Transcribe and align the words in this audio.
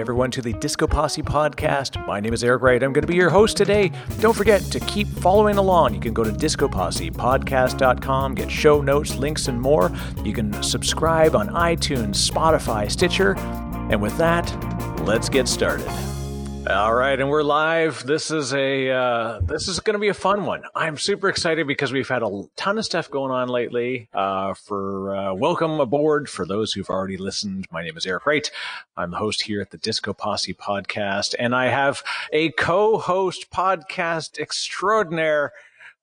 everyone, 0.00 0.30
to 0.30 0.40
the 0.40 0.54
Disco 0.54 0.86
Posse 0.86 1.22
podcast. 1.22 2.04
My 2.06 2.20
name 2.20 2.32
is 2.32 2.42
Eric 2.42 2.62
Wright. 2.62 2.82
I'm 2.82 2.92
going 2.92 3.02
to 3.02 3.08
be 3.08 3.14
your 3.14 3.28
host 3.28 3.56
today. 3.56 3.92
Don't 4.18 4.34
forget 4.34 4.62
to 4.62 4.80
keep 4.80 5.06
following 5.06 5.58
along. 5.58 5.94
You 5.94 6.00
can 6.00 6.14
go 6.14 6.24
to 6.24 6.30
discopossepodcast.com, 6.30 8.34
get 8.34 8.50
show 8.50 8.80
notes, 8.80 9.16
links, 9.16 9.48
and 9.48 9.60
more. 9.60 9.92
You 10.24 10.32
can 10.32 10.62
subscribe 10.62 11.36
on 11.36 11.48
iTunes, 11.48 12.30
Spotify, 12.30 12.90
Stitcher. 12.90 13.36
And 13.90 14.00
with 14.00 14.16
that, 14.16 14.50
let's 15.04 15.28
get 15.28 15.46
started. 15.46 16.09
All 16.70 16.94
right, 16.94 17.18
and 17.18 17.28
we're 17.28 17.42
live. 17.42 18.06
This 18.06 18.30
is 18.30 18.54
a 18.54 18.90
uh, 18.90 19.40
this 19.40 19.66
is 19.66 19.80
going 19.80 19.94
to 19.94 19.98
be 19.98 20.06
a 20.06 20.14
fun 20.14 20.46
one. 20.46 20.62
I'm 20.72 20.98
super 20.98 21.28
excited 21.28 21.66
because 21.66 21.90
we've 21.90 22.08
had 22.08 22.22
a 22.22 22.44
ton 22.54 22.78
of 22.78 22.84
stuff 22.84 23.10
going 23.10 23.32
on 23.32 23.48
lately. 23.48 24.08
Uh, 24.14 24.54
for 24.54 25.16
uh, 25.16 25.34
welcome 25.34 25.80
aboard 25.80 26.28
for 26.28 26.46
those 26.46 26.72
who've 26.72 26.88
already 26.88 27.16
listened. 27.16 27.66
My 27.72 27.82
name 27.82 27.96
is 27.96 28.06
Eric 28.06 28.24
Wright. 28.24 28.48
I'm 28.96 29.10
the 29.10 29.16
host 29.16 29.42
here 29.42 29.60
at 29.60 29.70
the 29.70 29.78
Disco 29.78 30.12
Posse 30.12 30.54
podcast, 30.54 31.34
and 31.40 31.56
I 31.56 31.66
have 31.66 32.04
a 32.32 32.52
co-host 32.52 33.50
podcast 33.50 34.38
extraordinaire 34.38 35.52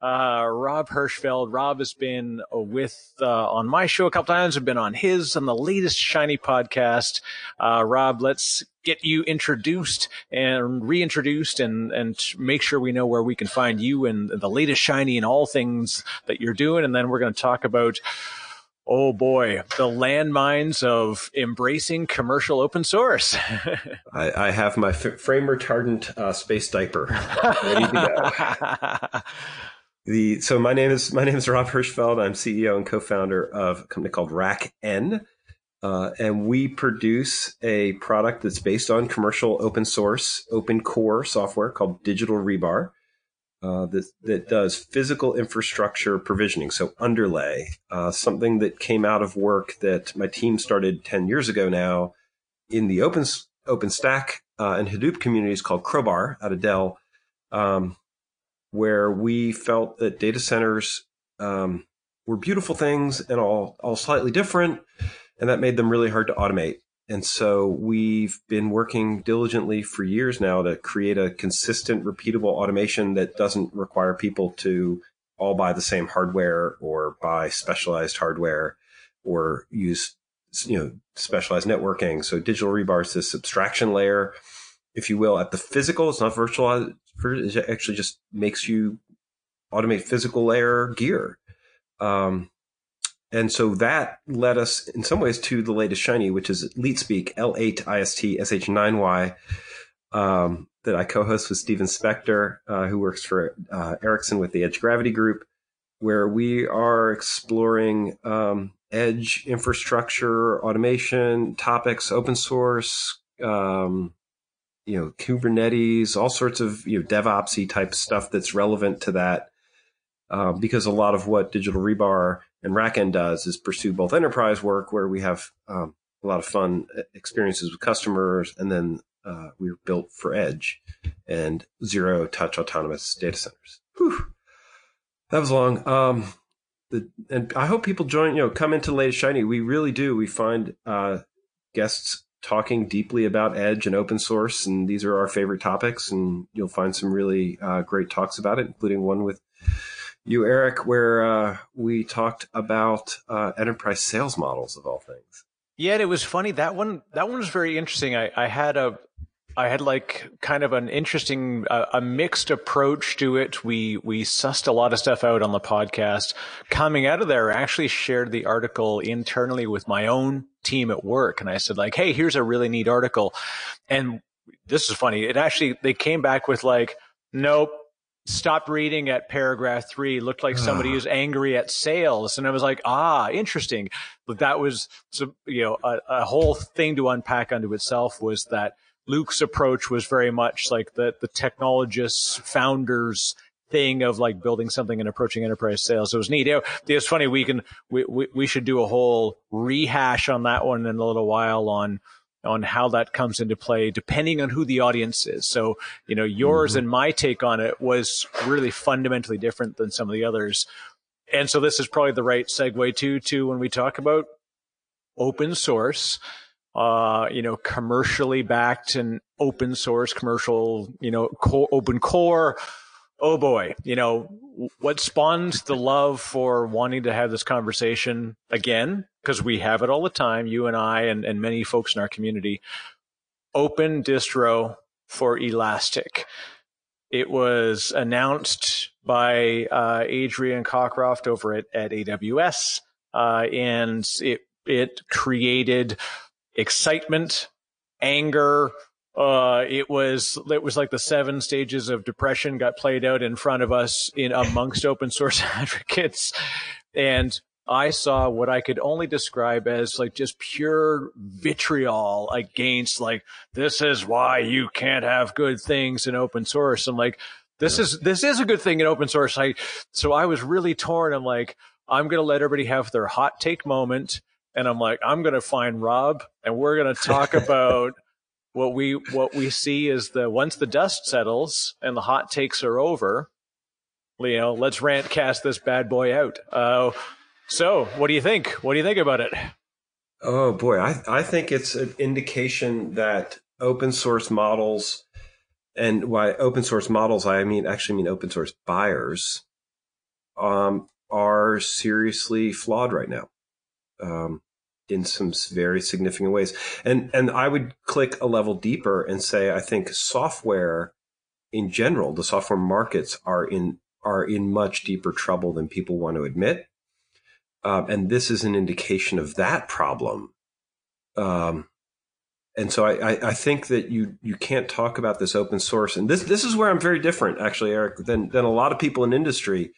uh, 0.02 0.46
Rob 0.48 0.90
Hirschfeld. 0.90 1.48
Rob 1.52 1.80
has 1.80 1.94
been 1.94 2.42
with 2.52 3.14
uh, 3.20 3.52
on 3.52 3.68
my 3.68 3.88
show 3.88 4.06
a 4.06 4.12
couple 4.12 4.34
times. 4.34 4.56
I've 4.56 4.66
been 4.66 4.78
on 4.78 4.94
his 4.94 5.36
on 5.36 5.46
the 5.46 5.56
latest 5.56 5.98
Shiny 5.98 6.38
podcast. 6.38 7.22
Uh, 7.60 7.84
Rob, 7.84 8.22
let's 8.22 8.64
get 8.84 9.04
you 9.04 9.24
introduced 9.24 10.08
and 10.32 10.88
reintroduced, 10.88 11.60
and 11.60 11.92
and 11.92 12.20
make 12.38 12.62
sure 12.62 12.80
we 12.80 12.92
know 12.92 13.08
where 13.08 13.24
we 13.24 13.36
can 13.36 13.48
find 13.48 13.82
you 13.82 14.06
and 14.06 14.30
the 14.30 14.50
latest 14.50 14.82
Shiny 14.82 15.18
and 15.18 15.26
all 15.26 15.48
things 15.48 16.04
that 16.28 16.42
you're 16.42 16.54
doing. 16.54 16.86
And 16.86 16.96
then 16.96 17.10
we're 17.10 17.20
going 17.20 17.34
to 17.34 17.42
talk 17.42 17.64
about. 17.64 17.98
Oh 18.90 19.12
boy, 19.12 19.64
the 19.76 19.84
landmines 19.84 20.82
of 20.82 21.30
embracing 21.36 22.08
commercial 22.08 22.62
open 22.62 22.86
source. 22.86 23.36
I, 24.14 24.48
I, 24.48 24.52
have 24.52 24.78
my 24.78 24.92
f- 24.92 25.20
frame 25.20 25.46
retardant 25.46 26.18
uh, 26.18 26.32
space 26.32 26.70
diaper 26.70 27.08
ready 27.64 27.86
to 27.86 29.12
go. 29.12 29.20
The 30.08 30.40
so 30.40 30.58
my 30.58 30.72
name 30.72 30.90
is 30.90 31.14
my 31.14 31.26
name 31.26 31.36
is 31.36 31.50
Rob 31.50 31.68
Hirschfeld. 31.68 32.24
I'm 32.24 32.32
CEO 32.32 32.78
and 32.78 32.86
co-founder 32.86 33.44
of 33.54 33.82
a 33.82 33.84
company 33.88 34.10
called 34.10 34.32
RackN, 34.32 35.26
uh, 35.84 36.12
and 36.18 36.48
we 36.48 36.70
produce 36.70 37.58
a 37.62 37.92
product 37.94 38.42
that's 38.42 38.60
based 38.60 38.90
on 38.90 39.10
commercial 39.10 39.58
open 39.60 39.84
source 39.84 40.48
open 40.50 40.80
core 40.80 41.26
software 41.26 41.72
called 41.72 42.04
Digital 42.04 42.38
Rebar. 42.38 42.92
Uh, 43.62 43.86
that 43.88 44.06
that 44.22 44.48
does 44.48 44.78
physical 44.78 45.36
infrastructure 45.36 46.18
provisioning, 46.18 46.72
so 46.72 46.94
underlay, 47.00 47.68
uh, 47.92 48.10
something 48.10 48.60
that 48.60 48.80
came 48.80 49.04
out 49.04 49.22
of 49.22 49.36
work 49.36 49.76
that 49.82 50.16
my 50.16 50.28
team 50.28 50.58
started 50.58 51.04
ten 51.04 51.28
years 51.28 51.50
ago 51.50 51.68
now 51.68 52.14
in 52.70 52.88
the 52.88 53.02
open 53.02 53.24
OpenStack 53.68 54.36
uh, 54.58 54.76
and 54.80 54.88
Hadoop 54.88 55.20
communities 55.20 55.62
called 55.62 55.84
Crowbar 55.84 56.38
out 56.42 56.54
of 56.54 56.62
Dell. 56.62 56.98
Um, 57.52 57.98
where 58.72 59.12
we 59.12 59.52
felt 59.52 59.98
that 59.98 60.20
data 60.20 60.40
centers 60.40 61.06
um, 61.40 61.86
were 62.26 62.38
beautiful 62.38 62.76
things 62.76 63.22
and 63.22 63.40
all 63.40 63.76
all 63.80 63.96
slightly 63.96 64.32
different, 64.32 64.82
and 65.40 65.50
that 65.50 65.60
made 65.60 65.78
them 65.78 65.90
really 65.90 66.10
hard 66.10 66.28
to 66.28 66.34
automate. 66.34 66.76
And 67.10 67.26
so 67.26 67.68
we've 67.68 68.40
been 68.50 68.70
working 68.70 69.22
diligently 69.22 69.82
for 69.82 70.04
years 70.04 70.42
now 70.42 70.62
to 70.62 70.76
create 70.76 71.18
a 71.18 71.32
consistent, 71.32 72.04
repeatable 72.04 72.52
automation 72.52 73.14
that 73.14 73.38
doesn't 73.38 73.74
require 73.74 74.14
people 74.14 74.52
to 74.58 75.02
all 75.38 75.56
buy 75.56 75.72
the 75.72 75.82
same 75.82 76.08
hardware 76.08 76.76
or 76.82 77.16
buy 77.22 77.48
specialized 77.48 78.18
hardware 78.18 78.76
or 79.24 79.68
use 79.70 80.16
you 80.66 80.78
know 80.78 80.92
specialized 81.16 81.68
networking. 81.68 82.24
So 82.26 82.40
digital 82.40 82.74
rebar 82.74 83.06
is 83.06 83.14
this 83.14 83.36
abstraction 83.36 83.94
layer, 83.94 84.34
if 84.98 85.10
you 85.10 85.18
will, 85.18 85.40
at 85.40 85.52
the 85.52 85.58
physical. 85.58 86.10
It's 86.10 86.20
not 86.20 86.34
virtualized 86.34 86.96
it 87.24 87.70
actually 87.70 87.96
just 87.96 88.20
makes 88.34 88.68
you 88.68 89.00
automate 89.74 90.02
physical 90.02 90.46
layer 90.46 90.94
gear. 90.98 91.38
Um, 92.00 92.50
and 93.32 93.52
so 93.52 93.76
that 93.76 94.20
led 94.28 94.58
us 94.58 94.88
in 94.88 95.04
some 95.04 95.20
ways 95.20 95.40
to 95.40 95.62
the 95.62 95.74
latest 95.74 96.02
shiny, 96.02 96.32
which 96.32 96.50
is 96.50 96.74
LeetSpeak, 96.76 97.34
L8IST 97.36 98.40
SH9Y, 98.40 99.36
um, 100.14 100.68
that 100.84 100.96
I 100.96 101.04
co-host 101.04 101.50
with 101.50 101.58
Stephen 101.58 101.88
Spector, 101.88 102.58
uh, 102.68 102.88
who 102.88 103.00
works 103.00 103.24
for 103.24 103.56
uh, 103.72 103.96
Ericsson 104.02 104.40
with 104.40 104.52
the 104.52 104.64
Edge 104.64 104.80
Gravity 104.80 105.12
Group, 105.12 105.44
where 106.00 106.28
we 106.28 106.66
are 106.66 107.12
exploring 107.12 108.18
um, 108.24 108.72
edge 108.92 109.44
infrastructure, 109.46 110.64
automation 110.64 111.56
topics, 111.56 112.12
open 112.12 112.36
source, 112.36 113.20
um, 113.44 114.14
you 114.88 114.98
know, 114.98 115.12
Kubernetes, 115.18 116.16
all 116.16 116.30
sorts 116.30 116.62
of, 116.62 116.88
you 116.88 117.00
know, 117.00 117.06
DevOpsy 117.06 117.70
type 117.70 117.94
stuff 117.94 118.32
that's 118.32 118.56
relevant 118.56 119.02
to 119.02 119.12
that. 119.12 119.50
Uh, 120.30 120.54
because 120.54 120.86
a 120.86 120.92
lot 120.92 121.16
of 121.16 121.28
what 121.28 121.52
Digital 121.52 121.82
Rebar 121.82 122.40
and 122.64 122.74
RackN 122.74 123.12
does 123.12 123.46
is 123.46 123.58
pursue 123.58 123.94
both 123.94 124.14
enterprise 124.14 124.64
work 124.64 124.92
where 124.92 125.08
we 125.08 125.22
have 125.22 125.52
um, 125.68 125.96
a 126.24 126.28
lot 126.28 126.40
of 126.40 126.46
fun 126.46 126.88
experiences 127.14 127.72
with 127.72 127.80
customers, 127.80 128.54
and 128.58 128.72
then 128.72 129.00
uh, 129.26 129.50
we 129.60 129.70
are 129.70 129.80
built 129.86 130.12
for 130.12 130.34
edge 130.34 130.82
and 131.28 131.66
zero 131.86 132.28
touch 132.28 132.58
autonomous 132.58 133.16
data 133.16 133.38
centers. 133.38 133.82
Whew. 133.98 134.34
That 135.30 135.40
was 135.40 135.52
long. 135.52 135.88
Um, 135.88 136.34
the, 136.90 137.10
and 137.30 137.52
I 137.56 137.66
hope 137.66 137.84
people 137.84 138.06
join, 138.06 138.36
you 138.36 138.44
know, 138.44 138.50
come 138.50 138.74
into 138.74 138.94
latest 138.94 139.20
shiny. 139.20 139.44
We 139.44 139.60
really 139.60 139.92
do. 139.92 140.16
We 140.16 140.28
find 140.28 140.76
uh, 140.86 141.20
guests 141.74 142.24
talking 142.48 142.88
deeply 142.88 143.26
about 143.26 143.58
edge 143.58 143.86
and 143.86 143.96
open 143.96 144.18
source 144.18 144.66
and 144.66 144.88
these 144.88 145.04
are 145.04 145.18
our 145.18 145.28
favorite 145.28 145.60
topics 145.60 146.12
and 146.12 146.48
you'll 146.54 146.70
find 146.70 146.96
some 146.96 147.12
really 147.12 147.60
uh, 147.62 147.82
great 147.82 148.10
talks 148.10 148.38
about 148.38 148.58
it 148.58 148.68
including 148.68 149.02
one 149.02 149.24
with 149.26 149.42
you 150.24 150.46
eric 150.46 150.86
where 150.86 151.26
uh, 151.26 151.58
we 151.76 152.06
talked 152.06 152.48
about 152.54 153.18
uh, 153.28 153.52
enterprise 153.58 154.02
sales 154.02 154.38
models 154.38 154.78
of 154.78 154.86
all 154.86 155.00
things. 155.00 155.44
Yeah 155.76 155.98
it 155.98 156.08
was 156.08 156.24
funny 156.24 156.52
that 156.52 156.74
one 156.74 157.02
that 157.12 157.28
one 157.28 157.38
was 157.38 157.50
very 157.50 157.78
interesting. 157.78 158.16
I, 158.16 158.32
I 158.36 158.48
had 158.48 158.78
a 158.78 158.98
I 159.58 159.70
had 159.70 159.82
like 159.82 160.30
kind 160.40 160.64
of 160.64 160.72
an 160.72 160.88
interesting, 160.88 161.66
uh, 161.68 161.86
a 161.92 162.00
mixed 162.00 162.52
approach 162.52 163.18
to 163.18 163.38
it. 163.38 163.64
We 163.64 163.98
we 163.98 164.24
sussed 164.24 164.68
a 164.68 164.72
lot 164.72 164.94
of 164.94 165.00
stuff 165.00 165.24
out 165.24 165.42
on 165.42 165.52
the 165.52 165.60
podcast. 165.60 166.36
Coming 166.70 167.08
out 167.08 167.24
of 167.24 167.28
there, 167.28 167.52
I 167.52 167.60
actually 167.60 167.88
shared 167.88 168.32
the 168.32 168.46
article 168.46 169.00
internally 169.00 169.66
with 169.66 169.88
my 169.88 170.06
own 170.06 170.46
team 170.64 170.92
at 170.92 171.04
work, 171.04 171.42
and 171.42 171.50
I 171.50 171.58
said 171.58 171.76
like, 171.76 171.96
"Hey, 171.96 172.14
here's 172.14 172.36
a 172.36 172.44
really 172.44 172.70
neat 172.70 172.88
article," 172.88 173.34
and 173.90 174.22
this 174.68 174.92
is 174.92 174.96
funny. 174.96 175.24
It 175.24 175.38
actually 175.38 175.76
they 175.82 175.96
came 175.96 176.22
back 176.22 176.48
with 176.48 176.64
like, 176.64 176.96
"Nope." 177.34 177.72
Stopped 178.30 178.68
reading 178.68 179.08
at 179.08 179.30
paragraph 179.30 179.90
three. 179.90 180.20
Looked 180.20 180.44
like 180.44 180.58
somebody 180.58 180.92
was 180.92 181.08
angry 181.08 181.56
at 181.56 181.72
sales, 181.72 182.38
and 182.38 182.46
I 182.46 182.52
was 182.52 182.62
like, 182.62 182.82
"Ah, 182.84 183.30
interesting." 183.30 183.90
But 184.28 184.40
that 184.40 184.60
was, 184.60 184.90
you 185.46 185.64
know, 185.64 185.78
a, 185.82 186.00
a 186.10 186.26
whole 186.26 186.54
thing 186.54 186.98
to 186.98 187.08
unpack 187.08 187.54
unto 187.54 187.74
itself. 187.74 188.22
Was 188.22 188.44
that 188.52 188.74
Luke's 189.08 189.42
approach 189.42 189.90
was 189.90 190.06
very 190.06 190.32
much 190.32 190.70
like 190.72 190.94
the 190.94 191.16
the 191.20 191.28
technologists, 191.28 192.36
founders 192.44 193.36
thing 193.70 194.04
of 194.04 194.20
like 194.20 194.42
building 194.42 194.70
something 194.70 195.00
and 195.00 195.10
approaching 195.10 195.44
enterprise 195.44 195.84
sales. 195.84 196.14
It 196.14 196.18
was 196.18 196.30
neat. 196.30 196.48
It, 196.48 196.64
was 196.88 197.08
funny. 197.08 197.28
We 197.28 197.44
can 197.44 197.64
we, 197.90 198.06
we 198.08 198.28
we 198.34 198.48
should 198.48 198.66
do 198.66 198.82
a 198.82 198.88
whole 198.88 199.38
rehash 199.52 200.30
on 200.30 200.44
that 200.44 200.66
one 200.66 200.86
in 200.86 200.96
a 200.96 201.06
little 201.06 201.28
while 201.28 201.70
on 201.70 202.00
on 202.44 202.64
how 202.64 202.88
that 202.90 203.14
comes 203.14 203.40
into 203.40 203.56
play 203.56 203.92
depending 203.92 204.42
on 204.42 204.50
who 204.50 204.64
the 204.64 204.80
audience 204.80 205.28
is. 205.28 205.48
So, 205.48 205.76
you 206.08 206.16
know, 206.16 206.24
yours 206.24 206.72
mm-hmm. 206.72 206.80
and 206.80 206.90
my 206.90 207.12
take 207.12 207.44
on 207.44 207.60
it 207.60 207.82
was 207.82 208.26
really 208.46 208.72
fundamentally 208.72 209.38
different 209.38 209.78
than 209.78 209.92
some 209.92 210.08
of 210.10 210.14
the 210.14 210.24
others. 210.24 210.66
And 211.34 211.50
so 211.50 211.60
this 211.60 211.80
is 211.80 211.88
probably 211.88 212.14
the 212.14 212.24
right 212.24 212.48
segue 212.48 212.96
to 212.98 213.20
to 213.20 213.48
when 213.48 213.60
we 213.60 213.70
talk 213.70 213.98
about 213.98 214.26
open 215.18 215.56
source 215.56 216.20
uh, 216.78 217.28
you 217.32 217.42
know, 217.42 217.58
commercially 217.58 218.44
backed 218.44 218.94
and 218.96 219.20
open 219.40 219.74
source 219.74 220.14
commercial, 220.14 220.94
you 221.02 221.10
know, 221.10 221.28
co- 221.28 221.68
open 221.72 222.00
core. 222.00 222.56
Oh 223.20 223.40
boy, 223.40 223.74
you 223.84 223.96
know, 223.96 224.30
what 224.80 225.00
spawned 225.00 225.54
the 225.66 225.76
love 225.76 226.22
for 226.22 226.68
wanting 226.68 227.04
to 227.04 227.14
have 227.14 227.32
this 227.32 227.42
conversation 227.42 228.36
again? 228.52 229.06
Because 229.24 229.42
we 229.42 229.58
have 229.58 229.82
it 229.82 229.90
all 229.90 230.04
the 230.04 230.10
time, 230.12 230.46
you 230.46 230.68
and 230.68 230.78
I, 230.78 231.02
and, 231.04 231.26
and 231.26 231.42
many 231.42 231.64
folks 231.64 231.96
in 231.96 232.02
our 232.02 232.08
community. 232.08 232.62
Open 233.56 234.04
distro 234.04 234.76
for 235.08 235.36
Elastic. 235.36 236.26
It 237.10 237.28
was 237.28 237.92
announced 237.96 238.92
by 239.04 239.66
uh, 239.72 240.04
Adrian 240.06 240.64
Cockcroft 240.64 241.26
over 241.26 241.56
at, 241.56 241.66
at 241.74 241.90
AWS, 241.90 242.82
uh, 243.16 243.48
and 243.52 244.08
it 244.22 244.42
it 244.68 245.02
created 245.10 245.98
excitement, 246.58 247.48
anger, 248.02 248.72
uh, 249.16 249.66
it 249.68 249.90
was 249.90 250.38
it 250.52 250.62
was 250.62 250.78
like 250.78 250.92
the 250.92 251.00
seven 251.00 251.42
stages 251.42 251.90
of 251.90 252.06
depression 252.06 252.58
got 252.58 252.78
played 252.78 253.04
out 253.04 253.24
in 253.24 253.36
front 253.36 253.64
of 253.64 253.72
us 253.72 254.12
in 254.16 254.32
amongst 254.32 254.86
open 254.86 255.10
source 255.10 255.42
advocates, 255.56 256.34
and 256.94 257.40
I 257.68 257.90
saw 257.90 258.30
what 258.30 258.48
I 258.48 258.62
could 258.62 258.80
only 258.80 259.08
describe 259.08 259.68
as 259.68 259.98
like 259.98 260.14
just 260.14 260.40
pure 260.40 261.10
vitriol 261.16 262.30
against 262.30 263.02
like 263.02 263.24
this 263.54 263.82
is 263.82 264.06
why 264.06 264.40
you 264.40 264.70
can't 264.74 265.04
have 265.04 265.36
good 265.36 265.60
things 265.60 266.08
in 266.08 266.16
open 266.16 266.46
source. 266.46 266.88
I'm 266.88 266.96
like 266.96 267.20
this 267.60 267.78
yeah. 267.78 267.84
is 267.84 268.00
this 268.00 268.24
is 268.24 268.40
a 268.40 268.46
good 268.46 268.62
thing 268.62 268.80
in 268.80 268.86
open 268.86 269.08
source. 269.08 269.38
I 269.38 269.56
so 269.92 270.14
I 270.14 270.28
was 270.28 270.44
really 270.44 270.76
torn. 270.76 271.14
I'm 271.14 271.26
like 271.26 271.58
I'm 271.90 272.08
gonna 272.08 272.22
let 272.22 272.42
everybody 272.42 272.66
have 272.66 272.92
their 272.92 273.08
hot 273.08 273.40
take 273.40 273.66
moment, 273.66 274.22
and 274.58 274.68
I'm 274.68 274.80
like 274.80 275.00
I'm 275.06 275.24
gonna 275.24 275.40
find 275.40 275.82
Rob 275.82 276.24
and 276.44 276.58
we're 276.58 276.76
gonna 276.76 276.96
talk 276.96 277.34
about 277.34 277.94
what 278.52 278.74
we 278.74 278.94
what 278.94 279.36
we 279.36 279.50
see 279.52 279.88
is 279.88 280.10
the 280.10 280.30
once 280.30 280.56
the 280.56 280.66
dust 280.66 281.06
settles 281.06 281.76
and 281.82 281.96
the 281.96 282.02
hot 282.02 282.32
takes 282.32 282.64
are 282.64 282.80
over, 282.80 283.30
you 284.20 284.38
know, 284.38 284.54
let's 284.54 284.82
rant 284.82 285.10
cast 285.10 285.44
this 285.44 285.60
bad 285.60 285.88
boy 285.88 286.14
out. 286.14 286.40
Uh, 286.52 286.92
so, 287.48 287.86
what 287.98 288.08
do 288.08 288.16
you 288.16 288.22
think? 288.22 288.50
What 288.64 288.74
do 288.74 288.80
you 288.80 288.84
think 288.84 288.98
about 288.98 289.22
it? 289.22 289.32
Oh 290.24 290.54
boy, 290.54 290.80
I 290.80 291.02
I 291.08 291.24
think 291.24 291.52
it's 291.52 291.76
an 291.76 291.94
indication 292.00 292.96
that 292.96 293.40
open 293.62 293.92
source 293.92 294.32
models 294.32 295.04
and 295.76 296.06
why 296.06 296.34
open 296.34 296.64
source 296.64 296.90
models 296.90 297.28
I 297.28 297.44
mean 297.44 297.68
actually 297.68 297.98
mean 297.98 298.08
open 298.08 298.32
source 298.32 298.54
buyers 298.66 299.44
um, 300.36 300.88
are 301.12 301.60
seriously 301.60 302.52
flawed 302.52 302.92
right 302.92 303.10
now. 303.10 303.30
Um, 304.02 304.42
in 304.90 305.04
some 305.04 305.34
very 305.52 305.82
significant 305.82 306.32
ways. 306.32 306.54
And 306.84 307.10
and 307.14 307.30
I 307.30 307.48
would 307.48 307.74
click 307.86 308.22
a 308.22 308.28
level 308.28 308.54
deeper 308.54 309.02
and 309.02 309.22
say 309.22 309.52
I 309.52 309.60
think 309.60 309.90
software 309.90 310.94
in 311.52 311.70
general, 311.72 312.14
the 312.14 312.24
software 312.24 312.60
markets 312.60 313.20
are 313.26 313.46
in 313.46 313.80
are 314.04 314.24
in 314.24 314.52
much 314.52 314.84
deeper 314.84 315.12
trouble 315.12 315.54
than 315.54 315.68
people 315.68 315.98
want 315.98 316.16
to 316.18 316.24
admit. 316.24 316.68
Um, 317.64 317.90
and 317.90 318.10
this 318.10 318.32
is 318.32 318.44
an 318.44 318.56
indication 318.56 319.20
of 319.20 319.36
that 319.36 319.68
problem. 319.68 320.34
Um, 321.18 321.68
and 322.56 322.72
so 322.72 322.86
I, 322.86 323.12
I, 323.12 323.30
I, 323.30 323.34
think 323.34 323.68
that 323.68 323.90
you 323.90 324.18
you 324.22 324.36
can't 324.36 324.70
talk 324.70 324.98
about 324.98 325.20
this 325.20 325.36
open 325.36 325.60
source. 325.60 325.98
And 325.98 326.10
this 326.10 326.24
this 326.24 326.44
is 326.44 326.56
where 326.56 326.70
I'm 326.70 326.80
very 326.80 327.00
different, 327.00 327.42
actually, 327.42 327.72
Eric, 327.72 327.98
than 327.98 328.30
than 328.30 328.46
a 328.46 328.52
lot 328.52 328.72
of 328.72 328.80
people 328.80 329.04
in 329.04 329.14
industry 329.14 329.74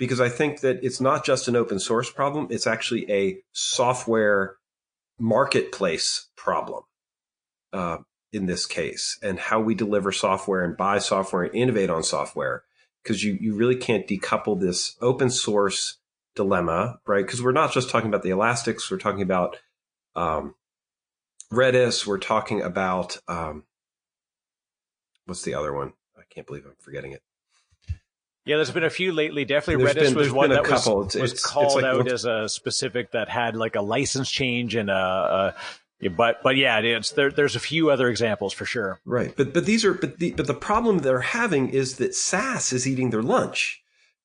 because 0.00 0.18
I 0.18 0.30
think 0.30 0.60
that 0.60 0.82
it's 0.82 0.98
not 0.98 1.26
just 1.26 1.46
an 1.46 1.54
open 1.54 1.78
source 1.78 2.10
problem, 2.10 2.46
it's 2.48 2.66
actually 2.66 3.08
a 3.12 3.36
software 3.52 4.56
marketplace 5.18 6.30
problem 6.36 6.84
uh, 7.74 7.98
in 8.32 8.46
this 8.46 8.64
case, 8.64 9.18
and 9.22 9.38
how 9.38 9.60
we 9.60 9.74
deliver 9.74 10.10
software 10.10 10.64
and 10.64 10.74
buy 10.74 11.00
software 11.00 11.42
and 11.42 11.54
innovate 11.54 11.90
on 11.90 12.02
software. 12.02 12.64
Because 13.02 13.22
you, 13.22 13.36
you 13.42 13.54
really 13.54 13.76
can't 13.76 14.06
decouple 14.06 14.58
this 14.58 14.96
open 15.02 15.28
source 15.28 15.98
dilemma, 16.34 17.00
right? 17.06 17.24
Because 17.24 17.42
we're 17.42 17.52
not 17.52 17.72
just 17.72 17.90
talking 17.90 18.08
about 18.08 18.22
the 18.22 18.30
elastics, 18.30 18.90
we're 18.90 18.96
talking 18.96 19.22
about 19.22 19.58
um, 20.16 20.54
Redis, 21.52 22.06
we're 22.06 22.16
talking 22.16 22.62
about 22.62 23.18
um, 23.28 23.64
what's 25.26 25.42
the 25.42 25.54
other 25.54 25.74
one? 25.74 25.92
I 26.16 26.22
can't 26.30 26.46
believe 26.46 26.64
I'm 26.64 26.72
forgetting 26.78 27.12
it. 27.12 27.22
Yeah, 28.50 28.56
there's 28.56 28.72
been 28.72 28.82
a 28.82 28.90
few 28.90 29.12
lately. 29.12 29.44
Definitely, 29.44 29.84
there's 29.84 29.96
Redis 29.96 30.08
been, 30.08 30.14
was 30.16 30.32
one 30.32 30.50
that 30.50 30.68
was, 30.68 31.14
was 31.14 31.30
it's, 31.30 31.46
called 31.46 31.66
it's 31.66 31.74
like, 31.76 31.84
out 31.84 32.10
as 32.10 32.24
a 32.24 32.48
specific 32.48 33.12
that 33.12 33.28
had 33.28 33.54
like 33.54 33.76
a 33.76 33.80
license 33.80 34.28
change 34.28 34.74
and 34.74 34.90
a. 34.90 35.54
a 36.02 36.08
but 36.08 36.42
but 36.42 36.56
yeah, 36.56 36.80
it's 36.80 37.12
there. 37.12 37.30
There's 37.30 37.54
a 37.54 37.60
few 37.60 37.90
other 37.90 38.08
examples 38.08 38.52
for 38.52 38.64
sure. 38.64 38.98
Right, 39.04 39.32
but 39.36 39.54
but 39.54 39.66
these 39.66 39.84
are 39.84 39.94
but 39.94 40.18
the 40.18 40.32
but 40.32 40.48
the 40.48 40.54
problem 40.54 40.98
they're 40.98 41.20
having 41.20 41.68
is 41.68 41.98
that 41.98 42.12
SaaS 42.12 42.72
is 42.72 42.88
eating 42.88 43.10
their 43.10 43.22
lunch. 43.22 43.80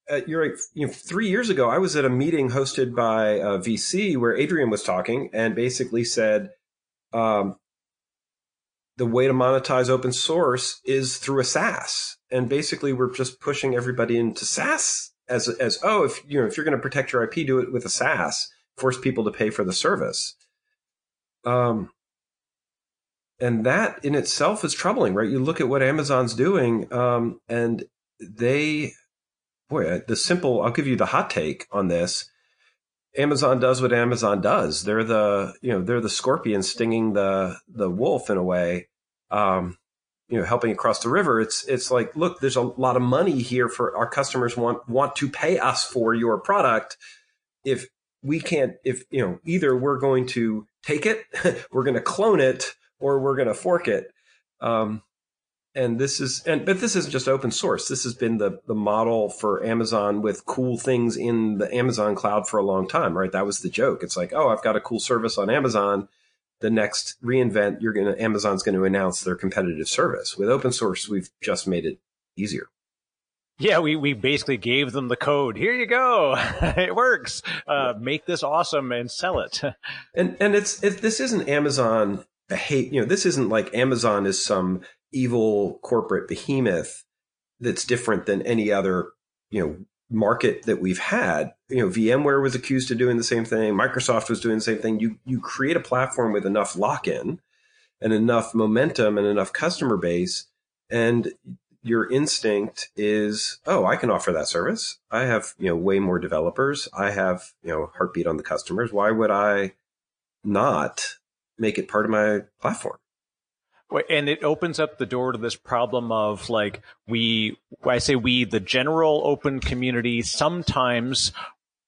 Uh, 0.10 0.22
you're 0.26 0.42
right. 0.42 0.58
You 0.74 0.88
know, 0.88 0.92
three 0.92 1.30
years 1.30 1.52
ago, 1.52 1.70
I 1.70 1.78
was 1.78 1.96
at 1.96 2.04
a 2.04 2.10
meeting 2.10 2.50
hosted 2.50 2.96
by 2.96 3.40
uh, 3.40 3.60
VC 3.60 4.18
where 4.18 4.36
Adrian 4.36 4.72
was 4.72 4.82
talking 4.82 5.30
and 5.34 5.54
basically 5.54 6.04
said, 6.04 6.50
um, 7.14 7.58
the 8.98 9.06
way 9.06 9.28
to 9.28 9.34
monetize 9.34 9.88
open 9.88 10.12
source 10.12 10.82
is 10.84 11.18
through 11.18 11.42
a 11.42 11.44
SaaS. 11.44 12.18
And 12.36 12.50
basically 12.50 12.92
we're 12.92 13.14
just 13.14 13.40
pushing 13.40 13.76
everybody 13.76 14.18
into 14.18 14.44
SaaS 14.44 15.12
as, 15.30 15.48
as, 15.48 15.80
oh, 15.84 16.04
if, 16.04 16.22
you 16.28 16.42
know, 16.42 16.48
if 16.48 16.58
you're 16.58 16.66
going 16.66 16.78
to 16.78 16.82
protect 16.82 17.14
your 17.14 17.24
IP, 17.24 17.48
do 17.48 17.60
it 17.60 17.72
with 17.72 17.86
a 17.86 17.90
SaaS, 17.90 18.50
force 18.78 19.00
people 19.00 19.24
to 19.24 19.32
pay 19.32 19.50
for 19.50 19.64
the 19.64 19.72
service. 19.72 20.36
Um, 21.46 21.92
and 23.40 23.66
that 23.66 24.04
in 24.04 24.16
itself 24.16 24.66
is 24.66 24.74
troubling, 24.74 25.14
right? 25.14 25.30
You 25.30 25.40
look 25.40 25.62
at 25.62 25.70
what 25.70 25.82
Amazon's 25.82 26.34
doing, 26.34 26.92
um, 26.94 27.40
and 27.48 27.86
they, 28.20 28.92
boy, 29.70 30.02
the 30.08 30.16
simple, 30.16 30.62
I'll 30.62 30.72
give 30.72 30.88
you 30.88 30.98
the 30.98 31.08
hot 31.08 31.30
take 31.30 31.68
on 31.72 31.88
this. 31.88 32.30
Amazon 33.18 33.60
does 33.60 33.82
what 33.82 33.94
Amazon 33.94 34.42
does. 34.42 34.84
They're 34.84 35.04
the 35.04 35.54
you 35.62 35.72
know 35.72 35.82
they're 35.82 36.02
the 36.02 36.10
scorpion 36.10 36.62
stinging 36.64 37.14
the 37.14 37.58
the 37.68 37.90
wolf 37.90 38.30
in 38.30 38.36
a 38.36 38.44
way. 38.44 38.90
Um, 39.32 39.78
you 40.28 40.40
know, 40.40 40.46
helping 40.46 40.72
across 40.72 41.00
the 41.00 41.10
river. 41.10 41.40
It's 41.40 41.64
it's 41.66 41.92
like, 41.92 42.16
look, 42.16 42.40
there's 42.40 42.56
a 42.56 42.62
lot 42.62 42.96
of 42.96 43.02
money 43.02 43.42
here 43.42 43.70
for 43.70 43.96
our 43.96 44.10
customers 44.10 44.58
want 44.58 44.88
want 44.90 45.16
to 45.18 45.30
pay 45.30 45.60
us 45.60 45.84
for 45.84 46.14
your 46.14 46.40
product. 46.40 46.98
If 47.64 47.88
we 48.24 48.40
can't, 48.40 48.74
if 48.84 49.04
you 49.12 49.22
know, 49.22 49.40
either 49.46 49.76
we're 49.76 50.00
going 50.00 50.26
to 50.28 50.68
take 50.84 51.06
it, 51.06 51.24
we're 51.72 51.84
going 51.84 51.96
to 51.96 52.02
clone 52.02 52.40
it, 52.40 52.74
or 53.00 53.20
we're 53.20 53.36
going 53.36 53.48
to 53.48 53.54
fork 53.54 53.88
it. 53.88 54.12
Um, 54.62 55.04
and 55.76 56.00
this 56.00 56.20
is 56.20 56.42
and 56.46 56.66
but 56.66 56.80
this 56.80 56.96
isn't 56.96 57.12
just 57.12 57.28
open 57.28 57.52
source 57.52 57.88
this 57.88 58.04
has 58.04 58.14
been 58.14 58.38
the 58.38 58.60
the 58.66 58.74
model 58.74 59.30
for 59.30 59.64
amazon 59.64 60.22
with 60.22 60.46
cool 60.46 60.78
things 60.78 61.18
in 61.18 61.58
the 61.58 61.74
amazon 61.76 62.16
cloud 62.16 62.48
for 62.48 62.58
a 62.58 62.64
long 62.64 62.88
time 62.88 63.18
right 63.18 63.34
that 63.34 63.46
was 63.46 63.60
the 63.60 63.70
joke 63.70 64.02
it's 64.02 64.16
like 64.16 64.32
oh 64.34 64.50
i've 64.50 64.64
got 64.64 64.78
a 64.78 64.82
cool 64.82 65.00
service 65.00 65.38
on 65.38 65.50
amazon 65.50 66.08
the 66.62 66.70
next 66.70 67.16
reinvent 67.24 67.82
you're 67.82 67.94
going 67.94 68.08
to 68.08 68.22
amazon's 68.22 68.64
going 68.64 68.76
to 68.76 68.86
announce 68.86 69.22
their 69.22 69.36
competitive 69.36 69.88
service 69.88 70.38
with 70.38 70.50
open 70.50 70.72
source 70.72 71.10
we've 71.10 71.30
just 71.42 71.68
made 71.68 71.86
it 71.86 72.00
easier 72.36 72.68
yeah, 73.58 73.80
we, 73.80 73.96
we 73.96 74.14
basically 74.14 74.58
gave 74.58 74.92
them 74.92 75.08
the 75.08 75.16
code. 75.16 75.56
Here 75.56 75.74
you 75.74 75.86
go. 75.86 76.36
it 76.62 76.94
works. 76.94 77.42
Uh, 77.66 77.94
make 78.00 78.26
this 78.26 78.44
awesome 78.44 78.92
and 78.92 79.10
sell 79.10 79.40
it. 79.40 79.62
and 80.16 80.36
and 80.40 80.56
it's 80.56 80.84
it, 80.84 81.02
this 81.02 81.20
isn't 81.20 81.48
Amazon 81.48 82.26
hate. 82.50 82.92
You 82.92 83.02
know, 83.02 83.08
this 83.08 83.26
isn't 83.26 83.50
like 83.50 83.74
Amazon 83.74 84.26
is 84.26 84.44
some 84.44 84.82
evil 85.14 85.80
corporate 85.84 86.28
behemoth 86.28 87.06
that's 87.62 87.86
different 87.86 88.26
than 88.26 88.42
any 88.42 88.72
other, 88.72 89.12
you 89.50 89.66
know, 89.66 89.78
market 90.16 90.64
that 90.64 90.82
we've 90.82 91.00
had. 91.00 91.54
You 91.70 91.78
know, 91.78 91.90
VMware 91.90 92.42
was 92.42 92.56
accused 92.56 92.90
of 92.90 92.98
doing 92.98 93.18
the 93.18 93.24
same 93.24 93.46
thing. 93.46 93.74
Microsoft 93.74 94.30
was 94.30 94.40
doing 94.40 94.56
the 94.56 94.62
same 94.62 94.80
thing. 94.80 95.00
You 95.00 95.20
you 95.26 95.40
create 95.40 95.78
a 95.78 95.82
platform 95.82 96.34
with 96.34 96.46
enough 96.46 96.76
lock-in 96.76 97.40
and 98.02 98.14
enough 98.14 98.56
momentum 98.56 99.18
and 99.18 99.28
enough 99.28 99.54
customer 99.54 99.98
base 99.98 100.48
and 100.90 101.34
your 101.86 102.10
instinct 102.10 102.90
is, 102.96 103.60
oh, 103.68 103.86
I 103.86 103.96
can 103.96 104.10
offer 104.10 104.32
that 104.32 104.48
service. 104.48 104.98
I 105.12 105.26
have, 105.26 105.54
you 105.60 105.68
know, 105.68 105.76
way 105.76 106.00
more 106.00 106.18
developers. 106.18 106.90
I 106.98 107.12
have, 107.12 107.54
you 107.62 107.70
know, 107.70 107.92
heartbeat 107.96 108.26
on 108.26 108.38
the 108.38 108.44
customers. 108.44 108.92
Why 108.92 109.12
would 109.12 109.30
I 109.30 109.74
not 110.44 111.18
make 111.60 111.78
it 111.78 111.88
part 111.88 112.06
of 112.06 112.12
my 112.12 112.42
platform? 112.60 112.98
And 114.10 114.28
it 114.30 114.44
opens 114.44 114.80
up 114.80 114.98
the 114.98 115.06
door 115.06 115.32
to 115.32 115.38
this 115.38 115.56
problem 115.56 116.12
of 116.12 116.50
like 116.50 116.82
we 117.08 117.58
i 117.86 117.98
say 117.98 118.16
we 118.16 118.44
the 118.44 118.60
general 118.60 119.22
open 119.26 119.60
community 119.60 120.22
sometimes 120.22 121.32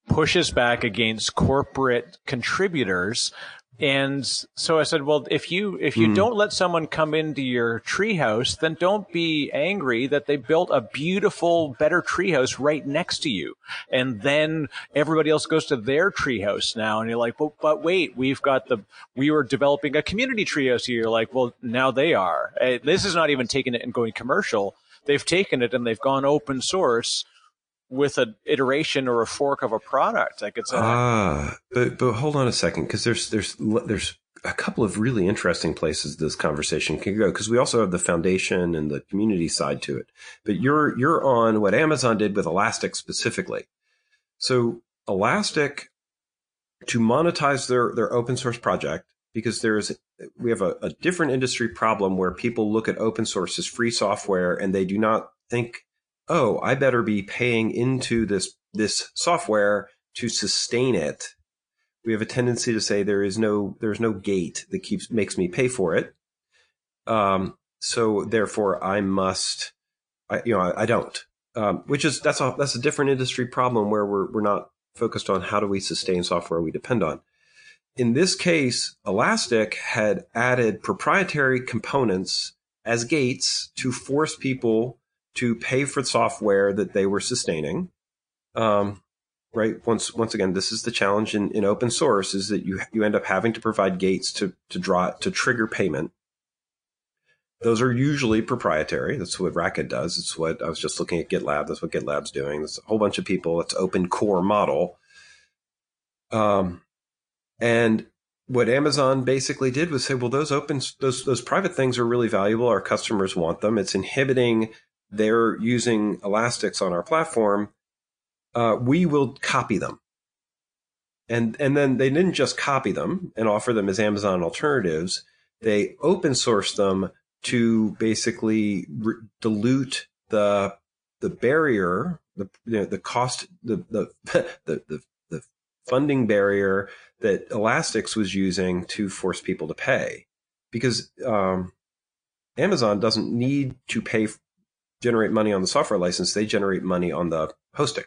pushes 0.07 0.51
back 0.51 0.83
against 0.83 1.35
corporate 1.35 2.17
contributors 2.25 3.31
and 3.79 4.25
so 4.55 4.79
I 4.79 4.83
said, 4.83 5.03
well, 5.03 5.27
if 5.29 5.51
you, 5.51 5.77
if 5.79 5.97
you 5.97 6.07
mm. 6.07 6.15
don't 6.15 6.35
let 6.35 6.51
someone 6.51 6.87
come 6.87 7.13
into 7.13 7.43
your 7.43 7.81
treehouse, 7.81 8.59
then 8.59 8.75
don't 8.79 9.11
be 9.11 9.51
angry 9.53 10.07
that 10.07 10.25
they 10.25 10.35
built 10.35 10.71
a 10.71 10.81
beautiful, 10.81 11.75
better 11.77 12.01
treehouse 12.01 12.57
right 12.57 12.85
next 12.85 13.19
to 13.19 13.29
you. 13.29 13.55
And 13.91 14.21
then 14.21 14.69
everybody 14.95 15.29
else 15.29 15.45
goes 15.45 15.67
to 15.67 15.75
their 15.75 16.09
treehouse 16.09 16.75
now. 16.75 17.01
And 17.01 17.09
you're 17.09 17.19
like, 17.19 17.39
well, 17.39 17.53
but 17.61 17.83
wait, 17.83 18.17
we've 18.17 18.41
got 18.41 18.67
the, 18.67 18.79
we 19.15 19.29
were 19.29 19.43
developing 19.43 19.95
a 19.95 20.01
community 20.01 20.43
treehouse 20.43 20.85
here. 20.85 21.01
You're 21.01 21.09
like, 21.09 21.31
well, 21.33 21.53
now 21.61 21.91
they 21.91 22.15
are. 22.15 22.53
Uh, 22.59 22.79
this 22.83 23.05
is 23.05 23.13
not 23.13 23.29
even 23.29 23.45
taking 23.45 23.75
it 23.75 23.83
and 23.83 23.93
going 23.93 24.13
commercial. 24.13 24.73
They've 25.05 25.23
taken 25.23 25.61
it 25.61 25.75
and 25.75 25.85
they've 25.85 25.99
gone 25.99 26.25
open 26.25 26.61
source 26.63 27.25
with 27.89 28.17
an 28.17 28.35
iteration 28.45 29.07
or 29.07 29.21
a 29.21 29.27
fork 29.27 29.61
of 29.61 29.71
a 29.71 29.79
product. 29.79 30.41
Like 30.41 30.57
it's 30.57 30.73
a, 30.73 30.77
ah, 30.77 31.57
but 31.71 31.97
but 31.97 32.13
hold 32.13 32.35
on 32.35 32.47
a 32.47 32.51
second 32.51 32.85
because 32.85 33.03
there's 33.03 33.29
there's 33.29 33.55
there's 33.55 34.17
a 34.43 34.53
couple 34.53 34.83
of 34.83 34.99
really 34.99 35.27
interesting 35.27 35.73
places 35.73 36.17
this 36.17 36.35
conversation 36.35 36.99
can 36.99 37.17
go 37.17 37.27
because 37.27 37.49
we 37.49 37.57
also 37.57 37.81
have 37.81 37.91
the 37.91 37.99
foundation 37.99 38.75
and 38.75 38.91
the 38.91 39.01
community 39.01 39.47
side 39.47 39.81
to 39.83 39.97
it. 39.97 40.09
But 40.45 40.61
you're 40.61 40.97
you're 40.97 41.23
on 41.23 41.61
what 41.61 41.73
Amazon 41.73 42.17
did 42.17 42.35
with 42.35 42.45
Elastic 42.45 42.95
specifically. 42.95 43.65
So 44.37 44.81
Elastic 45.07 45.89
to 46.87 46.99
monetize 46.99 47.67
their 47.67 47.93
their 47.95 48.13
open 48.13 48.37
source 48.37 48.57
project 48.57 49.05
because 49.33 49.61
there's 49.61 49.91
we 50.37 50.49
have 50.49 50.61
a, 50.61 50.75
a 50.81 50.89
different 50.89 51.31
industry 51.31 51.69
problem 51.69 52.17
where 52.17 52.31
people 52.31 52.71
look 52.71 52.87
at 52.87 52.97
open 52.97 53.25
source 53.25 53.59
as 53.59 53.65
free 53.65 53.91
software 53.91 54.55
and 54.55 54.73
they 54.73 54.85
do 54.85 54.97
not 54.97 55.29
think, 55.49 55.85
oh, 56.29 56.59
I 56.61 56.75
better 56.75 57.03
be 57.03 57.23
paying 57.23 57.71
into 57.71 58.25
this 58.25 58.53
this 58.73 59.09
software 59.15 59.89
to 60.15 60.29
sustain 60.29 60.95
it. 60.95 61.29
We 62.05 62.13
have 62.13 62.21
a 62.21 62.25
tendency 62.25 62.73
to 62.73 62.81
say 62.81 63.03
there 63.03 63.23
is 63.23 63.37
no 63.37 63.77
there's 63.81 63.99
no 63.99 64.13
gate 64.13 64.65
that 64.71 64.83
keeps 64.83 65.11
makes 65.11 65.37
me 65.37 65.47
pay 65.47 65.67
for 65.67 65.95
it. 65.95 66.13
Um, 67.05 67.55
so 67.79 68.25
therefore, 68.25 68.83
I 68.83 69.01
must, 69.01 69.73
I, 70.29 70.41
you 70.45 70.53
know, 70.53 70.61
I, 70.61 70.83
I 70.83 70.85
don't. 70.85 71.25
Um, 71.55 71.83
which 71.87 72.05
is 72.05 72.21
that's 72.21 72.41
a 72.41 72.55
that's 72.57 72.75
a 72.75 72.81
different 72.81 73.11
industry 73.11 73.47
problem 73.47 73.89
where 73.89 74.05
we're 74.05 74.31
we're 74.31 74.41
not 74.41 74.69
focused 74.95 75.29
on 75.29 75.41
how 75.41 75.59
do 75.59 75.67
we 75.67 75.79
sustain 75.79 76.23
software 76.23 76.61
we 76.61 76.71
depend 76.71 77.03
on. 77.03 77.21
In 77.95 78.13
this 78.13 78.35
case, 78.35 78.95
Elastic 79.07 79.75
had 79.75 80.25
added 80.35 80.83
proprietary 80.83 81.61
components 81.61 82.53
as 82.85 83.05
gates 83.05 83.71
to 83.77 83.91
force 83.91 84.35
people 84.35 84.99
to 85.37 85.55
pay 85.55 85.85
for 85.85 86.03
software 86.03 86.73
that 86.73 86.93
they 86.93 87.05
were 87.05 87.19
sustaining. 87.19 87.89
Um, 88.55 89.01
right. 89.53 89.75
Once 89.85 90.13
once 90.13 90.33
again, 90.33 90.53
this 90.53 90.71
is 90.71 90.83
the 90.83 90.91
challenge 90.91 91.35
in, 91.35 91.51
in 91.51 91.65
open 91.65 91.91
source 91.91 92.33
is 92.33 92.49
that 92.49 92.65
you 92.65 92.81
you 92.91 93.03
end 93.03 93.15
up 93.15 93.25
having 93.25 93.53
to 93.53 93.61
provide 93.61 93.99
gates 93.99 94.31
to 94.33 94.53
to 94.69 94.79
draw 94.79 95.11
to 95.11 95.31
trigger 95.31 95.67
payment. 95.67 96.11
Those 97.61 97.81
are 97.81 97.91
usually 97.91 98.41
proprietary. 98.43 99.17
That's 99.17 99.39
what 99.39 99.53
RackN 99.53 99.89
does. 99.89 100.17
It's 100.19 100.37
what 100.37 100.61
I 100.61 100.69
was 100.69 100.79
just 100.79 100.99
looking 100.99 101.19
at 101.19 101.29
GitLab. 101.29 101.67
That's 101.67 101.81
what 101.81 101.91
GitLab's 101.91 102.29
doing. 102.29 102.59
There's 102.59 102.77
a 102.77 102.87
whole 102.87 102.99
bunch 102.99 103.17
of 103.17 103.25
people. 103.25 103.59
It's 103.61 103.73
open 103.73 104.09
core 104.09 104.43
model. 104.43 104.99
Um, 106.31 106.83
and 107.59 108.05
what 108.45 108.69
Amazon 108.69 109.23
basically 109.23 109.71
did 109.71 109.89
was 109.89 110.05
say, 110.05 110.13
well, 110.13 110.29
those 110.29 110.51
open, 110.51 110.81
those, 110.99 111.25
those 111.25 111.41
private 111.41 111.75
things 111.75 111.97
are 111.97 112.05
really 112.05 112.27
valuable. 112.27 112.67
Our 112.67 112.81
customers 112.81 113.35
want 113.35 113.61
them. 113.61 113.79
It's 113.79 113.95
inhibiting 113.95 114.69
their 115.09 115.57
using 115.59 116.19
elastics 116.23 116.81
on 116.81 116.93
our 116.93 117.03
platform. 117.03 117.69
Uh, 118.53 118.77
we 118.79 119.05
will 119.05 119.33
copy 119.41 119.77
them. 119.77 119.99
And, 121.29 121.57
and 121.59 121.75
then 121.75 121.97
they 121.97 122.09
didn't 122.09 122.33
just 122.33 122.57
copy 122.57 122.91
them 122.91 123.33
and 123.35 123.47
offer 123.47 123.73
them 123.73 123.89
as 123.89 123.99
Amazon 123.99 124.43
alternatives. 124.43 125.23
They 125.61 125.95
open 126.01 126.35
source 126.35 126.73
them 126.73 127.11
to 127.43 127.91
basically 127.99 128.85
re- 128.89 129.15
dilute 129.41 130.07
the 130.29 130.75
the 131.19 131.29
barrier, 131.29 132.19
the 132.35 132.49
you 132.65 132.79
know, 132.79 132.85
the 132.85 132.99
cost, 132.99 133.47
the 133.63 133.77
the, 133.89 134.11
the 134.65 134.83
the 134.87 134.99
the 135.29 135.41
funding 135.87 136.27
barrier 136.27 136.89
that 137.21 137.49
Elastic's 137.49 138.15
was 138.15 138.35
using 138.35 138.85
to 138.85 139.09
force 139.09 139.41
people 139.41 139.67
to 139.67 139.73
pay, 139.73 140.27
because 140.71 141.11
um, 141.25 141.71
Amazon 142.57 142.99
doesn't 142.99 143.31
need 143.31 143.75
to 143.87 144.01
pay 144.01 144.27
generate 145.01 145.31
money 145.31 145.53
on 145.53 145.61
the 145.61 145.67
software 145.67 145.99
license; 145.99 146.33
they 146.33 146.45
generate 146.45 146.83
money 146.83 147.11
on 147.11 147.29
the 147.29 147.53
hosting, 147.75 148.05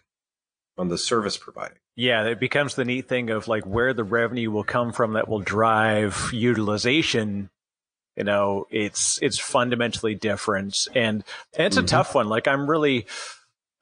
on 0.76 0.88
the 0.88 0.98
service 0.98 1.36
providing. 1.36 1.78
Yeah, 1.96 2.24
it 2.24 2.40
becomes 2.40 2.74
the 2.74 2.84
neat 2.84 3.08
thing 3.08 3.30
of 3.30 3.48
like 3.48 3.64
where 3.64 3.92
the 3.92 4.04
revenue 4.04 4.50
will 4.50 4.64
come 4.64 4.92
from 4.92 5.14
that 5.14 5.28
will 5.28 5.40
drive 5.40 6.30
utilization 6.32 7.50
you 8.16 8.24
know 8.24 8.66
it's 8.70 9.18
it's 9.22 9.38
fundamentally 9.38 10.14
different 10.14 10.88
and, 10.94 11.24
and 11.56 11.66
it's 11.66 11.76
mm-hmm. 11.76 11.84
a 11.84 11.88
tough 11.88 12.14
one 12.14 12.28
like 12.28 12.48
i'm 12.48 12.68
really 12.68 13.06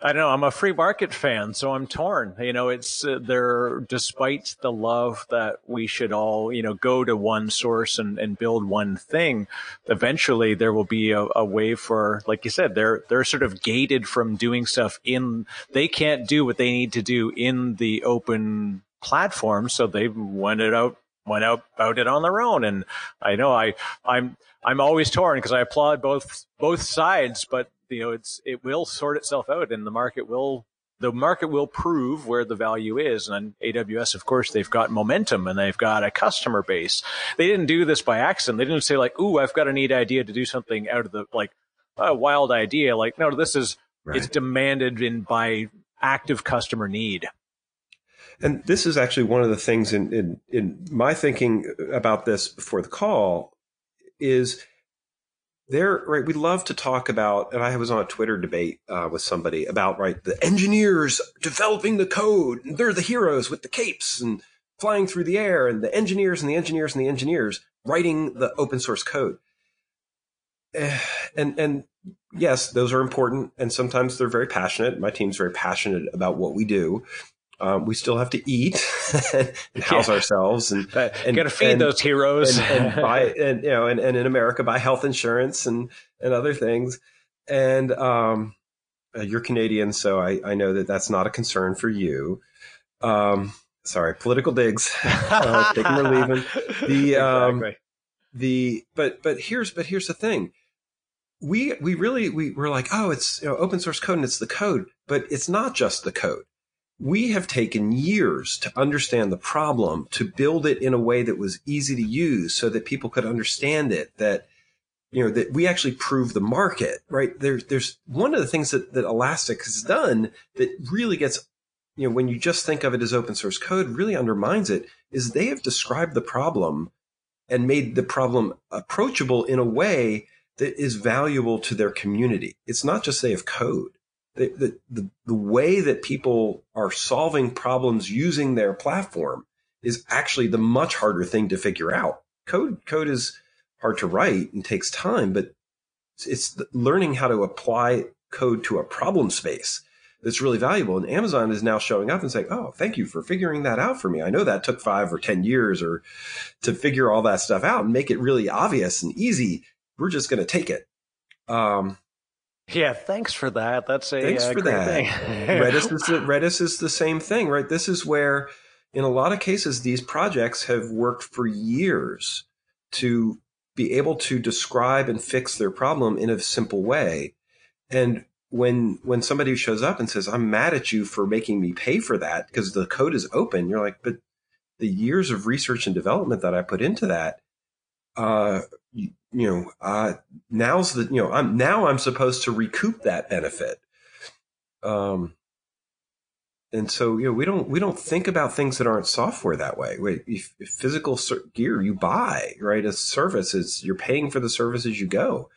I 0.00 0.12
don't 0.12 0.20
know. 0.22 0.28
I'm 0.28 0.44
a 0.44 0.52
free 0.52 0.72
market 0.72 1.12
fan, 1.12 1.54
so 1.54 1.72
I'm 1.72 1.88
torn. 1.88 2.36
You 2.38 2.52
know, 2.52 2.68
it's 2.68 3.04
uh, 3.04 3.18
there, 3.20 3.80
despite 3.80 4.54
the 4.60 4.70
love 4.70 5.26
that 5.30 5.58
we 5.66 5.88
should 5.88 6.12
all, 6.12 6.52
you 6.52 6.62
know, 6.62 6.74
go 6.74 7.02
to 7.02 7.16
one 7.16 7.50
source 7.50 7.98
and, 7.98 8.16
and 8.16 8.38
build 8.38 8.64
one 8.64 8.96
thing. 8.96 9.48
Eventually 9.86 10.54
there 10.54 10.72
will 10.72 10.84
be 10.84 11.10
a, 11.10 11.26
a 11.34 11.44
way 11.44 11.74
for, 11.74 12.22
like 12.28 12.44
you 12.44 12.50
said, 12.50 12.76
they're, 12.76 13.02
they're 13.08 13.24
sort 13.24 13.42
of 13.42 13.60
gated 13.60 14.06
from 14.06 14.36
doing 14.36 14.66
stuff 14.66 15.00
in, 15.02 15.46
they 15.72 15.88
can't 15.88 16.28
do 16.28 16.44
what 16.44 16.58
they 16.58 16.70
need 16.70 16.92
to 16.92 17.02
do 17.02 17.32
in 17.36 17.74
the 17.74 18.04
open 18.04 18.82
platform. 19.02 19.68
So 19.68 19.88
they 19.88 20.06
went 20.06 20.60
it 20.60 20.74
out 20.74 20.96
went 21.26 21.44
out 21.44 21.62
about 21.74 21.98
it 21.98 22.06
on 22.06 22.22
their 22.22 22.40
own. 22.40 22.64
And 22.64 22.84
I 23.20 23.36
know 23.36 23.52
I 23.52 23.74
I'm 24.04 24.36
I'm 24.68 24.82
always 24.82 25.08
torn 25.08 25.38
because 25.38 25.52
I 25.52 25.62
applaud 25.62 26.02
both 26.02 26.44
both 26.58 26.82
sides, 26.82 27.46
but 27.50 27.70
you 27.88 28.00
know 28.00 28.10
it's 28.10 28.38
it 28.44 28.62
will 28.62 28.84
sort 28.84 29.16
itself 29.16 29.48
out, 29.48 29.72
and 29.72 29.86
the 29.86 29.90
market 29.90 30.28
will 30.28 30.66
the 31.00 31.10
market 31.10 31.46
will 31.46 31.66
prove 31.66 32.26
where 32.26 32.44
the 32.44 32.54
value 32.54 32.98
is. 32.98 33.28
And 33.28 33.34
on 33.34 33.54
AWS, 33.64 34.14
of 34.14 34.26
course, 34.26 34.50
they've 34.50 34.68
got 34.68 34.90
momentum 34.90 35.48
and 35.48 35.58
they've 35.58 35.78
got 35.78 36.04
a 36.04 36.10
customer 36.10 36.62
base. 36.62 37.02
They 37.38 37.46
didn't 37.46 37.64
do 37.64 37.86
this 37.86 38.02
by 38.02 38.18
accident. 38.18 38.58
They 38.58 38.66
didn't 38.66 38.84
say 38.84 38.98
like, 38.98 39.18
"Ooh, 39.18 39.38
I've 39.38 39.54
got 39.54 39.68
a 39.68 39.72
neat 39.72 39.90
idea 39.90 40.22
to 40.22 40.32
do 40.34 40.44
something 40.44 40.86
out 40.90 41.06
of 41.06 41.12
the 41.12 41.24
like 41.32 41.52
a 41.96 42.14
wild 42.14 42.52
idea." 42.52 42.94
Like, 42.94 43.18
no, 43.18 43.34
this 43.34 43.56
is 43.56 43.78
right. 44.04 44.18
it's 44.18 44.28
demanded 44.28 45.00
in 45.00 45.22
by 45.22 45.70
active 46.02 46.44
customer 46.44 46.88
need. 46.88 47.26
And 48.42 48.62
this 48.66 48.84
is 48.84 48.98
actually 48.98 49.24
one 49.24 49.42
of 49.42 49.48
the 49.48 49.56
things 49.56 49.94
in, 49.94 50.12
in, 50.12 50.40
in 50.50 50.86
my 50.90 51.14
thinking 51.14 51.64
about 51.90 52.26
this 52.26 52.48
before 52.48 52.82
the 52.82 52.88
call 52.88 53.57
is 54.20 54.64
there, 55.68 56.02
right? 56.06 56.24
We 56.24 56.32
love 56.32 56.64
to 56.64 56.74
talk 56.74 57.08
about, 57.08 57.52
and 57.52 57.62
I 57.62 57.76
was 57.76 57.90
on 57.90 58.00
a 58.00 58.06
Twitter 58.06 58.38
debate 58.38 58.80
uh, 58.88 59.08
with 59.10 59.22
somebody 59.22 59.66
about, 59.66 59.98
right, 59.98 60.22
the 60.24 60.42
engineers 60.44 61.20
developing 61.42 61.98
the 61.98 62.06
code. 62.06 62.60
They're 62.64 62.92
the 62.92 63.02
heroes 63.02 63.50
with 63.50 63.62
the 63.62 63.68
capes 63.68 64.20
and 64.20 64.42
flying 64.78 65.06
through 65.06 65.24
the 65.24 65.38
air, 65.38 65.66
and 65.66 65.82
the 65.82 65.94
engineers 65.94 66.40
and 66.40 66.50
the 66.50 66.54
engineers 66.54 66.94
and 66.94 67.04
the 67.04 67.08
engineers 67.08 67.60
writing 67.84 68.34
the 68.34 68.54
open 68.56 68.80
source 68.80 69.02
code. 69.02 69.38
And, 71.36 71.58
and 71.58 71.84
yes, 72.32 72.70
those 72.70 72.92
are 72.92 73.00
important. 73.00 73.52
And 73.58 73.72
sometimes 73.72 74.16
they're 74.16 74.28
very 74.28 74.46
passionate. 74.46 75.00
My 75.00 75.10
team's 75.10 75.36
very 75.36 75.50
passionate 75.50 76.08
about 76.12 76.36
what 76.36 76.54
we 76.54 76.64
do. 76.64 77.04
Um, 77.60 77.86
we 77.86 77.94
still 77.94 78.18
have 78.18 78.30
to 78.30 78.50
eat 78.50 78.74
and 79.34 79.82
house 79.82 80.08
yeah. 80.08 80.14
ourselves 80.14 80.70
and, 80.70 80.94
and 80.94 81.34
got 81.34 81.42
to 81.42 81.50
feed 81.50 81.72
and, 81.72 81.80
those 81.80 82.00
heroes. 82.00 82.56
and, 82.56 82.86
and, 82.86 82.96
buy 83.02 83.22
and 83.24 83.64
you 83.64 83.70
know 83.70 83.86
and, 83.88 83.98
and 83.98 84.16
in 84.16 84.26
America 84.26 84.62
buy 84.62 84.78
health 84.78 85.04
insurance 85.04 85.66
and 85.66 85.90
and 86.20 86.32
other 86.32 86.54
things. 86.54 87.00
And 87.48 87.90
um, 87.92 88.54
uh, 89.16 89.22
you're 89.22 89.40
Canadian 89.40 89.92
so 89.92 90.20
I, 90.20 90.40
I 90.44 90.54
know 90.54 90.74
that 90.74 90.86
that's 90.86 91.10
not 91.10 91.26
a 91.26 91.30
concern 91.30 91.74
for 91.74 91.88
you. 91.88 92.40
Um, 93.00 93.52
sorry 93.84 94.14
political 94.14 94.52
digs. 94.52 94.94
Uh, 95.30 95.72
them 95.74 95.96
or 95.96 96.26
them 96.26 96.44
the 96.86 97.16
um, 97.16 97.56
exactly. 97.56 97.76
the 98.34 98.84
but 98.94 99.22
but 99.22 99.40
here's 99.40 99.70
but 99.72 99.86
here's 99.86 100.06
the 100.06 100.14
thing. 100.14 100.52
We 101.40 101.74
we 101.80 101.94
really 101.94 102.28
we 102.28 102.50
we're 102.50 102.70
like 102.70 102.88
oh 102.92 103.10
it's 103.10 103.42
you 103.42 103.48
know, 103.48 103.56
open 103.56 103.80
source 103.80 104.00
code 104.00 104.18
and 104.18 104.24
it's 104.24 104.38
the 104.38 104.46
code 104.46 104.86
but 105.06 105.24
it's 105.30 105.48
not 105.48 105.74
just 105.74 106.04
the 106.04 106.12
code 106.12 106.44
we 107.00 107.30
have 107.30 107.46
taken 107.46 107.92
years 107.92 108.58
to 108.58 108.72
understand 108.76 109.30
the 109.30 109.36
problem, 109.36 110.08
to 110.10 110.30
build 110.32 110.66
it 110.66 110.82
in 110.82 110.94
a 110.94 110.98
way 110.98 111.22
that 111.22 111.38
was 111.38 111.60
easy 111.64 111.94
to 111.94 112.02
use 112.02 112.54
so 112.54 112.68
that 112.68 112.84
people 112.84 113.08
could 113.08 113.24
understand 113.24 113.92
it, 113.92 114.16
that, 114.18 114.48
you 115.12 115.22
know, 115.22 115.30
that 115.30 115.52
we 115.52 115.66
actually 115.66 115.94
prove 115.94 116.34
the 116.34 116.40
market, 116.40 116.98
right? 117.08 117.38
There's, 117.38 117.64
there's 117.66 117.98
one 118.06 118.34
of 118.34 118.40
the 118.40 118.46
things 118.46 118.72
that, 118.72 118.94
that 118.94 119.04
Elastic 119.04 119.62
has 119.64 119.82
done 119.82 120.32
that 120.56 120.70
really 120.90 121.16
gets, 121.16 121.46
you 121.96 122.08
know, 122.08 122.14
when 122.14 122.26
you 122.26 122.38
just 122.38 122.66
think 122.66 122.82
of 122.82 122.94
it 122.94 123.02
as 123.02 123.14
open 123.14 123.36
source 123.36 123.58
code, 123.58 123.90
really 123.90 124.16
undermines 124.16 124.68
it 124.68 124.86
is 125.12 125.30
they 125.30 125.46
have 125.46 125.62
described 125.62 126.14
the 126.14 126.20
problem 126.20 126.90
and 127.48 127.66
made 127.66 127.94
the 127.94 128.02
problem 128.02 128.54
approachable 128.70 129.44
in 129.44 129.58
a 129.58 129.64
way 129.64 130.26
that 130.58 130.76
is 130.80 130.96
valuable 130.96 131.60
to 131.60 131.74
their 131.74 131.90
community. 131.90 132.56
It's 132.66 132.84
not 132.84 133.04
just 133.04 133.22
they 133.22 133.30
have 133.30 133.46
code 133.46 133.92
the, 134.38 134.78
the, 134.90 135.10
the 135.26 135.34
way 135.34 135.80
that 135.80 136.02
people 136.02 136.64
are 136.74 136.90
solving 136.90 137.50
problems 137.50 138.10
using 138.10 138.54
their 138.54 138.72
platform 138.72 139.46
is 139.82 140.04
actually 140.08 140.48
the 140.48 140.58
much 140.58 140.96
harder 140.96 141.24
thing 141.24 141.48
to 141.48 141.56
figure 141.56 141.92
out. 141.92 142.22
Code, 142.46 142.84
code 142.86 143.08
is 143.08 143.38
hard 143.80 143.98
to 143.98 144.06
write 144.06 144.52
and 144.52 144.64
takes 144.64 144.90
time, 144.90 145.32
but 145.32 145.52
it's 146.26 146.58
learning 146.72 147.14
how 147.14 147.28
to 147.28 147.42
apply 147.42 148.06
code 148.30 148.64
to 148.64 148.78
a 148.78 148.84
problem 148.84 149.30
space 149.30 149.82
that's 150.22 150.40
really 150.40 150.58
valuable. 150.58 150.96
And 150.96 151.08
Amazon 151.08 151.52
is 151.52 151.62
now 151.62 151.78
showing 151.78 152.10
up 152.10 152.22
and 152.22 152.30
saying, 152.30 152.46
Oh, 152.50 152.72
thank 152.72 152.96
you 152.96 153.06
for 153.06 153.22
figuring 153.22 153.62
that 153.62 153.78
out 153.78 154.00
for 154.00 154.08
me. 154.08 154.20
I 154.20 154.30
know 154.30 154.44
that 154.44 154.64
took 154.64 154.80
five 154.80 155.12
or 155.12 155.18
10 155.18 155.44
years 155.44 155.80
or 155.82 156.02
to 156.62 156.74
figure 156.74 157.10
all 157.10 157.22
that 157.22 157.40
stuff 157.40 157.62
out 157.62 157.84
and 157.84 157.92
make 157.92 158.10
it 158.10 158.18
really 158.18 158.48
obvious 158.48 159.02
and 159.02 159.12
easy. 159.16 159.64
We're 159.96 160.10
just 160.10 160.28
going 160.28 160.40
to 160.40 160.46
take 160.46 160.70
it. 160.70 160.88
Um, 161.46 161.98
yeah, 162.70 162.92
thanks 162.92 163.32
for 163.32 163.50
that. 163.50 163.86
That's 163.86 164.12
a 164.12 164.20
thanks 164.20 164.44
uh, 164.44 164.52
for 164.52 164.62
that. 164.62 165.04
Redis 165.04 165.74
is 165.92 166.02
the, 166.02 166.20
Redis 166.20 166.60
is 166.60 166.78
the 166.78 166.88
same 166.88 167.20
thing, 167.20 167.48
right? 167.48 167.68
This 167.68 167.88
is 167.88 168.04
where, 168.04 168.48
in 168.92 169.04
a 169.04 169.08
lot 169.08 169.32
of 169.32 169.40
cases, 169.40 169.82
these 169.82 170.00
projects 170.00 170.64
have 170.64 170.90
worked 170.90 171.22
for 171.22 171.46
years 171.46 172.44
to 172.92 173.38
be 173.74 173.92
able 173.92 174.16
to 174.16 174.38
describe 174.38 175.08
and 175.08 175.22
fix 175.22 175.56
their 175.56 175.70
problem 175.70 176.18
in 176.18 176.30
a 176.30 176.38
simple 176.40 176.82
way. 176.82 177.34
And 177.90 178.24
when 178.50 178.98
when 179.02 179.22
somebody 179.22 179.56
shows 179.56 179.82
up 179.82 180.00
and 180.00 180.08
says, 180.08 180.28
"I'm 180.28 180.50
mad 180.50 180.74
at 180.74 180.92
you 180.92 181.04
for 181.04 181.26
making 181.26 181.60
me 181.60 181.72
pay 181.72 182.00
for 182.00 182.18
that 182.18 182.48
because 182.48 182.72
the 182.72 182.86
code 182.86 183.14
is 183.14 183.28
open," 183.32 183.68
you're 183.68 183.80
like, 183.80 184.02
"But 184.02 184.16
the 184.78 184.88
years 184.88 185.30
of 185.30 185.46
research 185.46 185.86
and 185.86 185.94
development 185.94 186.42
that 186.42 186.54
I 186.54 186.62
put 186.62 186.82
into 186.82 187.06
that, 187.06 187.40
uh, 188.16 188.62
you, 188.92 189.10
know, 189.32 189.70
uh, 189.80 190.14
now's 190.50 190.94
the, 190.94 191.04
you 191.04 191.22
know, 191.22 191.30
I'm 191.30 191.56
now 191.56 191.86
I'm 191.86 191.98
supposed 191.98 192.44
to 192.44 192.52
recoup 192.52 193.02
that 193.02 193.28
benefit. 193.28 193.80
Um, 194.82 195.34
and 196.72 196.90
so 196.90 197.16
you 197.16 197.24
know 197.24 197.32
we 197.32 197.44
don't 197.44 197.68
we 197.68 197.80
don't 197.80 197.98
think 197.98 198.28
about 198.28 198.52
things 198.52 198.78
that 198.78 198.86
aren't 198.86 199.06
software 199.06 199.56
that 199.56 199.78
way. 199.78 199.96
Wait, 199.98 200.22
if, 200.26 200.54
if 200.58 200.68
physical 200.68 201.18
gear 201.54 201.80
you 201.80 201.94
buy, 201.94 202.54
right, 202.60 202.84
as 202.84 202.98
services, 202.98 203.82
you're 203.84 203.94
paying 203.94 204.30
for 204.30 204.40
the 204.40 204.50
service 204.50 204.84
as 204.84 205.00
you 205.00 205.06
go. 205.06 205.48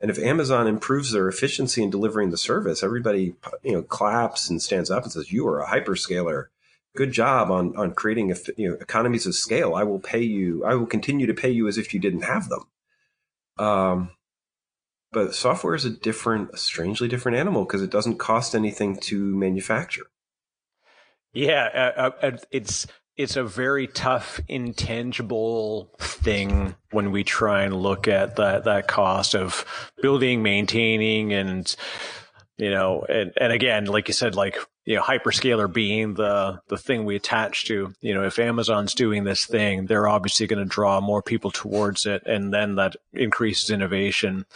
And 0.00 0.10
if 0.10 0.18
Amazon 0.18 0.66
improves 0.66 1.12
their 1.12 1.28
efficiency 1.28 1.82
in 1.82 1.90
delivering 1.90 2.30
the 2.30 2.36
service, 2.36 2.82
everybody 2.82 3.36
you 3.62 3.72
know 3.72 3.82
claps 3.82 4.50
and 4.50 4.60
stands 4.60 4.90
up 4.90 5.04
and 5.04 5.12
says, 5.12 5.32
"You 5.32 5.46
are 5.46 5.60
a 5.60 5.68
hyperscaler. 5.68 6.46
Good 6.96 7.12
job 7.12 7.50
on 7.50 7.76
on 7.76 7.94
creating 7.94 8.34
you 8.56 8.70
know, 8.70 8.74
economies 8.74 9.26
of 9.26 9.34
scale. 9.34 9.74
I 9.74 9.84
will 9.84 10.00
pay 10.00 10.22
you. 10.22 10.64
I 10.64 10.74
will 10.74 10.86
continue 10.86 11.26
to 11.26 11.34
pay 11.34 11.50
you 11.50 11.68
as 11.68 11.78
if 11.78 11.94
you 11.94 12.00
didn't 12.00 12.22
have 12.22 12.48
them." 12.48 12.64
Um, 13.58 14.10
but 15.12 15.34
software 15.34 15.74
is 15.74 15.84
a 15.84 15.90
different, 15.90 16.50
a 16.52 16.56
strangely 16.56 17.08
different 17.08 17.38
animal 17.38 17.64
because 17.64 17.82
it 17.82 17.90
doesn't 17.90 18.18
cost 18.18 18.54
anything 18.54 18.96
to 19.00 19.36
manufacture. 19.36 20.06
Yeah, 21.32 21.92
uh, 21.96 22.10
uh, 22.22 22.36
it's 22.50 22.86
it's 23.16 23.36
a 23.36 23.44
very 23.44 23.86
tough, 23.86 24.40
intangible 24.48 25.90
thing 25.98 26.74
when 26.90 27.12
we 27.12 27.24
try 27.24 27.62
and 27.62 27.74
look 27.74 28.08
at 28.08 28.36
that 28.36 28.64
that 28.64 28.88
cost 28.88 29.34
of 29.34 29.64
building, 30.02 30.42
maintaining, 30.42 31.32
and 31.32 31.74
you 32.58 32.70
know, 32.70 33.04
and 33.08 33.32
and 33.36 33.52
again, 33.52 33.86
like 33.86 34.08
you 34.08 34.14
said, 34.14 34.34
like 34.34 34.58
you 34.84 34.96
know, 34.96 35.02
hyperscaler 35.02 35.72
being 35.72 36.14
the 36.14 36.60
the 36.68 36.78
thing 36.78 37.04
we 37.04 37.16
attach 37.16 37.66
to. 37.66 37.92
You 38.00 38.14
know, 38.14 38.24
if 38.24 38.38
Amazon's 38.38 38.94
doing 38.94 39.24
this 39.24 39.44
thing, 39.44 39.86
they're 39.86 40.08
obviously 40.08 40.46
going 40.46 40.62
to 40.62 40.68
draw 40.68 41.00
more 41.00 41.22
people 41.22 41.50
towards 41.50 42.06
it, 42.06 42.22
and 42.26 42.52
then 42.52 42.76
that 42.76 42.96
increases 43.12 43.70
innovation. 43.70 44.46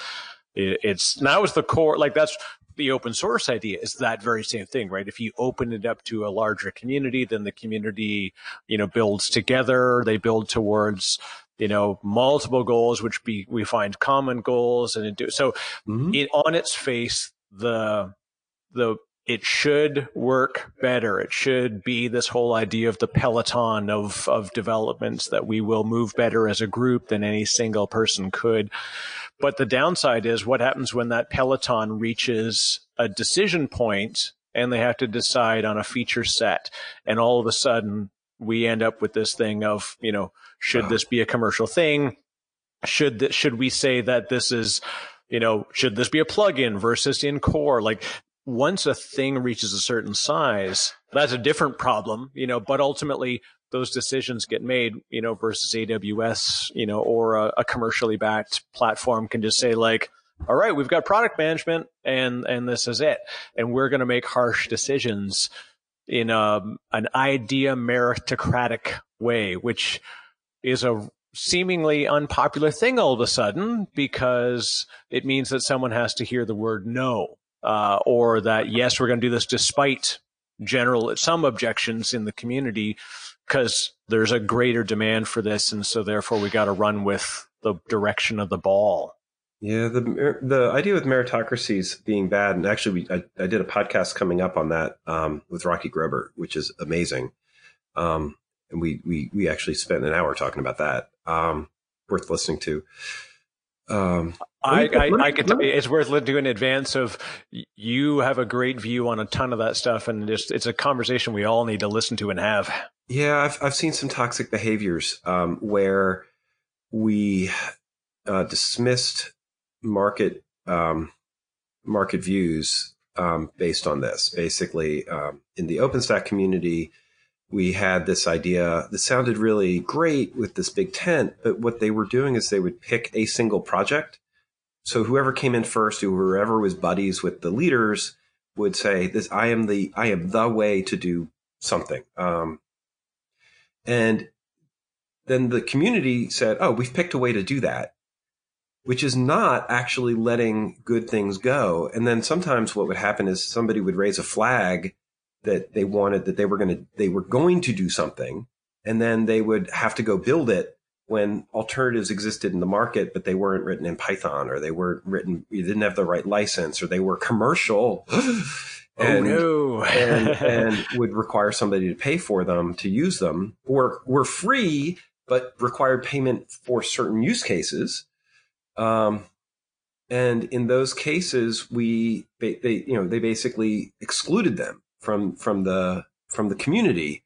It, 0.54 0.80
it's 0.82 1.20
now 1.20 1.42
is 1.44 1.52
the 1.52 1.62
core. 1.62 1.98
Like 1.98 2.14
that's 2.14 2.36
the 2.76 2.90
open 2.90 3.12
source 3.12 3.50
idea 3.50 3.78
is 3.82 3.94
that 3.94 4.22
very 4.22 4.42
same 4.42 4.64
thing, 4.64 4.88
right? 4.88 5.06
If 5.06 5.20
you 5.20 5.32
open 5.36 5.72
it 5.72 5.84
up 5.84 6.02
to 6.04 6.26
a 6.26 6.30
larger 6.30 6.70
community, 6.70 7.26
then 7.26 7.44
the 7.44 7.52
community, 7.52 8.32
you 8.66 8.78
know, 8.78 8.86
builds 8.86 9.28
together. 9.28 10.02
They 10.06 10.16
build 10.16 10.48
towards, 10.48 11.18
you 11.58 11.68
know, 11.68 12.00
multiple 12.02 12.64
goals, 12.64 13.02
which 13.02 13.22
be, 13.22 13.46
we 13.50 13.64
find 13.64 13.98
common 13.98 14.40
goals 14.40 14.96
and 14.96 15.14
do 15.14 15.28
so 15.28 15.52
mm-hmm. 15.86 16.14
it, 16.14 16.30
on 16.32 16.54
its 16.54 16.74
face, 16.74 17.32
the, 17.50 18.14
the, 18.72 18.96
it 19.26 19.44
should 19.44 20.08
work 20.14 20.72
better. 20.80 21.20
It 21.20 21.32
should 21.32 21.84
be 21.84 22.08
this 22.08 22.28
whole 22.28 22.54
idea 22.54 22.88
of 22.88 22.98
the 22.98 23.06
peloton 23.06 23.88
of, 23.88 24.28
of 24.28 24.52
developments 24.52 25.28
that 25.28 25.46
we 25.46 25.60
will 25.60 25.84
move 25.84 26.12
better 26.16 26.48
as 26.48 26.60
a 26.60 26.66
group 26.66 27.08
than 27.08 27.22
any 27.22 27.44
single 27.44 27.86
person 27.86 28.30
could. 28.30 28.70
But 29.40 29.56
the 29.56 29.66
downside 29.66 30.26
is 30.26 30.44
what 30.44 30.60
happens 30.60 30.92
when 30.92 31.08
that 31.10 31.30
peloton 31.30 31.98
reaches 31.98 32.80
a 32.98 33.08
decision 33.08 33.68
point 33.68 34.32
and 34.54 34.72
they 34.72 34.78
have 34.78 34.96
to 34.98 35.06
decide 35.06 35.64
on 35.64 35.78
a 35.78 35.84
feature 35.84 36.24
set. 36.24 36.70
And 37.06 37.18
all 37.18 37.40
of 37.40 37.46
a 37.46 37.52
sudden 37.52 38.10
we 38.38 38.66
end 38.66 38.82
up 38.82 39.00
with 39.00 39.12
this 39.12 39.34
thing 39.34 39.64
of, 39.64 39.96
you 40.00 40.12
know, 40.12 40.32
should 40.58 40.88
this 40.88 41.04
be 41.04 41.20
a 41.20 41.26
commercial 41.26 41.66
thing? 41.66 42.16
Should 42.84 43.32
should 43.34 43.54
we 43.58 43.70
say 43.70 44.00
that 44.00 44.28
this 44.28 44.50
is, 44.52 44.80
you 45.30 45.40
know, 45.40 45.66
should 45.72 45.96
this 45.96 46.08
be 46.08 46.18
a 46.18 46.24
plugin 46.24 46.78
versus 46.78 47.24
in 47.24 47.40
core? 47.40 47.80
Like 47.80 48.02
once 48.44 48.84
a 48.84 48.94
thing 48.94 49.38
reaches 49.38 49.72
a 49.72 49.78
certain 49.78 50.14
size, 50.14 50.92
that's 51.12 51.32
a 51.32 51.38
different 51.38 51.78
problem, 51.78 52.30
you 52.34 52.46
know, 52.46 52.60
but 52.60 52.80
ultimately 52.80 53.40
those 53.70 53.90
decisions 53.90 54.46
get 54.46 54.62
made, 54.62 54.94
you 55.08 55.22
know, 55.22 55.34
versus 55.34 55.72
AWS, 55.72 56.72
you 56.74 56.86
know, 56.86 57.00
or 57.00 57.36
a, 57.36 57.52
a, 57.58 57.64
commercially 57.64 58.16
backed 58.16 58.64
platform 58.74 59.28
can 59.28 59.42
just 59.42 59.58
say 59.58 59.76
like, 59.76 60.10
all 60.48 60.56
right, 60.56 60.74
we've 60.74 60.88
got 60.88 61.04
product 61.04 61.38
management 61.38 61.86
and, 62.04 62.44
and 62.46 62.68
this 62.68 62.88
is 62.88 63.00
it. 63.00 63.18
And 63.56 63.72
we're 63.72 63.88
going 63.88 64.00
to 64.00 64.06
make 64.06 64.26
harsh 64.26 64.66
decisions 64.66 65.50
in 66.08 66.30
a, 66.30 66.38
um, 66.38 66.78
an 66.92 67.06
idea 67.14 67.76
meritocratic 67.76 68.98
way, 69.20 69.54
which 69.54 70.00
is 70.64 70.82
a 70.82 71.08
seemingly 71.34 72.06
unpopular 72.06 72.70
thing 72.70 72.98
all 72.98 73.12
of 73.12 73.20
a 73.20 73.26
sudden 73.26 73.86
because 73.94 74.86
it 75.10 75.24
means 75.24 75.50
that 75.50 75.60
someone 75.60 75.92
has 75.92 76.14
to 76.14 76.24
hear 76.24 76.44
the 76.44 76.54
word 76.54 76.86
no, 76.86 77.38
uh, 77.62 77.98
or 78.06 78.40
that 78.40 78.68
yes, 78.68 78.98
we're 78.98 79.06
going 79.06 79.20
to 79.20 79.26
do 79.26 79.30
this 79.30 79.46
despite 79.46 80.18
general, 80.62 81.14
some 81.16 81.44
objections 81.44 82.12
in 82.12 82.24
the 82.24 82.32
community 82.32 82.96
because 83.46 83.92
there's 84.08 84.32
a 84.32 84.40
greater 84.40 84.84
demand 84.84 85.28
for 85.28 85.42
this, 85.42 85.72
and 85.72 85.84
so 85.84 86.02
therefore 86.02 86.38
we 86.38 86.50
got 86.50 86.66
to 86.66 86.72
run 86.72 87.04
with 87.04 87.48
the 87.62 87.74
direction 87.88 88.38
of 88.38 88.48
the 88.48 88.58
ball. 88.58 89.14
Yeah, 89.60 89.88
the 89.88 90.38
the 90.40 90.70
idea 90.72 90.94
with 90.94 91.04
meritocracies 91.04 92.02
being 92.04 92.28
bad, 92.28 92.56
and 92.56 92.64
actually, 92.64 93.02
we, 93.02 93.14
I, 93.14 93.24
I 93.42 93.46
did 93.46 93.60
a 93.60 93.64
podcast 93.64 94.14
coming 94.14 94.40
up 94.40 94.56
on 94.56 94.70
that 94.70 94.96
um, 95.06 95.42
with 95.50 95.66
Rocky 95.66 95.90
Grobert, 95.90 96.28
which 96.34 96.56
is 96.56 96.72
amazing. 96.80 97.32
Um, 97.94 98.36
and 98.70 98.80
we 98.80 99.00
we 99.04 99.30
we 99.34 99.48
actually 99.48 99.74
spent 99.74 100.04
an 100.04 100.14
hour 100.14 100.34
talking 100.34 100.60
about 100.60 100.78
that. 100.78 101.10
Um, 101.30 101.68
worth 102.08 102.28
listening 102.30 102.58
to. 102.60 102.82
Um, 103.88 104.34
I, 104.62 104.86
I, 104.86 105.10
I 105.20 105.32
could. 105.32 105.46
T- 105.46 105.66
it's 105.66 105.88
worth 105.88 106.08
doing 106.24 106.44
in 106.44 106.46
advance 106.46 106.94
of. 106.94 107.18
You 107.76 108.18
have 108.18 108.38
a 108.38 108.44
great 108.44 108.80
view 108.80 109.08
on 109.08 109.18
a 109.18 109.24
ton 109.24 109.52
of 109.52 109.58
that 109.58 109.76
stuff, 109.76 110.08
and 110.08 110.26
just 110.28 110.50
it's 110.50 110.66
a 110.66 110.72
conversation 110.72 111.32
we 111.32 111.44
all 111.44 111.64
need 111.64 111.80
to 111.80 111.88
listen 111.88 112.16
to 112.18 112.30
and 112.30 112.38
have. 112.38 112.72
Yeah, 113.08 113.38
I've 113.38 113.58
I've 113.62 113.74
seen 113.74 113.92
some 113.92 114.08
toxic 114.08 114.50
behaviors 114.50 115.20
um, 115.24 115.56
where 115.56 116.24
we 116.92 117.50
uh, 118.26 118.44
dismissed 118.44 119.32
market 119.82 120.44
um, 120.66 121.10
market 121.84 122.22
views 122.22 122.94
um, 123.16 123.50
based 123.56 123.86
on 123.86 124.00
this. 124.00 124.28
Basically, 124.28 125.08
um, 125.08 125.40
in 125.56 125.66
the 125.66 125.78
OpenStack 125.78 126.24
community, 126.24 126.92
we 127.50 127.72
had 127.72 128.06
this 128.06 128.26
idea 128.26 128.88
that 128.90 128.98
sounded 128.98 129.36
really 129.36 129.80
great 129.80 130.36
with 130.36 130.54
this 130.54 130.70
big 130.70 130.92
tent, 130.92 131.34
but 131.42 131.58
what 131.58 131.80
they 131.80 131.90
were 131.90 132.04
doing 132.04 132.36
is 132.36 132.48
they 132.48 132.60
would 132.60 132.80
pick 132.80 133.10
a 133.12 133.26
single 133.26 133.60
project. 133.60 134.18
So 134.84 135.04
whoever 135.04 135.32
came 135.32 135.54
in 135.54 135.64
first, 135.64 136.00
whoever 136.00 136.60
was 136.60 136.74
buddies 136.74 137.22
with 137.22 137.42
the 137.42 137.50
leaders, 137.50 138.16
would 138.56 138.76
say, 138.76 139.06
"This 139.06 139.30
I 139.30 139.48
am 139.48 139.66
the 139.66 139.92
I 139.96 140.06
am 140.06 140.30
the 140.30 140.48
way 140.48 140.82
to 140.82 140.96
do 140.96 141.28
something." 141.60 142.02
Um, 142.16 142.60
and 143.84 144.28
then 145.26 145.48
the 145.48 145.60
community 145.60 146.28
said, 146.28 146.56
oh, 146.60 146.72
we've 146.72 146.92
picked 146.92 147.14
a 147.14 147.18
way 147.18 147.32
to 147.32 147.42
do 147.42 147.60
that, 147.60 147.94
which 148.82 149.04
is 149.04 149.16
not 149.16 149.66
actually 149.70 150.14
letting 150.14 150.80
good 150.84 151.08
things 151.08 151.38
go. 151.38 151.90
And 151.94 152.06
then 152.06 152.22
sometimes 152.22 152.74
what 152.74 152.88
would 152.88 152.96
happen 152.96 153.28
is 153.28 153.46
somebody 153.46 153.80
would 153.80 153.96
raise 153.96 154.18
a 154.18 154.24
flag 154.24 154.94
that 155.42 155.72
they 155.72 155.84
wanted 155.84 156.24
that 156.26 156.36
they 156.36 156.44
were 156.44 156.58
going 156.58 156.76
to, 156.76 156.86
they 156.96 157.08
were 157.08 157.22
going 157.22 157.60
to 157.62 157.72
do 157.72 157.88
something. 157.88 158.46
And 158.84 159.00
then 159.00 159.26
they 159.26 159.40
would 159.40 159.70
have 159.70 159.94
to 159.96 160.02
go 160.02 160.16
build 160.18 160.50
it 160.50 160.76
when 161.06 161.44
alternatives 161.52 162.10
existed 162.10 162.52
in 162.52 162.60
the 162.60 162.66
market, 162.66 163.12
but 163.12 163.24
they 163.24 163.34
weren't 163.34 163.64
written 163.64 163.84
in 163.84 163.96
Python 163.96 164.48
or 164.48 164.60
they 164.60 164.70
weren't 164.70 165.04
written, 165.04 165.44
you 165.50 165.62
didn't 165.62 165.82
have 165.82 165.96
the 165.96 166.04
right 166.04 166.24
license 166.24 166.80
or 166.82 166.86
they 166.86 167.00
were 167.00 167.16
commercial. 167.16 168.06
Oh, 168.98 169.04
and, 169.04 169.26
oh 169.28 169.78
no. 169.78 169.84
and, 169.84 170.28
and 170.42 170.86
would 170.96 171.14
require 171.14 171.52
somebody 171.52 171.88
to 171.88 171.94
pay 171.94 172.18
for 172.18 172.44
them 172.44 172.74
to 172.74 172.90
use 172.90 173.18
them 173.18 173.56
or 173.64 174.02
were 174.04 174.26
free, 174.26 174.98
but 175.26 175.54
required 175.58 176.04
payment 176.04 176.50
for 176.50 176.82
certain 176.82 177.22
use 177.22 177.42
cases. 177.42 178.04
Um, 178.76 179.24
and 180.10 180.44
in 180.44 180.66
those 180.66 180.92
cases, 180.92 181.70
we, 181.70 182.26
they, 182.40 182.56
they, 182.56 182.84
you 182.86 182.92
know, 182.92 183.06
they 183.06 183.20
basically 183.20 183.94
excluded 184.02 184.58
them 184.58 184.82
from, 185.00 185.36
from 185.36 185.64
the, 185.64 186.04
from 186.28 186.48
the 186.48 186.54
community. 186.54 187.22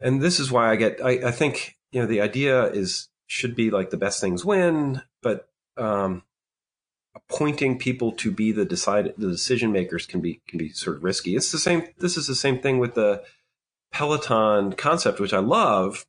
And 0.00 0.20
this 0.22 0.40
is 0.40 0.50
why 0.50 0.70
I 0.70 0.76
get, 0.76 1.04
I, 1.04 1.28
I 1.28 1.30
think, 1.30 1.76
you 1.92 2.00
know, 2.00 2.06
the 2.06 2.20
idea 2.20 2.64
is, 2.66 3.08
should 3.26 3.54
be 3.54 3.70
like 3.70 3.90
the 3.90 3.96
best 3.96 4.20
things 4.20 4.44
win, 4.44 5.02
but, 5.22 5.48
um, 5.76 6.22
appointing 7.14 7.78
people 7.78 8.12
to 8.12 8.30
be 8.30 8.52
the 8.52 8.64
decide 8.64 9.12
the 9.18 9.28
decision 9.28 9.72
makers 9.72 10.06
can 10.06 10.20
be 10.20 10.40
can 10.46 10.58
be 10.58 10.68
sort 10.70 10.96
of 10.96 11.04
risky. 11.04 11.34
It's 11.34 11.50
the 11.50 11.58
same. 11.58 11.84
This 11.98 12.16
is 12.16 12.26
the 12.26 12.34
same 12.34 12.60
thing 12.60 12.78
with 12.78 12.94
the 12.94 13.22
Peloton 13.92 14.72
concept, 14.74 15.20
which 15.20 15.32
I 15.32 15.40
love. 15.40 16.06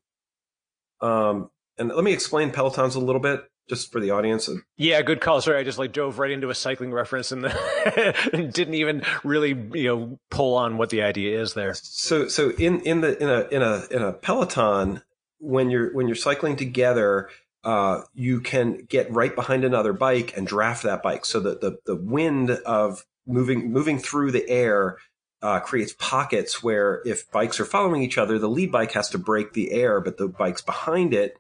Um, 1.02 1.50
and 1.78 1.90
let 1.90 2.04
me 2.04 2.14
explain 2.14 2.52
Pelotons 2.52 2.96
a 2.96 3.00
little 3.00 3.22
bit 3.22 3.50
just 3.70 3.92
for 3.92 4.02
the 4.02 4.12
audience. 4.12 4.50
Yeah, 4.78 5.02
good 5.02 5.22
call. 5.22 5.42
Sorry, 5.42 5.60
I 5.60 5.64
just 5.64 5.80
like 5.80 5.94
dove 5.94 6.20
right 6.20 6.32
into 6.32 6.50
a 6.50 6.56
cycling 6.56 6.92
reference 6.92 7.32
and, 7.32 7.46
and 8.34 8.52
didn't 8.52 8.74
even 8.74 9.04
really 9.24 9.50
you 9.50 9.88
know 9.88 10.20
pull 10.30 10.56
on 10.56 10.78
what 10.78 10.90
the 10.90 11.04
idea 11.04 11.42
is 11.42 11.54
there. 11.54 11.74
So 11.74 12.28
so 12.28 12.52
in 12.52 12.82
in 12.82 13.02
the 13.02 13.22
in 13.22 13.30
a 13.30 13.48
in 13.56 13.62
a 13.62 13.84
in 13.92 14.02
a 14.02 14.14
Peloton 14.14 15.02
when 15.40 15.70
you're 15.70 15.94
when 15.94 16.08
you're 16.08 16.16
cycling 16.16 16.56
together, 16.56 17.30
uh, 17.64 18.02
you 18.14 18.42
can 18.42 18.86
get 18.88 19.12
right 19.12 19.36
behind 19.36 19.64
another 19.64 19.94
bike 19.94 20.36
and 20.38 20.48
draft 20.48 20.84
that 20.84 21.04
bike 21.04 21.26
so 21.26 21.40
that 21.40 21.62
the, 21.62 21.78
the 21.86 21.96
wind 21.96 22.50
of 22.50 23.06
moving 23.28 23.72
moving 23.72 24.00
through 24.00 24.32
the 24.32 24.48
air 24.50 24.98
uh, 25.42 25.60
creates 25.60 25.94
pockets 25.98 26.62
where 26.62 27.02
if 27.06 27.30
bikes 27.32 27.60
are 27.60 27.66
following 27.66 28.04
each 28.04 28.18
other, 28.18 28.38
the 28.38 28.50
lead 28.50 28.72
bike 28.72 28.92
has 28.92 29.10
to 29.10 29.18
break 29.18 29.54
the 29.54 29.72
air, 29.72 30.00
but 30.00 30.18
the 30.18 30.28
bikes 30.28 30.62
behind 30.62 31.14
it, 31.14 31.38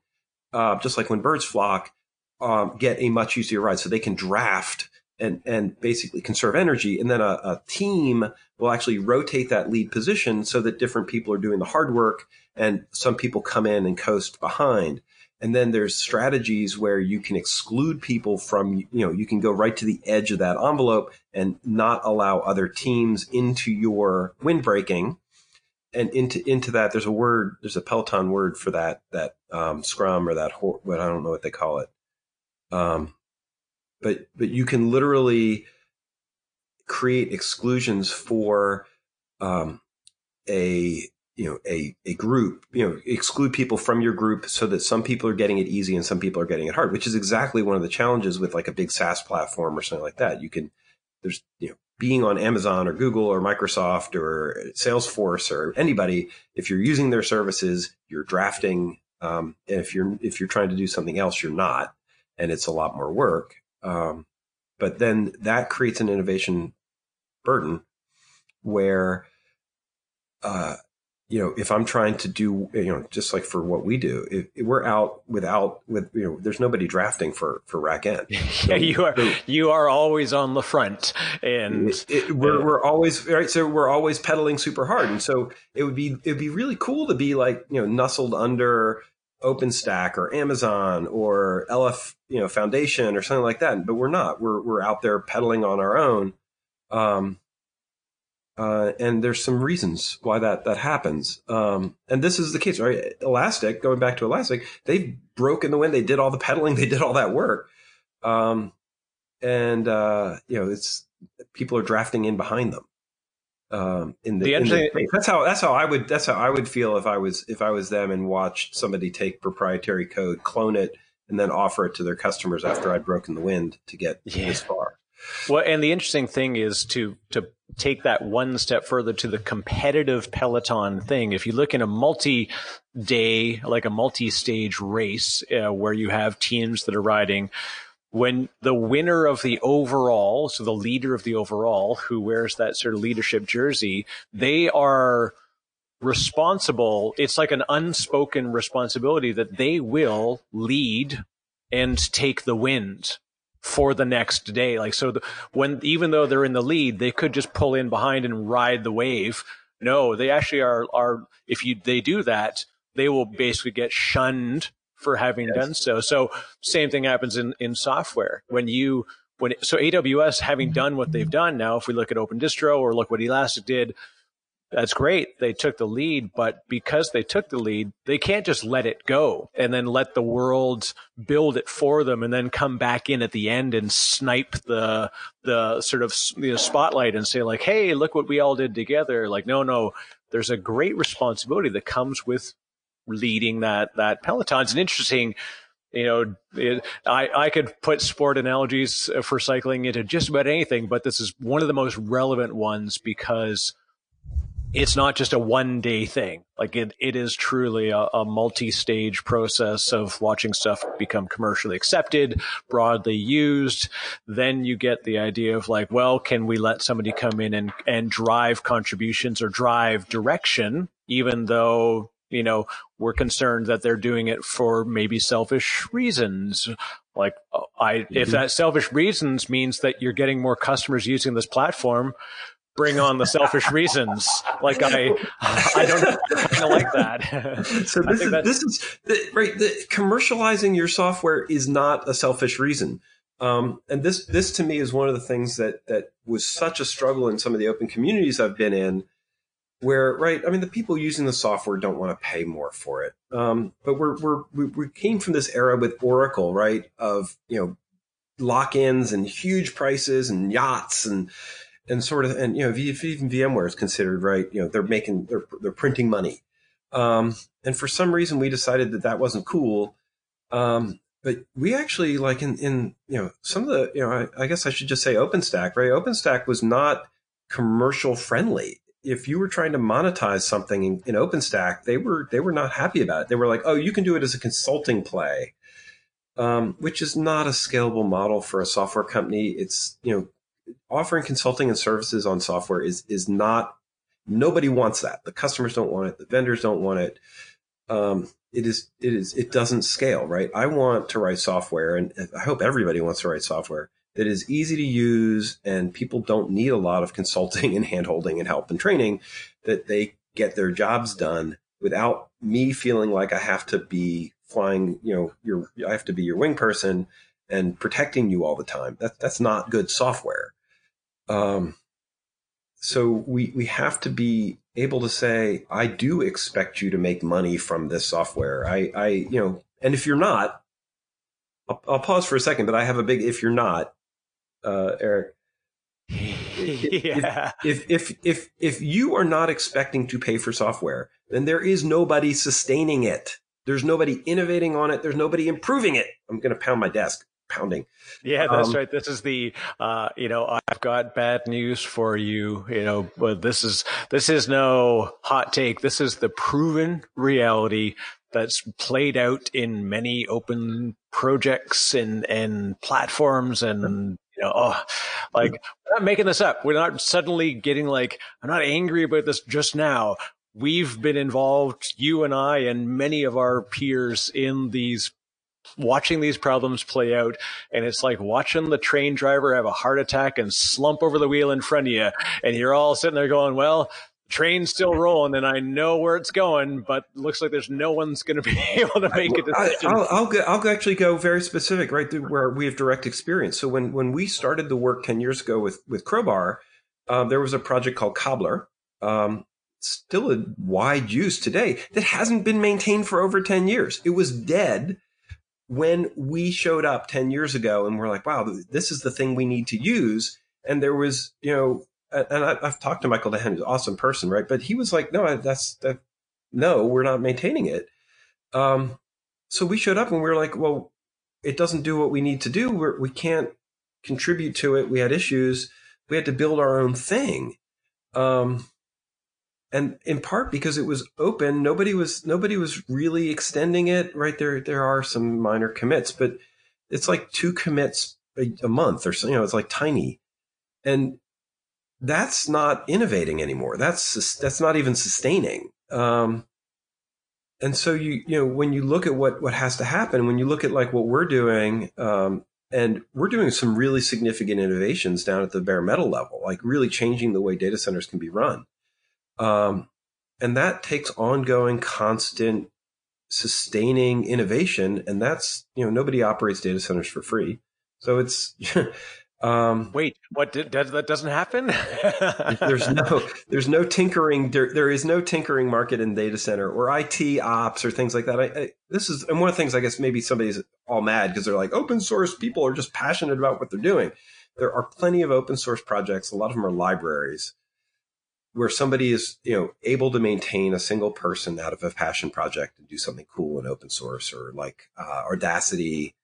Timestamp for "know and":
329.39-329.93, 411.55-412.43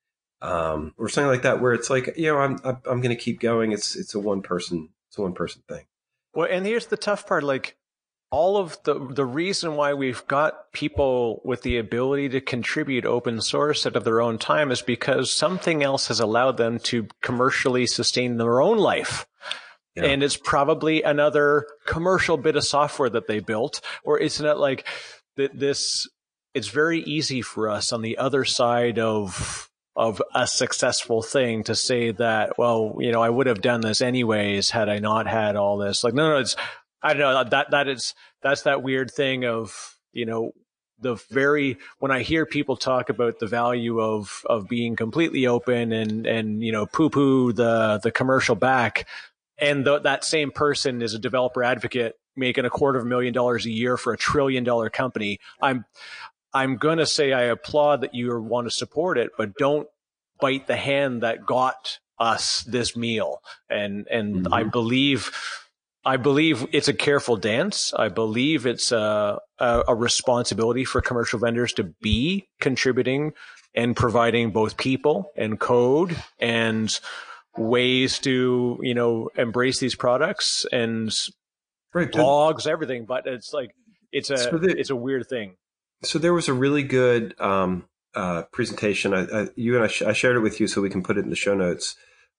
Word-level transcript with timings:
um, 0.41 0.93
or 0.97 1.10
something 1.10 1.30
like 1.30 1.43
that, 1.43 1.62
where 1.62 1.73
it's 1.73 1.89
like, 1.89 2.13
you 2.17 2.32
know, 2.32 2.38
I'm 2.38 2.60
I'm, 2.63 3.02
going 3.02 3.15
to 3.15 3.15
keep 3.15 3.39
going. 3.39 3.71
It's 3.71 3.95
it's 3.95 4.15
a 4.15 4.19
one 4.19 4.41
person 4.41 4.89
it's 5.10 5.17
a 5.17 5.21
one 5.21 5.34
person 5.34 5.63
thing. 5.67 5.86
Well, 6.34 6.47
and 6.50 6.65
here's 6.65 6.88
the 6.88 6.97
tough 6.97 7.28
part: 7.28 7.43
like 7.43 7.78
all 8.30 8.58
of 8.58 8.78
the 8.84 8.93
the 9.00 9.26
reason 9.26 9.76
why 9.76 9.93
we've 9.93 10.26
got 10.28 10.71
people 10.73 11.41
with 11.45 11.62
the 11.62 11.78
ability 11.78 12.30
to 12.30 12.41
contribute 12.41 13.06
open 13.06 13.41
source 13.41 13.86
out 13.86 13.95
of 13.95 14.04
their 14.04 14.21
own 14.21 14.38
time 14.38 14.71
is 14.71 14.82
because 14.82 15.34
something 15.34 15.82
else 15.82 16.08
has 16.08 16.19
allowed 16.19 16.58
them 16.58 16.80
to 16.80 17.08
commercially 17.21 17.88
sustain 17.88 18.38
their 18.38 18.62
own 18.62 18.78
life. 18.78 19.26
Yeah. 19.95 20.06
And 20.06 20.21
it's 20.21 20.38
probably 20.38 21.02
another 21.02 21.65
commercial 21.88 22.38
bit 22.38 22.56
of 22.56 22.63
software 22.63 23.10
that 23.10 23.28
they 23.28 23.39
built, 23.39 23.82
or 24.04 24.19
isn't 24.19 24.45
it 24.45 24.58
like 24.58 24.86
th- 25.38 25.52
this? 25.54 26.08
It's 26.54 26.67
very 26.67 27.00
easy 27.02 27.41
for 27.41 27.69
us 27.69 27.91
on 27.91 28.02
the 28.02 28.17
other 28.17 28.45
side 28.45 29.00
of 29.00 29.66
of 29.97 30.21
a 30.36 30.45
successful 30.45 31.23
thing 31.23 31.63
to 31.63 31.75
say 31.75 32.12
that, 32.12 32.55
well, 32.60 32.97
you 32.99 33.12
know, 33.12 33.21
I 33.21 33.31
would 33.31 33.47
have 33.47 33.62
done 33.62 33.81
this 33.81 33.99
anyways 33.99 34.69
had 34.69 34.89
I 34.89 34.99
not 34.99 35.25
had 35.25 35.55
all 35.55 35.77
this. 35.77 36.03
Like, 36.03 36.13
no, 36.13 36.29
no, 36.29 36.38
it's, 36.38 36.55
I 37.01 37.13
don't 37.13 37.19
know, 37.19 37.43
that, 37.43 37.71
that 37.71 37.88
is, 37.88 38.13
that's 38.43 38.62
that 38.62 38.83
weird 38.83 39.10
thing 39.10 39.43
of, 39.43 39.97
you 40.13 40.27
know, 40.27 40.51
the 40.99 41.15
very, 41.31 41.77
when 41.97 42.12
I 42.12 42.21
hear 42.21 42.45
people 42.45 42.77
talk 42.77 43.10
about 43.10 43.39
the 43.39 43.47
value 43.47 43.99
of, 43.99 44.43
of 44.45 44.67
being 44.67 44.95
completely 44.95 45.47
open 45.47 45.91
and, 45.91 46.27
and, 46.27 46.63
you 46.63 46.71
know, 46.71 46.86
poo 46.86 47.10
poo 47.10 47.51
the, 47.51 47.99
the 48.03 48.12
commercial 48.12 48.55
back. 48.55 49.07
And 49.57 49.83
the, 49.83 49.99
that 49.99 50.23
same 50.23 50.51
person 50.51 51.01
is 51.01 51.15
a 51.15 51.19
developer 51.19 51.63
advocate 51.63 52.15
making 52.36 52.65
a 52.65 52.69
quarter 52.69 52.99
of 52.99 53.05
a 53.05 53.10
million 53.10 53.33
dollars 53.33 53.65
a 53.65 53.71
year 53.71 53.97
for 53.97 54.13
a 54.13 54.17
trillion 54.17 54.63
dollar 54.63 54.91
company. 54.91 55.39
I'm, 55.60 55.86
I'm 56.58 56.78
going 56.78 56.98
to 56.98 57.06
say 57.06 57.34
I 57.34 57.43
applaud 57.43 58.02
that 58.02 58.13
you 58.15 58.39
want 58.41 58.67
to 58.67 58.72
support 58.72 59.17
it, 59.17 59.32
but 59.38 59.56
don't 59.58 59.88
bite 60.39 60.67
the 60.67 60.76
hand 60.76 61.24
that 61.24 61.46
got 61.46 62.00
us 62.20 62.63
this 62.63 62.96
meal. 62.96 63.39
And, 63.70 64.08
and 64.10 64.46
Mhm. 64.46 64.54
I 64.54 64.63
believe, 64.63 65.32
I 66.06 66.17
believe 66.17 66.65
it's 66.72 66.88
a 66.88 66.93
careful 66.93 67.38
dance. 67.38 67.93
I 67.93 68.10
believe 68.10 68.65
it's 68.65 68.91
a, 68.91 69.39
a, 69.60 69.84
a 69.89 69.96
responsibility 69.96 70.84
for 70.86 71.02
commercial 71.02 71.39
vendors 71.39 71.74
to 71.74 71.84
be 72.02 72.48
contributing 72.60 73.34
and 73.76 73.96
providing 73.96 74.52
both 74.52 74.78
people 74.78 75.32
and 75.36 75.60
code 75.60 76.15
and 76.39 77.00
ways 77.56 78.20
to, 78.20 78.80
you 78.82 78.93
know, 78.96 79.30
embrace 79.36 79.80
these 79.80 79.96
products 79.96 80.65
and 80.72 81.12
Right. 81.93 82.12
blogs, 82.12 82.67
everything. 82.67 83.06
But 83.06 83.28
it's 83.28 83.54
like, 83.54 83.72
it's 84.12 84.30
a, 84.30 84.38
So 84.38 84.58
the- 84.58 84.78
it's 84.78 84.89
a 84.89 84.96
weird 84.96 85.28
thing. 85.28 85.56
So 86.03 86.19
there 86.19 86.33
was 86.33 86.47
a 86.47 86.53
really 86.53 86.83
good 86.83 87.39
um, 87.39 87.86
uh, 88.15 88.43
presentation. 88.51 89.13
I, 89.13 89.23
I, 89.23 89.47
you 89.55 89.75
and 89.75 89.83
I, 89.83 89.88
sh- 89.88 90.03
I 90.03 90.13
shared 90.13 90.36
it 90.36 90.41
with 90.41 90.60
you, 90.60 90.67
so 90.67 90.81
we 90.81 90.89
can 90.89 91.03
put 91.03 91.17
it 91.17 91.23
in 91.23 91.29
the 91.29 91.36
show 91.36 91.55
notes 91.55 91.95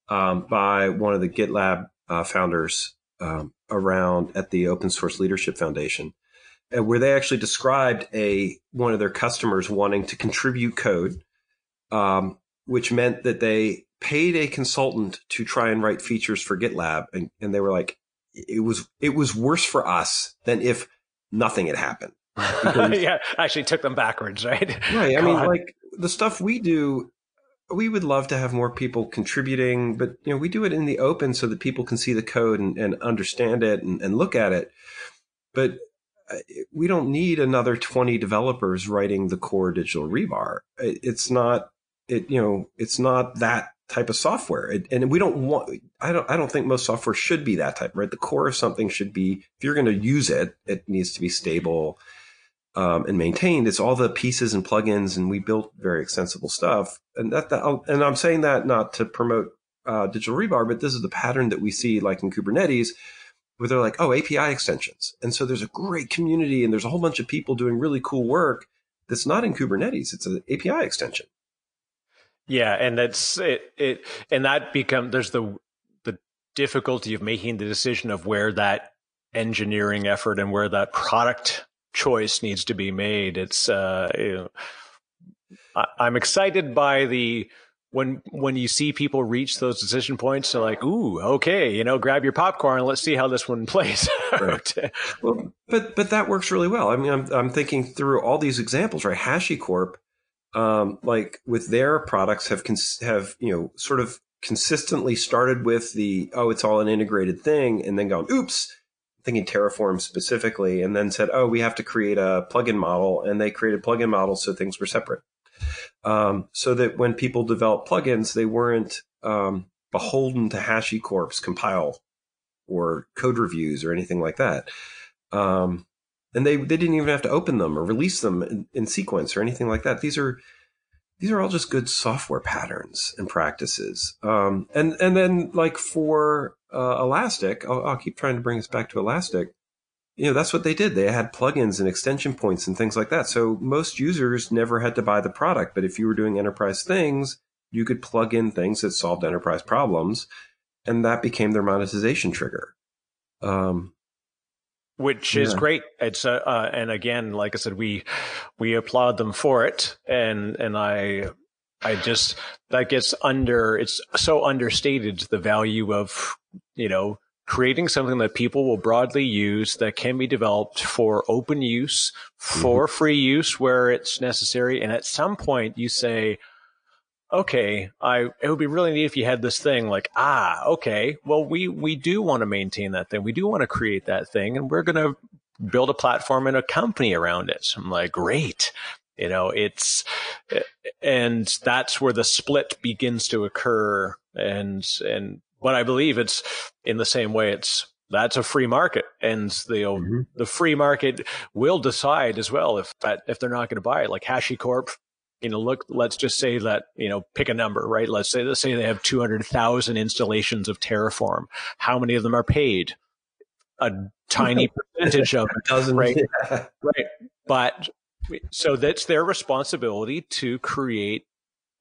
um, 0.07 0.45
by 0.49 0.89
one 0.89 1.13
of 1.13 1.21
the 1.21 1.29
GitLab 1.29 1.87
uh, 2.07 2.23
founders, 2.23 2.95
um, 3.19 3.53
around 3.69 4.35
at 4.35 4.49
the 4.51 4.67
Open 4.67 4.89
Source 4.89 5.19
Leadership 5.19 5.57
Foundation, 5.57 6.13
where 6.71 6.99
they 6.99 7.13
actually 7.13 7.37
described 7.37 8.07
a 8.13 8.57
one 8.71 8.93
of 8.93 8.99
their 8.99 9.09
customers 9.09 9.69
wanting 9.69 10.05
to 10.07 10.15
contribute 10.15 10.75
code, 10.75 11.21
um, 11.91 12.37
which 12.65 12.91
meant 12.91 13.23
that 13.23 13.39
they 13.39 13.85
paid 13.99 14.35
a 14.35 14.47
consultant 14.47 15.19
to 15.29 15.43
try 15.43 15.69
and 15.69 15.83
write 15.83 16.01
features 16.01 16.41
for 16.41 16.57
GitLab, 16.57 17.05
and, 17.13 17.29
and 17.41 17.53
they 17.53 17.59
were 17.59 17.71
like, 17.71 17.97
it 18.33 18.63
was 18.63 18.87
it 18.99 19.15
was 19.15 19.35
worse 19.35 19.65
for 19.65 19.85
us 19.85 20.35
than 20.45 20.61
if 20.61 20.87
nothing 21.31 21.67
had 21.67 21.75
happened. 21.75 22.13
yeah, 22.93 23.19
actually 23.37 23.63
took 23.63 23.81
them 23.81 23.95
backwards, 23.95 24.45
right? 24.45 24.77
Right. 24.93 25.17
I 25.17 25.21
mean, 25.21 25.35
like 25.45 25.75
the 25.93 26.09
stuff 26.09 26.41
we 26.41 26.59
do, 26.59 27.11
we 27.71 27.89
would 27.89 28.03
love 28.03 28.27
to 28.27 28.37
have 28.37 28.53
more 28.53 28.71
people 28.71 29.05
contributing, 29.05 29.95
but 29.95 30.15
you 30.23 30.33
know, 30.33 30.37
we 30.37 30.49
do 30.49 30.63
it 30.63 30.73
in 30.73 30.85
the 30.85 30.99
open 30.99 31.33
so 31.33 31.47
that 31.47 31.59
people 31.59 31.83
can 31.83 31.97
see 31.97 32.13
the 32.13 32.23
code 32.23 32.59
and, 32.59 32.77
and 32.77 33.01
understand 33.01 33.63
it 33.63 33.83
and, 33.83 34.01
and 34.01 34.17
look 34.17 34.35
at 34.35 34.53
it. 34.53 34.71
But 35.53 35.77
uh, 36.31 36.37
we 36.71 36.87
don't 36.87 37.11
need 37.11 37.39
another 37.39 37.75
20 37.75 38.17
developers 38.17 38.87
writing 38.87 39.27
the 39.27 39.37
core 39.37 39.71
digital 39.71 40.07
rebar. 40.07 40.59
It's 40.77 41.29
not, 41.29 41.69
it, 42.07 42.29
you 42.29 42.41
know, 42.41 42.69
it's 42.77 42.99
not 42.99 43.39
that 43.39 43.69
type 43.89 44.09
of 44.09 44.15
software. 44.15 44.81
And 44.91 45.11
we 45.11 45.19
don't 45.19 45.47
want, 45.47 45.81
I 45.99 46.11
don't, 46.11 46.29
I 46.29 46.37
don't 46.37 46.51
think 46.51 46.67
most 46.67 46.85
software 46.85 47.15
should 47.15 47.43
be 47.43 47.55
that 47.57 47.75
type, 47.75 47.91
right? 47.95 48.09
The 48.09 48.17
core 48.17 48.47
of 48.47 48.55
something 48.55 48.87
should 48.87 49.11
be, 49.11 49.43
if 49.57 49.63
you're 49.63 49.73
going 49.73 49.85
to 49.87 49.93
use 49.93 50.29
it, 50.29 50.55
it 50.65 50.87
needs 50.87 51.11
to 51.13 51.21
be 51.21 51.29
stable 51.29 51.99
um, 52.75 53.05
and 53.05 53.17
maintained. 53.17 53.67
It's 53.67 53.79
all 53.79 53.95
the 53.95 54.09
pieces 54.09 54.53
and 54.53 54.65
plugins, 54.65 55.17
and 55.17 55.29
we 55.29 55.39
built 55.39 55.71
very 55.77 56.01
extensible 56.01 56.49
stuff. 56.49 56.99
And 57.15 57.31
that, 57.33 57.49
that 57.49 57.63
and 57.87 58.03
I'm 58.03 58.15
saying 58.15 58.41
that 58.41 58.65
not 58.65 58.93
to 58.93 59.05
promote 59.05 59.49
uh, 59.85 60.07
digital 60.07 60.37
rebar, 60.37 60.67
but 60.67 60.79
this 60.79 60.93
is 60.93 61.01
the 61.01 61.09
pattern 61.09 61.49
that 61.49 61.61
we 61.61 61.71
see, 61.71 61.99
like 61.99 62.21
in 62.23 62.31
Kubernetes, 62.31 62.89
where 63.57 63.67
they're 63.67 63.79
like, 63.79 63.99
oh, 63.99 64.13
API 64.13 64.51
extensions, 64.51 65.15
and 65.21 65.33
so 65.33 65.45
there's 65.45 65.61
a 65.61 65.67
great 65.67 66.09
community, 66.09 66.63
and 66.63 66.71
there's 66.71 66.85
a 66.85 66.89
whole 66.89 67.01
bunch 67.01 67.19
of 67.19 67.27
people 67.27 67.55
doing 67.55 67.79
really 67.79 68.01
cool 68.03 68.27
work 68.27 68.67
that's 69.09 69.25
not 69.25 69.43
in 69.43 69.53
Kubernetes. 69.53 70.13
It's 70.13 70.25
an 70.25 70.43
API 70.49 70.85
extension. 70.85 71.25
Yeah, 72.47 72.73
and 72.73 72.97
that's 72.97 73.37
it. 73.37 73.73
It 73.77 74.05
and 74.31 74.45
that 74.45 74.73
become 74.73 75.11
there's 75.11 75.31
the 75.31 75.57
the 76.03 76.17
difficulty 76.55 77.13
of 77.13 77.21
making 77.21 77.57
the 77.57 77.65
decision 77.65 78.11
of 78.11 78.25
where 78.25 78.51
that 78.53 78.93
engineering 79.33 80.07
effort 80.07 80.39
and 80.39 80.51
where 80.51 80.69
that 80.69 80.91
product 80.91 81.65
choice 81.99 82.41
needs 82.41 82.65
to 82.65 82.73
be 82.73 82.91
made. 82.91 83.37
It's 83.37 83.69
uh, 83.69 84.09
you 84.17 84.33
know, 84.33 84.49
I, 85.75 86.07
am 86.07 86.15
excited 86.15 86.73
by 86.73 87.05
the 87.05 87.49
when 87.91 88.21
when 88.31 88.55
you 88.55 88.67
see 88.67 88.93
people 88.93 89.23
reach 89.23 89.59
those 89.59 89.81
decision 89.81 90.17
points. 90.17 90.51
They're 90.51 90.61
like, 90.61 90.83
ooh, 90.83 91.19
okay, 91.21 91.75
you 91.75 91.83
know, 91.83 91.97
grab 91.97 92.23
your 92.23 92.33
popcorn. 92.33 92.79
And 92.79 92.87
let's 92.87 93.01
see 93.01 93.15
how 93.15 93.27
this 93.27 93.47
one 93.47 93.65
plays 93.65 94.07
right. 94.39 94.73
well, 95.21 95.53
but 95.67 95.95
but 95.95 96.09
that 96.11 96.29
works 96.29 96.51
really 96.51 96.67
well. 96.67 96.89
I 96.89 96.95
mean, 96.95 97.11
I'm 97.11 97.31
I'm 97.31 97.49
thinking 97.49 97.83
through 97.83 98.21
all 98.21 98.37
these 98.37 98.59
examples, 98.59 99.05
right? 99.05 99.17
HashiCorp 99.17 99.95
um, 100.53 100.99
like 101.03 101.41
with 101.45 101.69
their 101.69 101.99
products 101.99 102.47
have 102.47 102.63
cons- 102.63 102.99
have 103.01 103.35
you 103.39 103.55
know 103.55 103.71
sort 103.75 103.99
of 103.99 104.19
consistently 104.41 105.15
started 105.15 105.65
with 105.65 105.93
the 105.93 106.31
oh 106.33 106.49
it's 106.49 106.63
all 106.63 106.79
an 106.79 106.87
integrated 106.87 107.41
thing 107.41 107.85
and 107.85 107.99
then 107.99 108.07
gone 108.07 108.25
oops 108.31 108.73
thinking 109.29 109.45
terraform 109.45 110.01
specifically 110.01 110.81
and 110.81 110.95
then 110.95 111.11
said 111.11 111.29
oh 111.33 111.45
we 111.47 111.59
have 111.59 111.75
to 111.75 111.83
create 111.83 112.17
a 112.17 112.47
plugin 112.51 112.75
model 112.75 113.21
and 113.21 113.39
they 113.39 113.51
created 113.51 113.83
plugin 113.83 114.09
models 114.09 114.43
so 114.43 114.53
things 114.53 114.79
were 114.79 114.85
separate 114.85 115.21
um, 116.03 116.47
so 116.51 116.73
that 116.73 116.97
when 116.97 117.13
people 117.13 117.43
develop 117.43 117.87
plugins 117.87 118.33
they 118.33 118.45
weren't 118.45 119.01
um, 119.21 119.65
beholden 119.91 120.49
to 120.49 120.57
hashicorp's 120.57 121.39
compile 121.39 121.99
or 122.67 123.07
code 123.15 123.37
reviews 123.37 123.83
or 123.83 123.91
anything 123.91 124.19
like 124.19 124.37
that 124.37 124.69
um, 125.31 125.85
and 126.33 126.45
they 126.45 126.55
they 126.55 126.77
didn't 126.77 126.95
even 126.95 127.07
have 127.07 127.21
to 127.21 127.29
open 127.29 127.57
them 127.57 127.77
or 127.77 127.83
release 127.83 128.21
them 128.21 128.41
in, 128.43 128.67
in, 128.73 128.87
sequence 128.87 129.35
or 129.35 129.41
anything 129.41 129.67
like 129.67 129.83
that. 129.83 130.01
These 130.01 130.17
are 130.17 130.39
these 131.19 131.31
are 131.31 131.41
all 131.41 131.49
just 131.49 131.69
good 131.69 131.89
software 131.89 132.39
patterns 132.39 133.13
and 133.17 133.27
practices. 133.27 134.17
Um, 134.23 134.67
and 134.73 134.93
and 135.01 135.15
then 135.15 135.51
like 135.53 135.77
for 135.77 136.55
uh, 136.73 136.97
Elastic, 137.01 137.65
I'll, 137.65 137.85
I'll, 137.85 137.97
keep 137.97 138.17
trying 138.17 138.35
to 138.35 138.41
bring 138.41 138.59
us 138.59 138.67
back 138.67 138.89
to 138.89 138.99
Elastic. 138.99 139.49
You 140.15 140.25
know, 140.25 140.33
that's 140.33 140.53
what 140.53 140.63
they 140.63 140.73
did. 140.73 140.95
They 140.95 141.11
had 141.11 141.33
plugins 141.33 141.79
and 141.79 141.87
extension 141.87 142.33
points 142.33 142.67
and 142.67 142.77
things 142.77 142.97
like 142.97 143.09
that. 143.09 143.27
So 143.27 143.57
most 143.61 143.99
users 143.99 144.51
never 144.51 144.81
had 144.81 144.95
to 144.95 145.01
buy 145.01 145.21
the 145.21 145.29
product. 145.29 145.75
But 145.75 145.85
if 145.85 145.97
you 145.97 146.07
were 146.07 146.13
doing 146.13 146.37
enterprise 146.37 146.83
things, 146.83 147.39
you 147.71 147.85
could 147.85 148.01
plug 148.01 148.33
in 148.33 148.51
things 148.51 148.81
that 148.81 148.91
solved 148.91 149.23
enterprise 149.23 149.61
problems, 149.61 150.27
and 150.85 151.05
that 151.05 151.21
became 151.21 151.51
their 151.51 151.63
monetization 151.63 152.31
trigger. 152.31 152.75
Um, 153.41 153.93
which 154.99 155.35
yeah. 155.35 155.43
is 155.43 155.53
great. 155.53 155.81
It's 155.99 156.25
uh, 156.25 156.41
uh, 156.45 156.69
and 156.73 156.91
again, 156.91 157.31
like 157.31 157.55
I 157.55 157.57
said, 157.57 157.73
we 157.73 158.03
we 158.59 158.75
applaud 158.75 159.17
them 159.17 159.31
for 159.31 159.65
it, 159.65 159.97
and 160.05 160.57
and 160.57 160.77
I 160.77 161.29
I 161.81 161.95
just 161.95 162.35
that 162.69 162.89
gets 162.89 163.15
under 163.21 163.77
it's 163.77 164.01
so 164.17 164.43
understated 164.43 165.19
the 165.19 165.37
value 165.37 165.93
of 165.93 166.35
you 166.75 166.89
know 166.89 167.17
creating 167.45 167.87
something 167.87 168.17
that 168.19 168.35
people 168.35 168.67
will 168.67 168.77
broadly 168.77 169.23
use 169.23 169.77
that 169.77 169.95
can 169.95 170.17
be 170.17 170.27
developed 170.27 170.83
for 170.83 171.23
open 171.29 171.61
use, 171.61 172.11
for 172.37 172.85
mm-hmm. 172.85 172.93
free 172.93 173.15
use 173.15 173.57
where 173.57 173.89
it's 173.89 174.19
necessary, 174.19 174.81
and 174.81 174.91
at 174.91 175.05
some 175.05 175.37
point 175.37 175.77
you 175.77 175.87
say, 175.87 176.37
okay, 177.31 177.91
I 178.01 178.29
it 178.41 178.49
would 178.49 178.59
be 178.59 178.67
really 178.67 178.91
neat 178.91 179.05
if 179.05 179.17
you 179.17 179.25
had 179.25 179.41
this 179.41 179.59
thing 179.59 179.87
like, 179.87 180.09
ah, 180.15 180.65
okay, 180.65 181.17
well 181.25 181.45
we 181.45 181.67
we 181.67 181.95
do 181.95 182.21
want 182.21 182.41
to 182.41 182.45
maintain 182.45 182.91
that 182.91 183.09
thing. 183.09 183.23
We 183.23 183.33
do 183.33 183.47
want 183.47 183.61
to 183.61 183.67
create 183.67 184.05
that 184.05 184.29
thing 184.29 184.57
and 184.57 184.69
we're 184.69 184.83
going 184.83 184.95
to 184.95 185.17
build 185.65 185.89
a 185.89 185.93
platform 185.93 186.47
and 186.47 186.57
a 186.57 186.63
company 186.63 187.13
around 187.13 187.49
it. 187.49 187.65
So 187.65 187.81
I'm 187.81 187.89
like, 187.89 188.11
great. 188.11 188.71
You 189.17 189.27
know, 189.27 189.49
it's 189.49 190.05
and 191.01 191.53
that's 191.63 191.99
where 191.99 192.13
the 192.13 192.23
split 192.23 192.77
begins 192.81 193.27
to 193.29 193.43
occur 193.43 194.15
and 194.35 194.85
and 195.05 195.41
what 195.57 195.75
I 195.75 195.83
believe 195.83 196.17
it's 196.17 196.41
in 196.85 196.97
the 196.97 197.05
same 197.05 197.33
way 197.33 197.51
it's 197.51 197.85
that's 198.09 198.37
a 198.37 198.43
free 198.43 198.65
market 198.65 199.05
and 199.21 199.51
the 199.67 199.83
mm-hmm. 199.83 200.21
the 200.35 200.45
free 200.45 200.73
market 200.73 201.27
will 201.53 201.79
decide 201.79 202.39
as 202.39 202.49
well 202.49 202.77
if 202.77 202.93
that 203.01 203.21
if 203.27 203.39
they're 203.39 203.49
not 203.49 203.69
going 203.69 203.75
to 203.75 203.81
buy 203.81 204.03
it 204.03 204.09
like 204.09 204.23
HashiCorp 204.23 204.89
you 205.41 205.49
know, 205.49 205.59
look, 205.59 205.85
let's 205.89 206.17
just 206.17 206.37
say 206.37 206.57
that, 206.57 206.85
you 206.95 207.09
know, 207.09 207.25
pick 207.33 207.49
a 207.49 207.53
number, 207.53 207.87
right? 207.87 208.09
Let's 208.09 208.29
say, 208.29 208.43
let's 208.43 208.59
say 208.59 208.75
they 208.75 208.83
have 208.83 209.01
200,000 209.03 209.97
installations 209.97 210.67
of 210.67 210.79
Terraform. 210.79 211.45
How 211.77 211.99
many 211.99 212.15
of 212.15 212.23
them 212.23 212.35
are 212.35 212.43
paid? 212.43 212.95
A 213.79 213.91
tiny 214.29 214.69
percentage 214.97 215.33
of 215.35 215.47
it, 215.47 215.69
dozen, 215.69 215.95
right? 215.95 216.17
Yeah. 216.17 216.65
Right. 216.81 217.05
But 217.47 217.89
so 218.51 218.75
that's 218.75 219.05
their 219.05 219.23
responsibility 219.23 220.21
to 220.21 220.59
create 220.59 221.25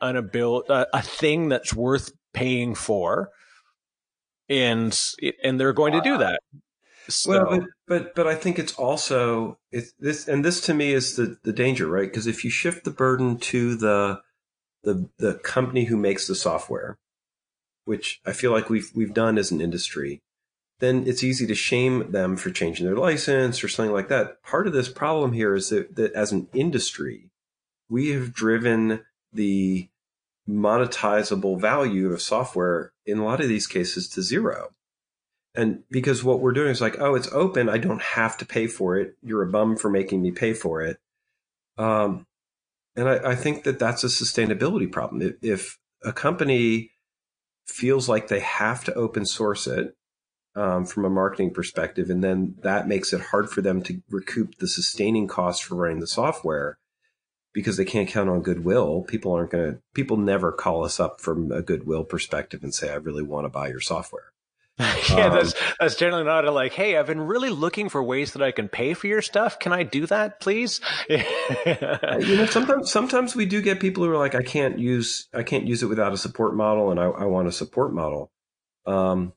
an 0.00 0.16
ability, 0.16 0.72
a, 0.72 0.86
a 0.94 1.02
thing 1.02 1.48
that's 1.48 1.74
worth 1.74 2.12
paying 2.32 2.74
for. 2.74 3.30
And, 4.48 4.98
and 5.42 5.60
they're 5.60 5.74
going 5.74 5.92
to 5.92 6.00
do 6.00 6.18
that. 6.18 6.40
So. 7.08 7.30
Well, 7.30 7.66
but, 7.88 8.14
but 8.14 8.26
I 8.26 8.34
think 8.34 8.58
it's 8.58 8.74
also 8.74 9.58
it's 9.72 9.92
this 9.98 10.28
and 10.28 10.44
this 10.44 10.60
to 10.62 10.74
me 10.74 10.92
is 10.92 11.16
the 11.16 11.38
the 11.42 11.52
danger, 11.52 11.86
right? 11.88 12.08
Because 12.08 12.26
if 12.26 12.44
you 12.44 12.50
shift 12.50 12.84
the 12.84 12.90
burden 12.90 13.38
to 13.38 13.74
the 13.74 14.20
the 14.82 15.08
the 15.18 15.34
company 15.34 15.84
who 15.84 15.96
makes 15.96 16.26
the 16.26 16.34
software, 16.34 16.98
which 17.84 18.20
I 18.26 18.32
feel 18.32 18.52
like 18.52 18.70
we've 18.70 18.90
we've 18.94 19.14
done 19.14 19.38
as 19.38 19.50
an 19.50 19.60
industry, 19.60 20.22
then 20.80 21.04
it's 21.06 21.24
easy 21.24 21.46
to 21.46 21.54
shame 21.54 22.12
them 22.12 22.36
for 22.36 22.50
changing 22.50 22.86
their 22.86 22.96
license 22.96 23.64
or 23.64 23.68
something 23.68 23.92
like 23.92 24.08
that. 24.08 24.42
Part 24.42 24.66
of 24.66 24.72
this 24.72 24.88
problem 24.88 25.32
here 25.32 25.54
is 25.54 25.70
that, 25.70 25.96
that 25.96 26.12
as 26.12 26.30
an 26.30 26.48
industry, 26.52 27.30
we 27.88 28.10
have 28.10 28.32
driven 28.32 29.04
the 29.32 29.88
monetizable 30.48 31.60
value 31.60 32.12
of 32.12 32.22
software 32.22 32.92
in 33.04 33.18
a 33.18 33.24
lot 33.24 33.40
of 33.40 33.48
these 33.48 33.66
cases 33.66 34.08
to 34.08 34.22
zero. 34.22 34.70
And 35.54 35.82
because 35.90 36.22
what 36.22 36.40
we're 36.40 36.52
doing 36.52 36.70
is 36.70 36.80
like, 36.80 37.00
oh, 37.00 37.14
it's 37.14 37.32
open. 37.32 37.68
I 37.68 37.78
don't 37.78 38.02
have 38.02 38.36
to 38.38 38.46
pay 38.46 38.66
for 38.66 38.96
it. 38.96 39.16
You're 39.22 39.42
a 39.42 39.50
bum 39.50 39.76
for 39.76 39.90
making 39.90 40.22
me 40.22 40.30
pay 40.30 40.52
for 40.52 40.82
it. 40.82 40.98
Um, 41.76 42.26
and 42.94 43.08
I, 43.08 43.30
I 43.30 43.34
think 43.34 43.64
that 43.64 43.78
that's 43.78 44.04
a 44.04 44.08
sustainability 44.08 44.90
problem. 44.90 45.36
If, 45.42 45.78
a 46.04 46.12
company 46.12 46.92
feels 47.66 48.08
like 48.08 48.28
they 48.28 48.40
have 48.40 48.84
to 48.84 48.94
open 48.94 49.24
source 49.24 49.66
it 49.66 49.96
um, 50.54 50.86
from 50.86 51.04
a 51.04 51.10
marketing 51.10 51.52
perspective, 51.52 52.10
and 52.10 52.22
then 52.22 52.56
that 52.62 52.88
makes 52.88 53.12
it 53.12 53.20
hard 53.20 53.50
for 53.50 53.62
them 53.62 53.82
to 53.82 54.02
recoup 54.10 54.58
the 54.58 54.68
sustaining 54.68 55.26
costs 55.26 55.64
for 55.64 55.76
running 55.76 56.00
the 56.00 56.06
software 56.06 56.78
because 57.52 57.76
they 57.76 57.84
can't 57.84 58.08
count 58.08 58.30
on 58.30 58.42
goodwill. 58.42 59.02
People 59.02 59.32
aren't 59.32 59.50
going 59.50 59.72
to, 59.72 59.78
people 59.94 60.16
never 60.16 60.52
call 60.52 60.84
us 60.84 61.00
up 61.00 61.20
from 61.20 61.50
a 61.50 61.62
goodwill 61.62 62.04
perspective 62.04 62.62
and 62.62 62.74
say, 62.74 62.90
I 62.90 62.96
really 62.96 63.22
want 63.22 63.44
to 63.44 63.50
buy 63.50 63.68
your 63.68 63.80
software. 63.80 64.32
yeah, 65.10 65.26
um, 65.26 65.32
that's 65.34 65.54
that's 65.80 65.96
generally 65.96 66.24
not 66.24 66.44
a 66.44 66.52
like, 66.52 66.72
hey, 66.72 66.96
I've 66.96 67.06
been 67.06 67.22
really 67.22 67.50
looking 67.50 67.88
for 67.88 68.02
ways 68.02 68.32
that 68.34 68.42
I 68.42 68.52
can 68.52 68.68
pay 68.68 68.94
for 68.94 69.08
your 69.08 69.22
stuff. 69.22 69.58
Can 69.58 69.72
I 69.72 69.82
do 69.82 70.06
that, 70.06 70.40
please? 70.40 70.80
you 71.08 71.16
know, 71.18 72.46
sometimes 72.48 72.90
sometimes 72.90 73.34
we 73.34 73.44
do 73.44 73.60
get 73.60 73.80
people 73.80 74.04
who 74.04 74.10
are 74.10 74.18
like, 74.18 74.36
I 74.36 74.42
can't 74.42 74.78
use 74.78 75.28
I 75.34 75.42
can't 75.42 75.66
use 75.66 75.82
it 75.82 75.86
without 75.86 76.12
a 76.12 76.16
support 76.16 76.54
model, 76.54 76.90
and 76.92 77.00
I, 77.00 77.06
I 77.06 77.24
want 77.24 77.48
a 77.48 77.52
support 77.52 77.92
model. 77.92 78.30
Um, 78.86 79.32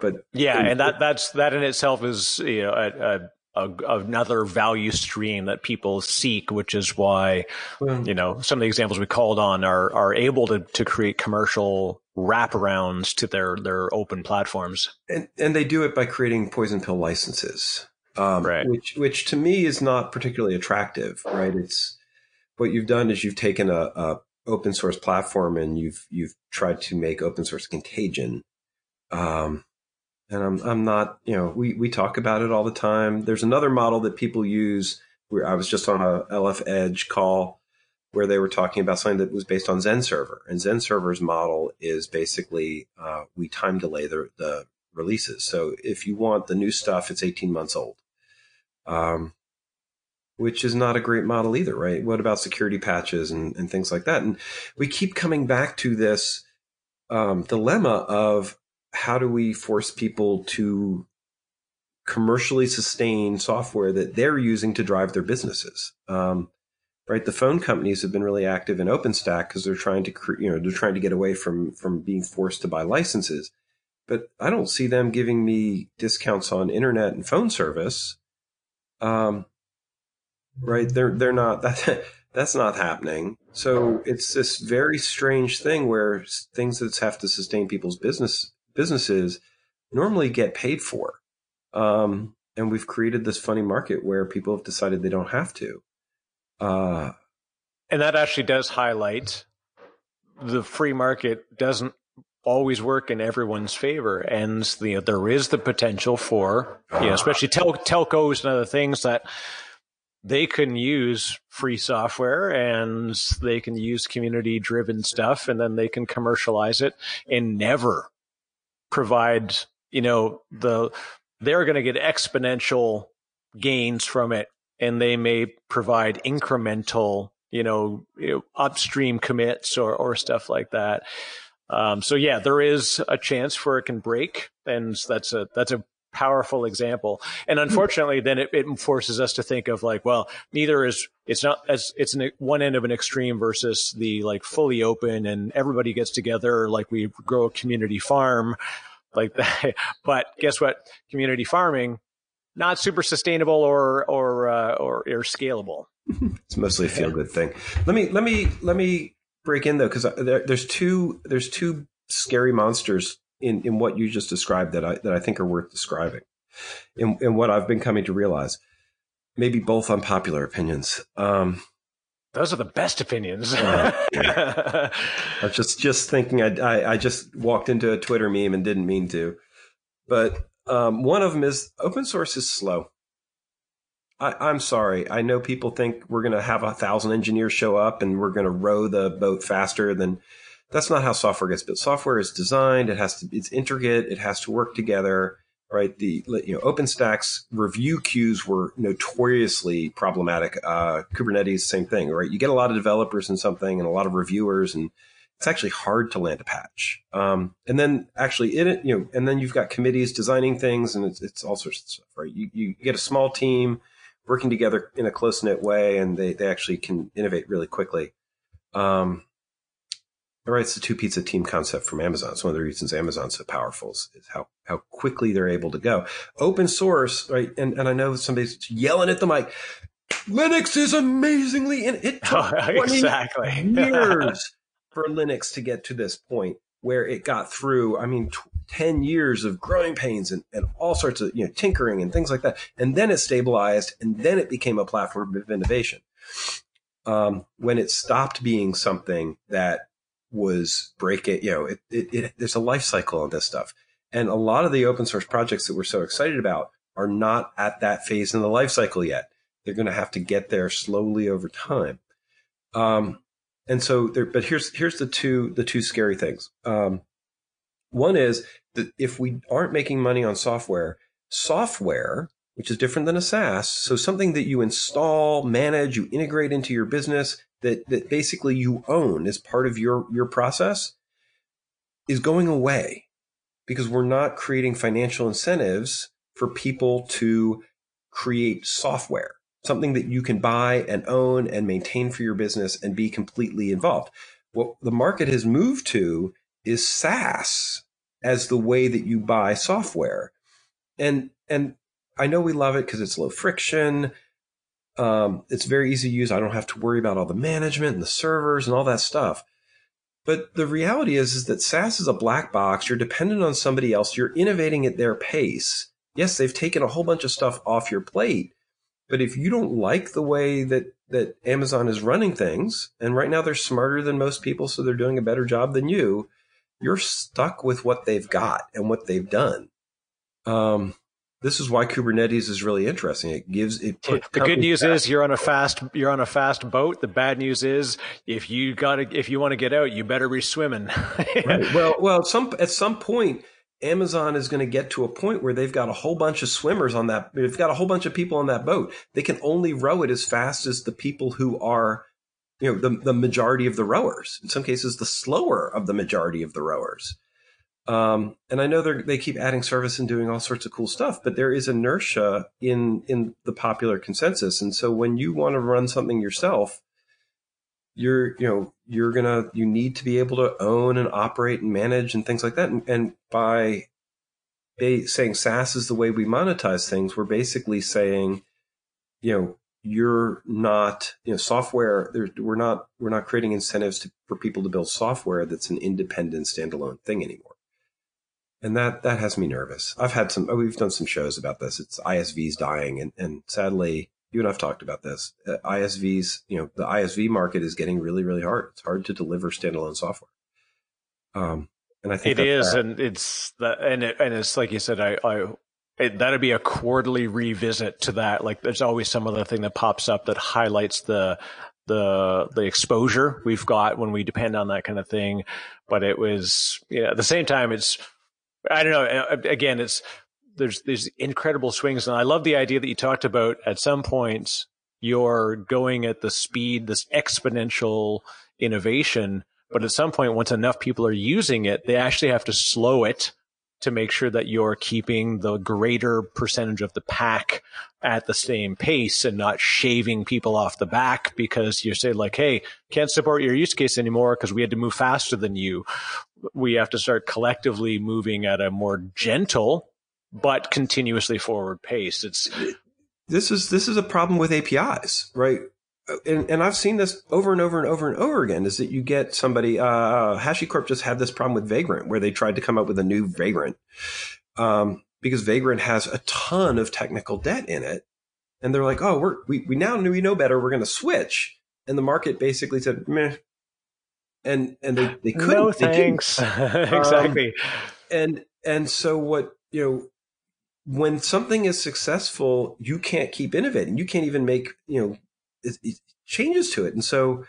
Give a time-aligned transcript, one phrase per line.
[0.00, 4.90] But yeah, and that that's that in itself is you know a, a, another value
[4.90, 7.44] stream that people seek, which is why
[7.80, 10.84] well, you know some of the examples we called on are are able to to
[10.84, 16.50] create commercial wraparounds to their their open platforms, and and they do it by creating
[16.50, 17.86] poison pill licenses,
[18.16, 18.68] um, right?
[18.68, 21.54] Which which to me is not particularly attractive, right?
[21.54, 21.98] It's
[22.56, 26.80] what you've done is you've taken a, a open source platform and you've you've tried
[26.82, 28.42] to make open source contagion.
[29.10, 29.64] Um,
[30.30, 33.24] and I'm I'm not you know we we talk about it all the time.
[33.24, 35.00] There's another model that people use.
[35.28, 37.60] Where I was just on a LF Edge call
[38.12, 42.08] where they were talking about something that was based on XenServer, and XenServer's model is
[42.08, 45.44] basically uh, we time delay the the releases.
[45.44, 47.96] So if you want the new stuff, it's 18 months old.
[48.86, 49.34] Um,
[50.36, 52.02] which is not a great model either, right?
[52.02, 54.22] What about security patches and, and things like that?
[54.22, 54.38] And
[54.74, 56.44] we keep coming back to this
[57.10, 58.56] um, dilemma of
[58.92, 61.06] how do we force people to
[62.06, 65.92] commercially sustain software that they're using to drive their businesses?
[66.08, 66.50] Um,
[67.08, 70.40] right, the phone companies have been really active in OpenStack because they're trying to, cre-
[70.40, 73.50] you know, they're trying to get away from from being forced to buy licenses.
[74.06, 78.16] But I don't see them giving me discounts on internet and phone service.
[79.00, 79.46] Um,
[80.60, 80.92] right?
[80.92, 83.36] They're they're not that that's not happening.
[83.52, 86.24] So it's this very strange thing where
[86.54, 89.40] things that have to sustain people's business businesses
[89.92, 91.20] normally get paid for,
[91.74, 95.82] um, and we've created this funny market where people have decided they don't have to.
[96.60, 97.12] Uh,
[97.90, 99.44] and that actually does highlight
[100.42, 101.94] the free market doesn't
[102.42, 107.48] always work in everyone's favor, and know, there is the potential for you know, especially
[107.48, 109.24] tel- telcos and other things that
[110.22, 115.88] they can use free software and they can use community driven stuff and then they
[115.88, 116.94] can commercialize it
[117.28, 118.10] and never
[118.90, 119.56] provide,
[119.90, 120.90] you know, the,
[121.40, 123.06] they're going to get exponential
[123.58, 129.94] gains from it and they may provide incremental, you know, you know upstream commits or,
[129.94, 131.02] or stuff like that.
[131.68, 135.70] Um, so yeah, there is a chance for it can break, and that's a that's
[135.70, 137.20] a powerful example.
[137.46, 137.64] And hmm.
[137.64, 141.58] unfortunately, then it, it, forces us to think of like, well, neither is, it's not
[141.68, 145.92] as, it's an, one end of an extreme versus the like fully open and everybody
[145.92, 148.56] gets together like we grow a community farm
[149.14, 149.74] like that.
[150.04, 150.86] But guess what?
[151.10, 151.98] Community farming,
[152.56, 155.86] not super sustainable or, or, uh, or, or scalable.
[156.08, 157.52] it's mostly a feel good thing.
[157.86, 161.86] Let me, let me, let me break in though, because there, there's two, there's two
[162.08, 165.70] scary monsters in, in what you just described that I, that I think are worth
[165.70, 166.20] describing
[166.96, 168.58] And, in what I've been coming to realize.
[169.36, 171.04] Maybe both unpopular opinions.
[171.16, 171.62] Um,
[172.32, 173.54] those are the best opinions.
[173.54, 174.90] uh, I
[175.42, 176.42] was just just thinking.
[176.42, 179.36] I, I, I just walked into a Twitter meme and didn't mean to,
[180.06, 182.90] but um, one of them is open source is slow.
[184.20, 185.10] I, am sorry.
[185.10, 188.30] I know people think we're going to have a thousand engineers show up and we're
[188.30, 190.20] going to row the boat faster than
[190.70, 191.78] that's not how software gets built.
[191.78, 192.90] Software is designed.
[192.90, 194.06] It has to, it's intricate.
[194.06, 195.38] It has to work together,
[195.70, 195.96] right?
[195.98, 200.58] The, you know, OpenStack's review queues were notoriously problematic.
[200.64, 202.30] Uh, Kubernetes, same thing, right?
[202.30, 204.90] You get a lot of developers in something and a lot of reviewers and
[205.38, 207.02] it's actually hard to land a patch.
[207.14, 211.04] Um, and then actually it, you know, and then you've got committees designing things and
[211.04, 212.30] it's, it's all sorts of stuff, right?
[212.32, 213.80] You, you get a small team
[214.26, 218.12] working together in a close knit way and they, they actually can innovate really quickly.
[218.74, 219.24] Um,
[220.50, 222.32] right, it's the two pizza team concept from Amazon.
[222.32, 225.78] It's one of the reasons Amazon's so powerful is, how, how quickly they're able to
[225.78, 226.06] go.
[226.38, 227.50] Open source, right?
[227.58, 229.52] And, and I know somebody's yelling at the mic.
[230.28, 233.62] Linux is amazingly, and it took oh, exactly.
[233.62, 234.52] years
[234.90, 237.98] for Linux to get to this point where it got through.
[237.98, 238.38] I mean, t-
[238.68, 242.30] 10 years of growing pains and, and all sorts of, you know, tinkering and things
[242.30, 242.56] like that.
[242.78, 246.00] And then it stabilized and then it became a platform of innovation.
[247.06, 249.89] Um, when it stopped being something that
[250.30, 251.42] was break it.
[251.42, 253.74] You know, it, it, it, there's a life cycle on this stuff.
[254.12, 257.52] And a lot of the open source projects that we're so excited about are not
[257.56, 259.28] at that phase in the life cycle yet.
[259.64, 262.00] They're going to have to get there slowly over time.
[262.74, 263.20] Um,
[263.68, 266.50] and so there, but here's, here's the two, the two scary things.
[266.64, 267.02] Um,
[267.90, 273.16] one is that if we aren't making money on software, software, which is different than
[273.16, 273.70] a SaaS.
[273.70, 278.84] So something that you install, manage, you integrate into your business that that basically you
[278.88, 280.94] own as part of your your process
[282.08, 283.06] is going away
[283.66, 287.62] because we're not creating financial incentives for people to
[288.10, 289.32] create software
[289.66, 293.72] something that you can buy and own and maintain for your business and be completely
[293.72, 294.10] involved
[294.52, 296.34] what the market has moved to
[296.66, 297.84] is SaaS
[298.24, 300.32] as the way that you buy software.
[300.98, 301.74] And and
[302.18, 304.12] I know we love it because it's low friction.
[305.00, 306.30] Um, it's very easy to use.
[306.30, 309.00] I don't have to worry about all the management and the servers and all that
[309.00, 309.42] stuff.
[310.26, 312.88] But the reality is, is that SaaS is a black box.
[312.88, 314.18] You're dependent on somebody else.
[314.18, 315.88] You're innovating at their pace.
[316.14, 318.52] Yes, they've taken a whole bunch of stuff off your plate.
[319.08, 323.30] But if you don't like the way that, that Amazon is running things, and right
[323.30, 326.28] now they're smarter than most people, so they're doing a better job than you,
[326.78, 329.70] you're stuck with what they've got and what they've done.
[330.44, 330.94] Um,
[331.42, 333.30] this is why Kubernetes is really interesting.
[333.30, 334.02] It gives it.
[334.02, 334.90] the good news back.
[334.90, 337.00] is you're on a fast you're on a fast boat.
[337.00, 340.04] The bad news is if you got to if you want to get out, you
[340.04, 340.86] better be swimming.
[341.46, 341.72] right.
[341.74, 343.42] Well, well, some at some point,
[343.82, 346.50] Amazon is going to get to a point where they've got a whole bunch of
[346.50, 347.30] swimmers on that.
[347.34, 348.92] They've got a whole bunch of people on that boat.
[349.14, 352.04] They can only row it as fast as the people who are,
[352.60, 354.40] you know, the the majority of the rowers.
[354.42, 357.16] In some cases, the slower of the majority of the rowers.
[357.90, 361.24] Um, and I know they keep adding service and doing all sorts of cool stuff,
[361.24, 364.62] but there is inertia in in the popular consensus.
[364.62, 366.80] And so when you want to run something yourself,
[367.96, 371.72] you're you know you're gonna you need to be able to own and operate and
[371.72, 372.68] manage and things like that.
[372.68, 373.88] And, and by
[375.06, 378.42] saying SaaS is the way we monetize things, we're basically saying,
[379.20, 384.36] you know, you're not you know software we're not we're not creating incentives to, for
[384.36, 387.49] people to build software that's an independent standalone thing anymore
[388.62, 389.94] and that that has me nervous.
[389.98, 390.46] I've had some.
[390.54, 391.80] We've done some shows about this.
[391.80, 395.32] It's ISVs dying, and and sadly, you and I've talked about this.
[395.46, 398.70] Uh, ISVs, you know, the ISV market is getting really really hard.
[398.72, 400.30] It's hard to deliver standalone software.
[401.34, 401.68] Um,
[402.02, 405.00] and I think it is, and it's that, and it, and it's like you said,
[405.00, 405.52] I, I
[405.98, 408.42] it, that'd be a quarterly revisit to that.
[408.42, 411.38] Like, there's always some other thing that pops up that highlights the
[411.86, 415.44] the the exposure we've got when we depend on that kind of thing.
[415.88, 417.98] But it was, you know, at the same time, it's
[418.68, 419.04] I don't know.
[419.04, 420.02] Uh, again, it's
[420.56, 423.58] there's these incredible swings, and I love the idea that you talked about.
[423.64, 424.66] At some points,
[425.00, 428.20] you're going at the speed, this exponential
[428.58, 432.52] innovation, but at some point, once enough people are using it, they actually have to
[432.52, 433.32] slow it
[433.80, 437.62] to make sure that you're keeping the greater percentage of the pack
[438.02, 442.36] at the same pace and not shaving people off the back because you say like,
[442.36, 445.84] Hey, can't support your use case anymore because we had to move faster than you.
[446.54, 449.88] We have to start collectively moving at a more gentle,
[450.32, 452.24] but continuously forward pace.
[452.24, 452.48] It's
[453.28, 455.60] this is, this is a problem with APIs, right?
[456.26, 458.90] and, and I've seen this over and over and over and over again is that
[458.90, 462.60] you get somebody, uh, HashiCorp just had this problem with Vagrant where they tried to
[462.60, 463.76] come up with a new Vagrant.
[464.56, 468.06] Um, because Vagrant has a ton of technical debt in it.
[468.62, 470.60] And they're like, oh, we're, we, we now we know better.
[470.60, 471.58] We're going to switch.
[471.86, 473.36] And the market basically said, meh.
[474.44, 475.50] And, and they, they couldn't.
[475.50, 476.38] No thanks.
[476.40, 477.48] exactly.
[477.48, 477.70] Um,
[478.10, 480.06] and, and so what, you know,
[480.86, 483.98] when something is successful, you can't keep innovating.
[483.98, 485.16] You can't even make, you know,
[485.62, 486.94] it, it changes to it.
[486.94, 487.44] And so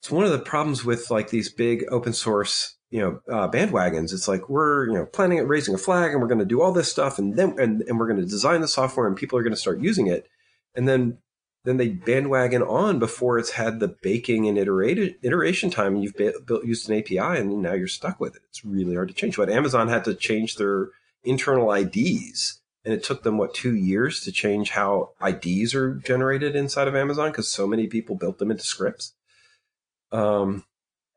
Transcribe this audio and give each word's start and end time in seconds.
it's 0.00 0.10
one 0.10 0.24
of 0.24 0.32
the 0.32 0.38
problems 0.38 0.84
with 0.84 1.10
like 1.10 1.30
these 1.30 1.48
big 1.48 1.84
open 1.90 2.12
source, 2.12 2.76
you 2.90 3.00
know, 3.00 3.20
uh, 3.32 3.48
bandwagons. 3.48 4.12
It's 4.12 4.26
like 4.26 4.48
we're, 4.48 4.86
you 4.88 4.94
know, 4.94 5.06
planning 5.06 5.38
at 5.38 5.46
raising 5.46 5.74
a 5.74 5.78
flag 5.78 6.12
and 6.12 6.20
we're 6.20 6.28
going 6.28 6.40
to 6.40 6.44
do 6.44 6.60
all 6.60 6.72
this 6.72 6.90
stuff 6.90 7.18
and 7.18 7.36
then, 7.36 7.54
and, 7.58 7.82
and 7.82 7.98
we're 7.98 8.08
going 8.08 8.20
to 8.20 8.26
design 8.26 8.60
the 8.60 8.68
software 8.68 9.06
and 9.06 9.16
people 9.16 9.38
are 9.38 9.42
going 9.42 9.54
to 9.54 9.60
start 9.60 9.80
using 9.80 10.08
it. 10.08 10.26
And 10.74 10.88
then, 10.88 11.18
then 11.64 11.76
they 11.76 11.88
bandwagon 11.88 12.62
on 12.62 12.98
before 12.98 13.38
it's 13.38 13.52
had 13.52 13.78
the 13.78 13.94
baking 14.02 14.48
and 14.48 14.58
iterated 14.58 15.16
iteration 15.22 15.70
time. 15.70 15.94
And 15.94 16.02
you've 16.02 16.16
built, 16.16 16.64
used 16.64 16.88
an 16.88 16.98
API 16.98 17.18
and 17.18 17.62
now 17.62 17.74
you're 17.74 17.86
stuck 17.86 18.18
with 18.18 18.34
it. 18.34 18.42
It's 18.48 18.64
really 18.64 18.94
hard 18.94 19.08
to 19.08 19.14
change. 19.14 19.36
But 19.36 19.50
Amazon 19.50 19.88
had 19.88 20.04
to 20.04 20.14
change 20.14 20.56
their 20.56 20.88
internal 21.24 21.72
IDs 21.72 22.60
and 22.84 22.92
it 22.92 23.04
took 23.04 23.22
them 23.22 23.38
what 23.38 23.54
two 23.54 23.76
years 23.76 24.20
to 24.20 24.32
change 24.32 24.70
how 24.70 25.12
IDs 25.24 25.74
are 25.74 25.94
generated 25.94 26.56
inside 26.56 26.88
of 26.88 26.96
Amazon 26.96 27.30
because 27.30 27.48
so 27.48 27.66
many 27.66 27.86
people 27.86 28.16
built 28.16 28.38
them 28.38 28.50
into 28.50 28.64
scripts. 28.64 29.14
Um, 30.10 30.64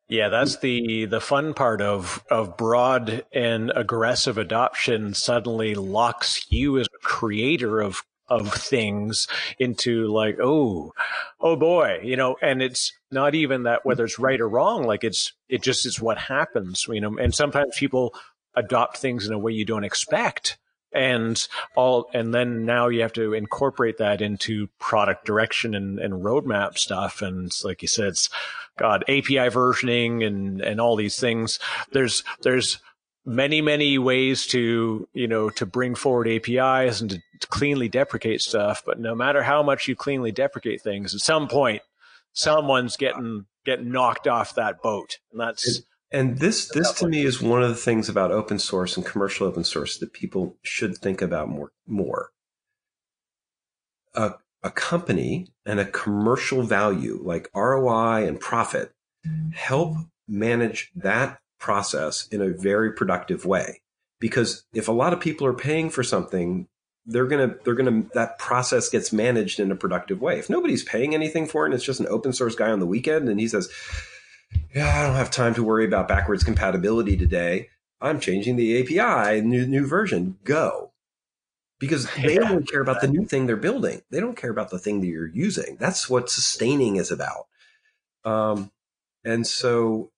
yeah, 0.07 0.29
that's 0.29 0.57
the 0.57 1.05
the 1.05 1.19
fun 1.19 1.55
part 1.55 1.81
of 1.81 2.23
of 2.29 2.57
broad 2.57 3.25
and 3.33 3.71
aggressive 3.75 4.37
adoption. 4.37 5.15
Suddenly 5.15 5.73
locks 5.73 6.45
you 6.51 6.77
as 6.77 6.85
a 6.87 7.03
creator 7.03 7.81
of 7.81 8.03
of 8.27 8.51
things 8.53 9.27
into 9.59 10.07
like 10.07 10.37
oh 10.41 10.93
oh 11.39 11.55
boy 11.55 11.99
you 12.03 12.15
know? 12.15 12.35
And 12.41 12.61
it's 12.61 12.91
not 13.11 13.35
even 13.35 13.63
that 13.63 13.85
whether 13.85 14.05
it's 14.05 14.19
right 14.19 14.39
or 14.39 14.49
wrong 14.49 14.83
like 14.83 15.03
it's 15.03 15.33
it 15.47 15.61
just 15.61 15.85
is 15.85 16.01
what 16.01 16.17
happens 16.17 16.85
you 16.89 17.01
know? 17.01 17.17
And 17.17 17.33
sometimes 17.33 17.77
people 17.77 18.13
adopt 18.55 18.97
things 18.97 19.27
in 19.27 19.33
a 19.33 19.39
way 19.39 19.51
you 19.51 19.65
don't 19.65 19.83
expect 19.83 20.57
and 20.95 21.47
all 21.75 22.09
and 22.13 22.33
then 22.33 22.65
now 22.65 22.87
you 22.87 23.01
have 23.01 23.13
to 23.13 23.33
incorporate 23.33 23.97
that 23.97 24.21
into 24.21 24.67
product 24.79 25.25
direction 25.25 25.75
and, 25.75 25.99
and 25.99 26.23
roadmap 26.23 26.77
stuff. 26.77 27.21
And 27.21 27.51
like 27.63 27.81
you 27.81 27.87
said 27.87 28.07
it's 28.07 28.29
god 28.77 29.03
api 29.03 29.35
versioning 29.35 30.25
and 30.25 30.61
and 30.61 30.79
all 30.79 30.95
these 30.95 31.19
things. 31.19 31.59
There's 31.91 32.23
there's 32.41 32.79
many 33.25 33.61
many 33.61 33.97
ways 33.97 34.45
to 34.45 35.07
you 35.13 35.27
know 35.27 35.49
to 35.49 35.65
bring 35.65 35.95
forward 35.95 36.27
apis 36.27 37.01
and 37.01 37.09
to, 37.11 37.21
cleanly 37.49 37.89
deprecate 37.89 38.41
stuff 38.41 38.81
but 38.85 38.99
no 38.99 39.13
matter 39.13 39.43
how 39.43 39.61
much 39.61 39.87
you 39.87 39.95
cleanly 39.95 40.31
deprecate 40.31 40.81
things 40.81 41.13
at 41.13 41.21
some 41.21 41.47
point 41.47 41.81
someone's 42.33 42.97
getting 42.97 43.45
getting 43.65 43.91
knocked 43.91 44.27
off 44.27 44.55
that 44.55 44.81
boat 44.81 45.17
and 45.31 45.41
that's 45.41 45.81
and 46.15 46.39
this 46.39 46.69
this 46.69 46.93
to 46.93 47.07
me 47.07 47.25
is 47.25 47.41
one 47.41 47.61
of 47.61 47.69
the 47.69 47.75
things 47.75 48.07
about 48.07 48.31
open 48.31 48.57
source 48.57 48.95
and 48.95 49.05
commercial 49.05 49.47
open 49.47 49.65
source 49.65 49.97
that 49.97 50.13
people 50.13 50.55
should 50.61 50.97
think 50.97 51.21
about 51.21 51.49
more 51.49 51.71
more. 51.85 52.31
A, 54.13 54.35
a 54.63 54.71
company 54.71 55.47
and 55.65 55.79
a 55.79 55.85
commercial 55.85 56.63
value 56.63 57.19
like 57.21 57.49
ROI 57.53 58.27
and 58.27 58.39
profit 58.39 58.93
help 59.53 59.97
manage 60.27 60.91
that 60.95 61.39
process 61.65 62.27
in 62.27 62.41
a 62.43 62.49
very 62.49 62.93
productive 62.93 63.43
way. 63.43 63.81
Because 64.19 64.65
if 64.71 64.87
a 64.87 64.91
lot 64.91 65.13
of 65.13 65.19
people 65.19 65.47
are 65.47 65.53
paying 65.53 65.89
for 65.89 66.03
something, 66.03 66.67
they're 67.07 67.25
gonna 67.25 67.55
they're 67.63 67.73
gonna 67.73 68.03
that 68.13 68.37
process 68.37 68.87
gets 68.87 69.11
managed 69.11 69.59
in 69.59 69.71
a 69.71 69.75
productive 69.75 70.21
way. 70.21 70.37
If 70.37 70.47
nobody's 70.49 70.83
paying 70.83 71.15
anything 71.15 71.47
for 71.47 71.63
it 71.63 71.69
and 71.69 71.73
it's 71.73 71.83
just 71.83 71.99
an 71.99 72.07
open 72.07 72.33
source 72.33 72.53
guy 72.55 72.69
on 72.69 72.79
the 72.79 72.85
weekend 72.85 73.27
and 73.29 73.39
he 73.39 73.47
says, 73.47 73.67
yeah, 74.75 74.87
I 74.99 75.07
don't 75.07 75.15
have 75.15 75.31
time 75.31 75.55
to 75.55 75.63
worry 75.63 75.85
about 75.85 76.07
backwards 76.07 76.43
compatibility 76.43 77.17
today. 77.17 77.69
I'm 77.99 78.19
changing 78.19 78.57
the 78.57 78.79
API, 78.81 79.41
new 79.41 79.65
new 79.65 79.87
version, 79.87 80.37
go. 80.43 80.91
Because 81.79 82.07
they 82.21 82.35
Yeah. 82.35 82.51
only 82.51 82.63
care 82.63 82.81
about 82.81 83.01
the 83.01 83.07
new 83.07 83.25
thing 83.25 83.47
they're 83.47 83.57
building. 83.57 84.01
They 84.11 84.19
don't 84.19 84.37
care 84.37 84.51
about 84.51 84.69
the 84.69 84.79
thing 84.79 85.01
that 85.01 85.07
you're 85.07 85.27
using. 85.27 85.77
That's 85.79 86.07
what 86.09 86.29
sustaining 86.29 86.95
is 86.97 87.11
about. 87.11 87.47
Um, 88.23 88.71
and 89.23 89.45
so, 89.45 90.11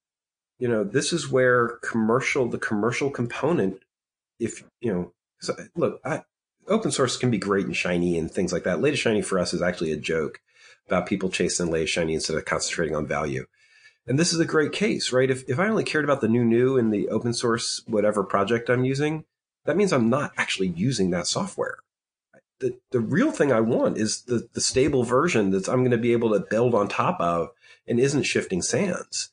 you 0.60 0.68
know, 0.68 0.84
this 0.84 1.14
is 1.14 1.30
where 1.30 1.80
commercial, 1.84 2.48
the 2.48 2.58
commercial 2.58 3.10
component, 3.10 3.82
if 4.40 4.64
you 4.82 4.94
know, 4.94 5.14
so, 5.40 5.56
look, 5.76 6.00
I, 6.04 6.24
open 6.68 6.92
source 6.92 7.18
can 7.18 7.30
be 7.30 7.38
great 7.38 7.66
and 7.66 7.76
shiny 7.76 8.18
and 8.18 8.30
things 8.30 8.52
like 8.52 8.64
that. 8.64 8.82
Latest 8.82 9.04
shiny 9.04 9.22
for 9.22 9.40
us 9.40 9.54
is 9.54 9.62
actually 9.62 9.92
a 9.92 9.98
joke 9.98 10.42
about 10.88 11.06
people 11.06 11.30
chasing 11.30 11.70
latest 11.70 11.94
shiny 11.94 12.14
instead 12.14 12.38
of 12.38 12.46
concentrating 12.46 12.96
on 12.96 13.08
value. 13.08 13.46
And 14.08 14.18
this 14.18 14.32
is 14.32 14.40
a 14.40 14.46
great 14.46 14.72
case, 14.72 15.12
right? 15.12 15.30
If, 15.30 15.48
if 15.50 15.60
I 15.60 15.68
only 15.68 15.84
cared 15.84 16.06
about 16.06 16.22
the 16.22 16.30
new 16.30 16.46
new 16.46 16.78
in 16.78 16.92
the 16.92 17.10
open 17.10 17.34
source, 17.34 17.84
whatever 17.88 18.24
project 18.24 18.70
I'm 18.70 18.86
using, 18.86 19.26
that 19.66 19.76
means 19.76 19.92
I'm 19.92 20.10
not 20.10 20.32
actually 20.38 20.70
using 20.70 21.12
that 21.12 21.28
software. 21.28 21.80
The, 22.60 22.78
the 22.92 23.02
real 23.02 23.32
thing 23.32 23.52
I 23.52 23.60
want 23.60 23.98
is 23.98 24.24
the, 24.24 24.48
the 24.54 24.62
stable 24.62 25.04
version 25.04 25.52
that 25.52 25.68
I'm 25.68 25.82
going 25.82 25.92
to 25.92 25.98
be 25.98 26.14
able 26.14 26.32
to 26.32 26.40
build 26.40 26.74
on 26.74 26.88
top 26.88 27.20
of 27.20 27.50
and 27.86 28.00
isn't 28.00 28.24
shifting 28.24 28.62
sands. 28.62 29.30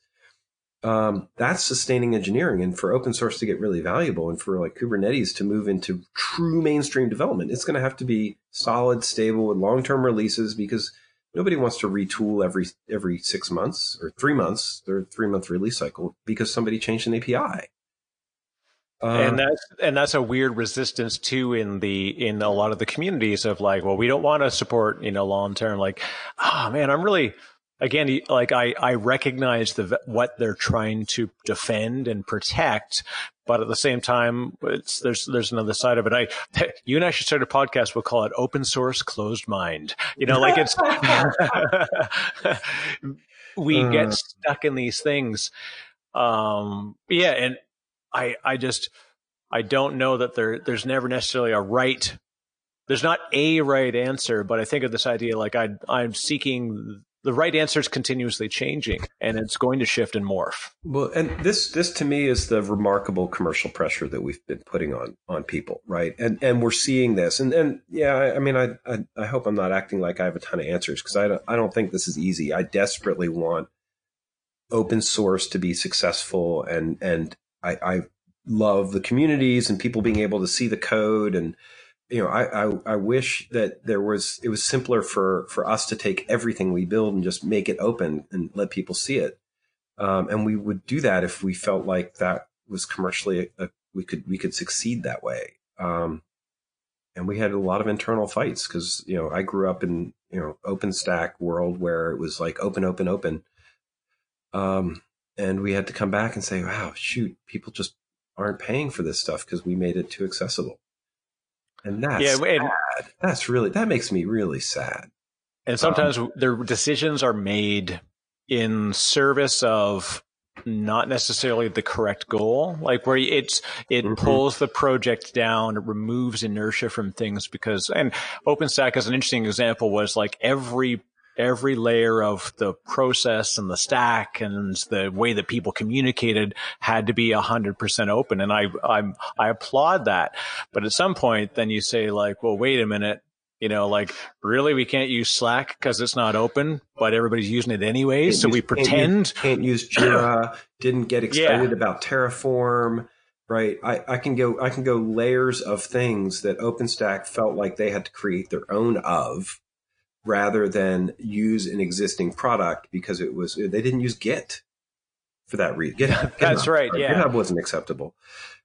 Um, 0.84 1.28
that's 1.38 1.64
sustaining 1.64 2.14
engineering. 2.14 2.62
And 2.62 2.78
for 2.78 2.92
open 2.92 3.14
source 3.14 3.38
to 3.38 3.46
get 3.46 3.58
really 3.58 3.80
valuable 3.80 4.28
and 4.28 4.40
for 4.40 4.60
like 4.60 4.76
Kubernetes 4.76 5.34
to 5.36 5.44
move 5.44 5.66
into 5.66 6.02
true 6.14 6.60
mainstream 6.60 7.08
development, 7.08 7.50
it's 7.50 7.64
going 7.64 7.74
to 7.74 7.80
have 7.80 7.96
to 7.96 8.04
be 8.04 8.36
solid, 8.50 9.02
stable 9.02 9.46
with 9.46 9.56
long-term 9.56 10.04
releases 10.04 10.54
because 10.54 10.92
nobody 11.34 11.56
wants 11.56 11.78
to 11.78 11.88
retool 11.88 12.44
every, 12.44 12.66
every 12.90 13.16
six 13.16 13.50
months 13.50 13.98
or 14.02 14.10
three 14.10 14.34
months, 14.34 14.82
their 14.86 15.04
three 15.04 15.26
month 15.26 15.48
release 15.48 15.78
cycle 15.78 16.16
because 16.26 16.52
somebody 16.52 16.78
changed 16.78 17.06
an 17.06 17.14
API. 17.14 17.68
Um, 19.00 19.20
and 19.20 19.38
that's 19.38 19.66
and 19.82 19.96
that's 19.96 20.14
a 20.14 20.22
weird 20.22 20.56
resistance 20.56 21.18
too 21.18 21.52
in 21.52 21.80
the 21.80 22.08
in 22.08 22.40
a 22.40 22.48
lot 22.48 22.72
of 22.72 22.78
the 22.78 22.86
communities 22.86 23.44
of 23.44 23.60
like 23.60 23.84
well 23.84 23.98
we 23.98 24.06
don't 24.06 24.22
want 24.22 24.42
to 24.42 24.50
support 24.50 25.02
you 25.02 25.10
know 25.10 25.26
long 25.26 25.54
term 25.54 25.78
like 25.78 26.00
oh 26.38 26.70
man 26.72 26.90
i'm 26.90 27.02
really 27.02 27.34
again 27.84 28.20
like 28.28 28.50
i 28.50 28.74
i 28.80 28.94
recognize 28.94 29.74
the 29.74 30.00
what 30.06 30.36
they're 30.38 30.54
trying 30.54 31.04
to 31.06 31.28
defend 31.44 32.08
and 32.08 32.26
protect 32.26 33.02
but 33.46 33.60
at 33.60 33.68
the 33.68 33.76
same 33.76 34.00
time 34.00 34.56
it's 34.62 35.00
there's 35.00 35.26
there's 35.30 35.52
another 35.52 35.74
side 35.74 35.98
of 35.98 36.06
it. 36.06 36.12
I 36.14 36.28
you 36.86 36.96
and 36.96 37.04
i 37.04 37.10
should 37.10 37.26
start 37.26 37.42
a 37.42 37.46
podcast 37.46 37.94
we'll 37.94 38.02
call 38.02 38.24
it 38.24 38.32
open 38.36 38.64
source 38.64 39.02
closed 39.02 39.46
mind. 39.46 39.94
You 40.16 40.26
know 40.26 40.40
like 40.40 40.56
it's 40.56 40.74
we 43.56 43.82
Uh. 43.82 43.90
get 43.90 44.14
stuck 44.14 44.64
in 44.64 44.74
these 44.74 45.00
things. 45.00 45.50
Um 46.14 46.96
yeah 47.08 47.32
and 47.32 47.58
I 48.12 48.36
I 48.44 48.56
just 48.56 48.88
I 49.50 49.62
don't 49.62 49.98
know 49.98 50.16
that 50.18 50.34
there 50.34 50.58
there's 50.58 50.86
never 50.86 51.08
necessarily 51.08 51.52
a 51.52 51.60
right 51.60 52.16
there's 52.86 53.02
not 53.02 53.18
a 53.32 53.60
right 53.62 53.94
answer, 53.94 54.44
but 54.44 54.60
I 54.60 54.64
think 54.64 54.84
of 54.84 54.92
this 54.92 55.06
idea 55.06 55.36
like 55.38 55.54
I 55.54 55.70
I'm 55.88 56.14
seeking 56.14 57.02
the 57.24 57.32
right 57.32 57.54
answer 57.54 57.80
is 57.80 57.88
continuously 57.88 58.48
changing 58.48 59.00
and 59.20 59.38
it's 59.38 59.56
going 59.56 59.78
to 59.78 59.86
shift 59.86 60.14
and 60.14 60.26
morph. 60.26 60.70
Well, 60.84 61.10
and 61.14 61.30
this 61.42 61.70
this 61.70 61.90
to 61.94 62.04
me 62.04 62.28
is 62.28 62.48
the 62.48 62.62
remarkable 62.62 63.26
commercial 63.26 63.70
pressure 63.70 64.06
that 64.08 64.22
we've 64.22 64.46
been 64.46 64.62
putting 64.66 64.94
on 64.94 65.16
on 65.28 65.42
people, 65.42 65.80
right? 65.86 66.14
And 66.18 66.38
and 66.42 66.62
we're 66.62 66.70
seeing 66.70 67.16
this, 67.16 67.40
and 67.40 67.52
and 67.52 67.80
yeah, 67.90 68.14
I, 68.14 68.36
I 68.36 68.38
mean, 68.38 68.56
I, 68.56 68.74
I 68.86 68.98
I 69.16 69.26
hope 69.26 69.46
I'm 69.46 69.54
not 69.54 69.72
acting 69.72 70.00
like 70.00 70.20
I 70.20 70.26
have 70.26 70.36
a 70.36 70.40
ton 70.40 70.60
of 70.60 70.66
answers 70.66 71.02
because 71.02 71.16
I 71.16 71.26
don't 71.26 71.42
I 71.48 71.56
don't 71.56 71.72
think 71.72 71.90
this 71.90 72.06
is 72.06 72.18
easy. 72.18 72.52
I 72.52 72.62
desperately 72.62 73.28
want 73.28 73.68
open 74.70 75.00
source 75.00 75.46
to 75.48 75.58
be 75.58 75.72
successful, 75.74 76.62
and 76.62 76.98
and 77.00 77.34
I 77.62 77.78
I 77.82 78.00
love 78.46 78.92
the 78.92 79.00
communities 79.00 79.70
and 79.70 79.80
people 79.80 80.02
being 80.02 80.18
able 80.18 80.40
to 80.40 80.46
see 80.46 80.68
the 80.68 80.76
code 80.76 81.34
and 81.34 81.56
you 82.10 82.22
know, 82.22 82.28
I, 82.28 82.66
I, 82.66 82.78
I 82.86 82.96
wish 82.96 83.48
that 83.50 83.84
there 83.86 84.00
was, 84.00 84.38
it 84.42 84.48
was 84.48 84.62
simpler 84.62 85.02
for, 85.02 85.46
for 85.48 85.66
us 85.68 85.86
to 85.86 85.96
take 85.96 86.26
everything 86.28 86.72
we 86.72 86.84
build 86.84 87.14
and 87.14 87.24
just 87.24 87.44
make 87.44 87.68
it 87.68 87.78
open 87.78 88.26
and 88.30 88.50
let 88.54 88.70
people 88.70 88.94
see 88.94 89.18
it. 89.18 89.38
Um, 89.96 90.28
and 90.28 90.44
we 90.44 90.56
would 90.56 90.86
do 90.86 91.00
that 91.00 91.24
if 91.24 91.42
we 91.42 91.54
felt 91.54 91.86
like 91.86 92.16
that 92.16 92.48
was 92.68 92.84
commercially, 92.84 93.50
a, 93.58 93.70
we 93.94 94.04
could, 94.04 94.28
we 94.28 94.38
could 94.38 94.54
succeed 94.54 95.02
that 95.02 95.22
way. 95.22 95.54
Um, 95.78 96.22
and 97.16 97.28
we 97.28 97.38
had 97.38 97.52
a 97.52 97.58
lot 97.58 97.80
of 97.80 97.86
internal 97.86 98.26
fights 98.26 98.66
because, 98.66 99.04
you 99.06 99.16
know, 99.16 99.30
I 99.30 99.42
grew 99.42 99.70
up 99.70 99.82
in, 99.82 100.12
you 100.30 100.40
know, 100.40 100.58
OpenStack 100.64 101.32
world 101.38 101.80
where 101.80 102.10
it 102.10 102.18
was 102.18 102.40
like 102.40 102.58
open, 102.60 102.84
open, 102.84 103.06
open. 103.08 103.44
Um, 104.52 105.02
and 105.36 105.60
we 105.60 105.72
had 105.72 105.86
to 105.86 105.92
come 105.92 106.10
back 106.10 106.34
and 106.34 106.44
say, 106.44 106.62
wow, 106.62 106.92
shoot, 106.94 107.36
people 107.46 107.72
just 107.72 107.94
aren't 108.36 108.58
paying 108.58 108.90
for 108.90 109.02
this 109.02 109.20
stuff 109.20 109.44
because 109.44 109.64
we 109.64 109.76
made 109.76 109.96
it 109.96 110.10
too 110.10 110.24
accessible. 110.24 110.78
And 111.84 112.02
that's 112.02 112.22
Yeah, 112.22 112.44
and- 112.46 112.70
That's 113.20 113.48
really 113.48 113.70
that 113.70 113.88
makes 113.88 114.10
me 114.12 114.24
really 114.24 114.60
sad. 114.60 115.10
And 115.66 115.78
sometimes 115.80 116.18
their 116.36 116.54
decisions 116.56 117.22
are 117.22 117.32
made 117.32 118.00
in 118.48 118.92
service 118.92 119.62
of 119.62 120.22
not 120.66 121.08
necessarily 121.08 121.68
the 121.68 121.82
correct 121.82 122.28
goal, 122.28 122.78
like 122.80 123.06
where 123.06 123.16
it's 123.16 123.60
it 123.90 124.04
Mhm. 124.04 124.16
pulls 124.16 124.58
the 124.58 124.68
project 124.68 125.34
down, 125.34 125.76
it 125.76 125.82
removes 125.84 126.42
inertia 126.42 126.88
from 126.90 127.12
things 127.12 127.48
because 127.48 127.90
and 127.94 128.12
OpenStack 128.46 128.96
as 128.96 129.06
an 129.06 129.14
interesting 129.14 129.44
example 129.46 129.90
was 129.90 130.16
like 130.16 130.36
every 130.40 131.02
every 131.36 131.74
layer 131.76 132.22
of 132.22 132.52
the 132.58 132.74
process 132.86 133.58
and 133.58 133.70
the 133.70 133.76
stack 133.76 134.40
and 134.40 134.76
the 134.90 135.10
way 135.10 135.32
that 135.32 135.48
people 135.48 135.72
communicated 135.72 136.54
had 136.80 137.06
to 137.08 137.12
be 137.14 137.32
a 137.32 137.40
hundred 137.40 137.78
percent 137.78 138.10
open. 138.10 138.40
And 138.40 138.52
I, 138.52 138.64
I'm, 138.82 139.14
I 139.38 139.48
applaud 139.48 140.04
that. 140.06 140.34
But 140.72 140.84
at 140.84 140.92
some 140.92 141.14
point, 141.14 141.54
then 141.54 141.70
you 141.70 141.80
say 141.80 142.10
like, 142.10 142.42
well, 142.42 142.56
wait 142.56 142.80
a 142.80 142.86
minute. 142.86 143.20
You 143.60 143.68
know, 143.70 143.88
like 143.88 144.12
really, 144.42 144.74
we 144.74 144.84
can't 144.84 145.08
use 145.08 145.30
Slack 145.30 145.78
because 145.78 146.00
it's 146.00 146.16
not 146.16 146.36
open, 146.36 146.82
but 146.98 147.14
everybody's 147.14 147.50
using 147.50 147.72
it 147.72 147.82
anyway. 147.82 148.24
Can't 148.24 148.34
so 148.34 148.48
use- 148.48 148.52
we 148.54 148.60
can't 148.60 148.78
use- 148.78 148.88
pretend. 148.88 149.34
can't 149.36 149.62
use 149.62 149.88
Jira, 149.88 150.56
didn't 150.80 151.04
get 151.04 151.24
excited 151.24 151.72
about 151.72 152.02
Terraform, 152.02 153.08
right? 153.48 153.78
I, 153.82 154.02
I 154.06 154.16
can 154.18 154.34
go 154.34 154.60
I 154.60 154.68
can 154.68 154.82
go 154.82 154.96
layers 154.96 155.62
of 155.62 155.82
things 155.82 156.42
that 156.42 156.58
OpenStack 156.58 157.26
felt 157.26 157.54
like 157.54 157.76
they 157.76 157.90
had 157.90 158.04
to 158.06 158.12
create 158.12 158.50
their 158.50 158.70
own 158.70 158.98
of 158.98 159.60
rather 160.24 160.68
than 160.68 161.12
use 161.18 161.66
an 161.66 161.80
existing 161.80 162.32
product 162.32 162.88
because 162.90 163.20
it 163.20 163.34
was 163.34 163.54
they 163.54 163.82
didn't 163.82 164.00
use 164.00 164.14
Git 164.14 164.62
for 165.46 165.56
that 165.58 165.76
reason. 165.76 165.98
GitHub, 165.98 166.38
That's 166.38 166.62
GitHub, 166.62 166.72
right, 166.72 166.90
yeah. 166.96 167.14
GitHub 167.14 167.32
wasn't 167.32 167.58
acceptable, 167.58 168.14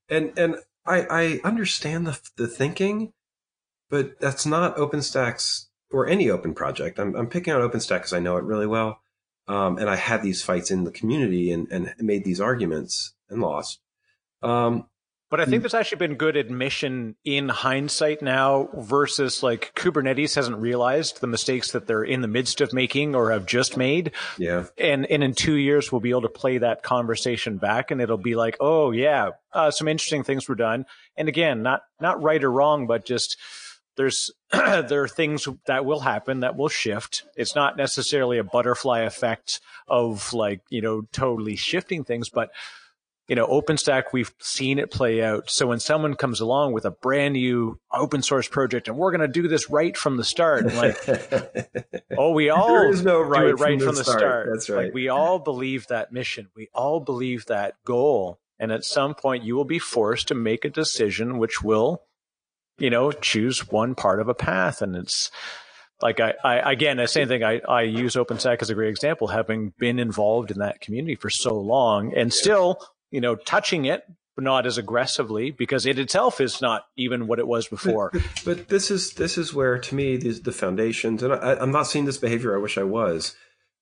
and 0.10 0.38
and 0.38 0.56
I 0.86 1.06
I 1.10 1.42
understand 1.44 2.08
the 2.08 2.20
the 2.38 2.48
thinking, 2.48 3.14
but 3.90 4.20
that's 4.20 4.46
not 4.46 4.78
OpenStack's 4.78 5.70
or 5.92 6.08
any 6.08 6.30
open 6.30 6.54
project. 6.54 7.00
I'm 7.00 7.16
I'm 7.16 7.28
picking 7.28 7.54
on 7.54 7.62
OpenStack 7.62 8.00
because 8.00 8.14
I 8.14 8.20
know 8.20 8.38
it 8.38 8.44
really 8.44 8.68
well, 8.68 9.02
um, 9.48 9.78
and 9.78 9.90
I 9.90 9.96
had 9.96 10.22
these 10.22 10.42
fights 10.42 10.72
in 10.72 10.84
the 10.84 10.92
community 10.92 11.52
and 11.52 11.68
and 11.72 11.94
made 12.00 12.24
these 12.24 12.42
arguments 12.42 13.14
and 13.30 13.42
lost. 13.42 13.80
Um, 14.42 14.88
But 15.30 15.40
I 15.40 15.46
think 15.46 15.62
there's 15.62 15.76
actually 15.76 16.00
been 16.00 16.16
good 16.16 16.36
admission 16.36 17.16
in 17.24 17.50
hindsight 17.50 18.24
now 18.24 18.70
versus 18.74 19.44
like 19.44 19.72
Kubernetes 19.76 20.34
hasn't 20.34 20.58
realized 20.58 21.22
the 21.22 21.28
mistakes 21.28 21.72
that 21.74 21.86
they're 21.86 22.04
in 22.04 22.22
the 22.22 22.28
midst 22.28 22.62
of 22.62 22.74
making 22.74 23.14
or 23.14 23.32
have 23.32 23.46
just 23.46 23.78
made. 23.78 24.12
yeah, 24.40 24.66
and 24.78 25.06
and 25.06 25.24
in 25.24 25.36
two 25.36 25.54
years 25.54 25.92
we'll 25.92 26.02
be 26.02 26.10
able 26.10 26.24
to 26.24 26.30
play 26.30 26.58
that 26.58 26.82
conversation 26.82 27.58
back 27.58 27.92
and 27.92 28.02
it'll 28.02 28.18
be 28.18 28.36
like 28.36 28.58
oh 28.60 28.90
yeah 28.90 29.30
uh, 29.54 29.70
some 29.70 29.88
interesting 29.88 30.24
things 30.24 30.50
were 30.50 30.56
done. 30.56 30.86
And 31.16 31.30
again 31.30 31.62
not 31.62 31.84
not 32.02 32.22
right 32.24 32.44
or 32.44 32.52
wrong 32.52 32.88
but 32.88 33.06
just 33.06 33.38
there's 33.98 34.32
there 34.52 35.04
are 35.04 35.08
things 35.08 35.48
that 35.68 35.86
will 35.86 36.00
happen 36.00 36.40
that 36.40 36.56
will 36.56 36.70
shift. 36.70 37.26
It's 37.36 37.54
not 37.54 37.78
necessarily 37.78 38.40
a 38.40 38.44
butterfly 38.44 39.02
effect 39.02 39.62
of 39.88 40.34
like 40.34 40.62
you 40.70 40.82
know 40.82 41.04
totally 41.12 41.56
shifting 41.56 42.04
things 42.04 42.30
but 42.30 42.50
you 43.30 43.36
know 43.36 43.48
openstack 43.48 44.06
we've 44.12 44.34
seen 44.40 44.80
it 44.80 44.92
play 44.92 45.24
out 45.24 45.50
so 45.50 45.68
when 45.68 45.80
someone 45.80 46.16
comes 46.16 46.42
along 46.42 46.74
with 46.74 46.84
a 46.84 46.92
brand 46.92 47.34
new 47.36 47.80
open 47.94 48.22
source 48.22 48.48
project 48.48 48.88
and 48.88 48.98
we're 48.98 49.12
going 49.12 49.22
to 49.22 49.28
do 49.28 49.48
this 49.48 49.70
right 49.70 49.96
from 49.96 50.18
the 50.18 50.24
start 50.24 50.66
like 50.74 50.98
oh 52.18 52.32
we 52.32 52.50
all 52.50 52.92
no 52.94 53.22
right, 53.22 53.42
do 53.42 53.48
it 53.48 53.60
right 53.60 53.82
from 53.82 53.96
the, 53.96 54.04
start. 54.04 54.48
That's 54.52 54.70
right. 54.70 54.86
Like 54.86 54.94
we 54.94 55.10
all 55.10 55.40
believe 55.40 55.88
that 55.88 56.12
mission. 56.12 56.50
We 56.56 56.70
all 56.74 57.00
believe 57.00 57.46
that 57.46 57.76
goal. 57.86 58.40
And 58.60 58.72
at 58.72 58.84
some 58.84 59.16
point 59.16 59.44
you 59.44 59.56
will 59.56 59.66
be 59.66 59.80
forced 59.80 60.28
to 60.30 60.36
make 60.36 60.66
a 60.66 60.70
decision 60.70 61.38
which 61.38 61.62
will, 61.62 62.04
you 62.78 62.90
know, 62.90 63.12
choose 63.12 63.68
one 63.70 63.96
part 63.96 64.20
of 64.20 64.28
a 64.28 64.34
path. 64.34 64.82
And 64.82 64.96
it's 64.96 65.32
like 66.02 66.20
I, 66.20 66.34
I 66.44 66.72
again, 66.72 66.98
the 66.98 67.08
same 67.08 67.28
thing. 67.28 67.44
I, 67.44 67.60
I 67.68 67.82
use 67.84 68.16
OpenStack 68.16 68.62
as 68.62 68.70
a 68.70 68.76
great 68.76 68.90
example, 68.90 69.28
having 69.28 69.74
been 69.78 70.00
involved 70.00 70.52
in 70.52 70.60
that 70.60 70.82
community 70.82 71.16
for 71.16 71.30
so 71.30 71.56
long 71.56 72.14
and 72.16 72.34
still, 72.34 72.80
you 73.12 73.22
know, 73.22 73.36
touching 73.36 73.86
it, 73.86 74.04
but 74.36 74.44
not 74.44 74.66
as 74.66 74.78
aggressively 74.78 75.52
because 75.52 75.86
it 75.86 76.00
itself 76.00 76.40
is 76.40 76.62
not 76.62 76.86
even 76.96 77.28
what 77.28 77.40
it 77.40 77.48
was 77.48 77.68
before. 77.68 78.12
But, 78.14 78.22
but 78.46 78.68
this 78.70 78.90
is 78.90 79.14
this 79.14 79.38
is 79.38 79.54
where, 79.54 79.78
to 79.78 79.96
me, 79.96 80.18
the, 80.18 80.32
the 80.32 80.52
foundations, 80.52 81.24
and 81.24 81.34
I, 81.34 81.56
I'm 81.56 81.72
not 81.72 81.88
seeing 81.88 82.06
this 82.06 82.18
behavior. 82.18 82.56
I 82.56 82.62
wish 82.62 82.78
I 82.78 82.84
was. 82.84 83.36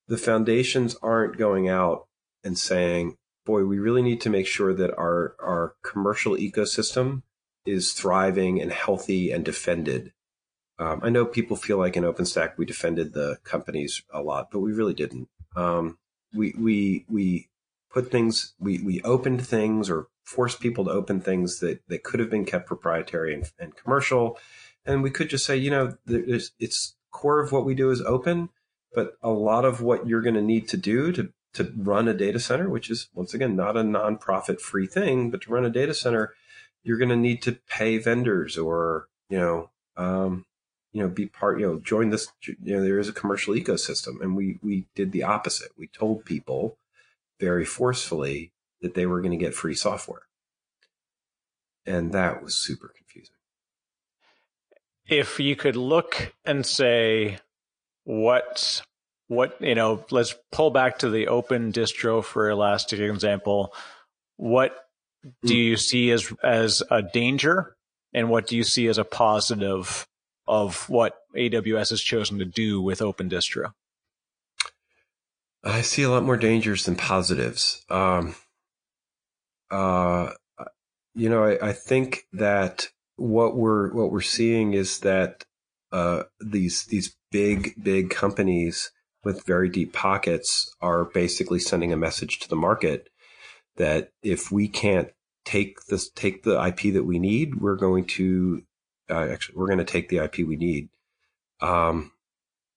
The 0.08 0.18
foundations 0.18 0.96
aren't 1.02 1.38
going 1.38 1.70
out 1.70 2.08
and 2.44 2.58
saying, 2.58 3.18
boy, 3.46 3.66
we 3.66 3.78
really 3.78 4.02
need 4.02 4.22
to 4.22 4.30
make 4.30 4.48
sure 4.48 4.74
that 4.74 4.96
our 4.98 5.36
our 5.40 5.76
commercial 5.84 6.36
ecosystem 6.36 7.22
is 7.66 7.94
thriving 7.94 8.62
and 8.62 8.72
healthy 8.72 9.32
and 9.32 9.46
defended. 9.46 10.14
Um, 10.80 11.02
I 11.04 11.10
know 11.10 11.26
people 11.26 11.58
feel 11.58 11.78
like 11.78 11.98
in 11.98 12.04
OpenStack 12.04 12.58
we 12.58 12.66
defended 12.66 13.14
the 13.14 13.38
companies 13.44 14.02
a 14.14 14.22
lot, 14.22 14.50
but 14.52 14.60
we 14.60 14.74
really 14.74 14.94
didn't. 14.94 15.28
Um, 15.56 15.98
we 16.34 16.54
we 16.58 17.06
we 17.10 17.50
put 17.92 18.12
things 18.12 18.54
we 18.60 18.80
we 18.80 19.02
opened 19.02 19.46
things 19.46 19.90
or 19.90 20.08
forced 20.24 20.60
people 20.60 20.86
to 20.86 20.92
open 20.92 21.22
things 21.22 21.60
that 21.60 21.80
that 21.88 22.04
could 22.04 22.20
have 22.20 22.30
been 22.30 22.46
kept 22.46 22.68
proprietary 22.68 23.34
and, 23.34 23.52
and 23.60 23.76
commercial, 23.76 24.38
and 24.86 25.04
we 25.04 25.12
could 25.12 25.30
just 25.30 25.46
say, 25.46 25.56
you 25.58 25.72
know, 25.72 25.98
it's 26.08 26.96
core 27.12 27.40
of 27.40 27.52
what 27.52 27.66
we 27.66 27.74
do 27.74 27.90
is 27.90 28.02
open, 28.02 28.50
but 28.94 29.14
a 29.22 29.30
lot 29.30 29.66
of 29.66 29.82
what 29.82 30.08
you're 30.08 30.22
going 30.22 30.36
to 30.36 30.42
need 30.42 30.68
to 30.70 30.78
do 30.78 31.12
to 31.12 31.34
to 31.54 31.74
run 31.76 32.08
a 32.08 32.14
data 32.14 32.40
center, 32.40 32.70
which 32.70 32.90
is 32.90 33.10
once 33.14 33.34
again 33.34 33.56
not 33.56 33.78
a 33.78 33.82
nonprofit 33.82 34.60
free 34.60 34.86
thing, 34.86 35.32
but 35.32 35.42
to 35.42 35.52
run 35.52 35.66
a 35.66 35.70
data 35.70 35.94
center, 35.94 36.34
you're 36.84 36.98
going 36.98 37.10
to 37.10 37.16
need 37.16 37.42
to 37.42 37.58
pay 37.68 37.98
vendors 37.98 38.58
or 38.58 39.08
you 39.30 39.38
know 39.38 39.70
um, 39.98 40.46
you 40.94 41.02
know 41.02 41.10
be 41.10 41.26
part 41.26 41.60
you 41.60 41.66
know 41.66 41.80
join 41.80 42.10
this 42.10 42.28
you 42.46 42.76
know 42.76 42.84
there 42.84 43.00
is 43.00 43.10
a 43.10 43.14
commercial 43.14 43.54
ecosystem, 43.54 44.22
and 44.22 44.36
we 44.36 44.60
we 44.62 44.86
did 44.96 45.12
the 45.12 45.24
opposite. 45.24 45.72
We 45.78 45.88
told 45.88 46.26
people 46.26 46.78
very 47.40 47.66
forcefully 47.66 48.54
that 48.82 48.94
they 48.94 49.06
were 49.06 49.22
going 49.22 49.38
to 49.38 49.44
get 49.44 49.54
free 49.54 49.76
software, 49.76 50.24
and 51.86 52.12
that 52.14 52.44
was 52.44 52.56
super 52.56 52.92
confusing. 52.96 53.36
If 55.08 55.40
you 55.40 55.56
could 55.56 55.76
look 55.76 56.34
and 56.46 56.66
say 56.66 57.40
what 58.04 58.82
what 59.28 59.62
you 59.62 59.76
know 59.76 60.04
let's 60.12 60.36
pull 60.52 60.72
back 60.72 61.00
to 61.00 61.10
the 61.10 61.28
open 61.28 61.72
distro 61.72 62.24
for 62.24 62.50
elastic 62.50 63.00
example 63.00 63.74
what 64.38 64.86
do 65.44 65.54
hmm. 65.54 65.60
you 65.60 65.78
see 65.78 66.12
as 66.12 66.32
as 66.44 66.82
a 66.90 67.02
danger 67.02 67.76
and 68.14 68.30
what 68.30 68.48
do 68.48 68.56
you 68.56 68.64
see 68.64 68.88
as 68.88 68.98
a 68.98 69.04
positive 69.04 70.08
of 70.48 70.88
what 70.90 71.18
aws 71.36 71.90
has 71.90 72.02
chosen 72.02 72.40
to 72.40 72.46
do 72.46 72.82
with 72.82 73.02
open 73.02 73.30
distro 73.30 73.74
i 75.64 75.82
see 75.82 76.03
a 76.03 76.10
lot 76.10 76.24
more 76.24 76.38
dangers 76.38 76.86
than 76.86 76.95
positives 76.95 77.86
um, 77.89 78.36
uh, 79.72 80.32
you 81.16 81.30
know 81.30 81.43
I, 81.43 81.70
I 81.70 81.74
think 81.74 82.26
that 82.34 82.89
what 83.18 83.58
we're 83.58 83.91
what 83.93 84.12
we're 84.12 84.22
seeing 84.22 84.74
is 84.74 84.99
that 84.99 85.43
uh, 85.91 86.24
these 86.39 86.86
these 86.86 87.16
big 87.32 87.74
big 87.82 88.10
companies 88.10 88.91
with 89.24 89.45
very 89.45 89.68
deep 89.68 89.91
pockets 89.93 90.74
are 90.80 91.05
basically 91.05 91.60
sending 91.60 91.91
a 91.91 91.97
message 91.97 92.39
to 92.39 92.49
the 92.49 92.55
market 92.55 93.10
that 93.76 94.12
if 94.24 94.51
we 94.51 94.68
can't 94.68 95.10
take 95.43 95.78
this 95.89 96.10
take 96.10 96.43
the 96.43 96.64
IP 96.64 96.93
that 96.93 97.05
we 97.05 97.20
need, 97.20 97.55
we're 97.55 97.76
going 97.76 98.05
to 98.05 98.64
uh, 99.10 99.28
actually 99.32 99.55
we're 99.58 99.68
going 99.68 99.80
to 99.80 99.86
take 99.86 100.10
the 100.10 100.18
IP 100.18 100.39
we 100.39 100.55
need. 100.55 100.89
Um, 101.62 102.12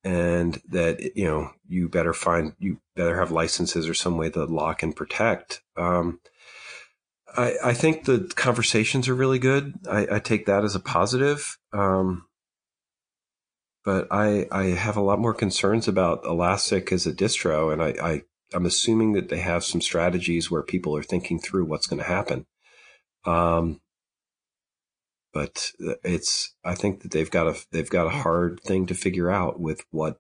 and 0.03 0.61
that 0.69 1.17
you 1.17 1.25
know 1.25 1.51
you 1.69 1.89
better 1.89 2.13
find 2.15 2.55
you 2.59 2.81
better 2.97 3.19
have 3.19 3.31
licenses 3.31 3.89
or 3.89 3.95
some 3.95 4.17
way 4.17 4.31
to 4.31 4.45
lock 4.45 4.83
and 4.83 4.97
protect. 4.97 5.63
Um, 5.77 6.21
I, 7.37 7.55
I 7.65 7.75
think 7.75 8.05
the 8.05 8.31
conversations 8.35 9.09
are 9.09 9.15
really 9.15 9.39
good. 9.39 9.75
I, 9.89 10.07
I 10.13 10.19
take 10.19 10.47
that 10.47 10.65
as 10.65 10.75
a 10.75 10.81
positive. 10.81 11.59
Um, 11.73 12.27
but 13.85 14.09
I, 14.11 14.47
I 14.53 14.65
have 14.67 14.97
a 14.97 15.03
lot 15.03 15.19
more 15.19 15.33
concerns 15.33 15.89
about 15.89 16.25
Elastic 16.25 16.93
as 16.93 17.07
a 17.07 17.13
distro, 17.13 17.73
and 17.73 17.83
I, 17.83 17.95
I 18.03 18.23
I'm 18.53 18.67
assuming 18.67 19.13
that 19.13 19.29
they 19.29 19.39
have 19.39 19.65
some 19.65 19.81
strategies 19.81 20.51
where 20.51 20.63
people 20.63 20.97
are 20.97 21.03
thinking 21.03 21.39
through 21.39 21.65
what's 21.65 21.87
going 21.87 22.03
to 22.03 22.09
happen. 22.09 22.47
Um, 23.25 23.81
but 25.33 25.73
it's 26.05 26.55
I 26.65 26.75
think 26.75 27.03
that 27.03 27.11
they've 27.11 27.31
got 27.31 27.49
a 27.49 27.55
they've 27.71 27.91
got 27.91 28.07
a 28.07 28.11
hard 28.11 28.61
thing 28.61 28.87
to 28.87 28.95
figure 28.95 29.31
out 29.31 29.61
with 29.61 29.85
what 29.91 30.19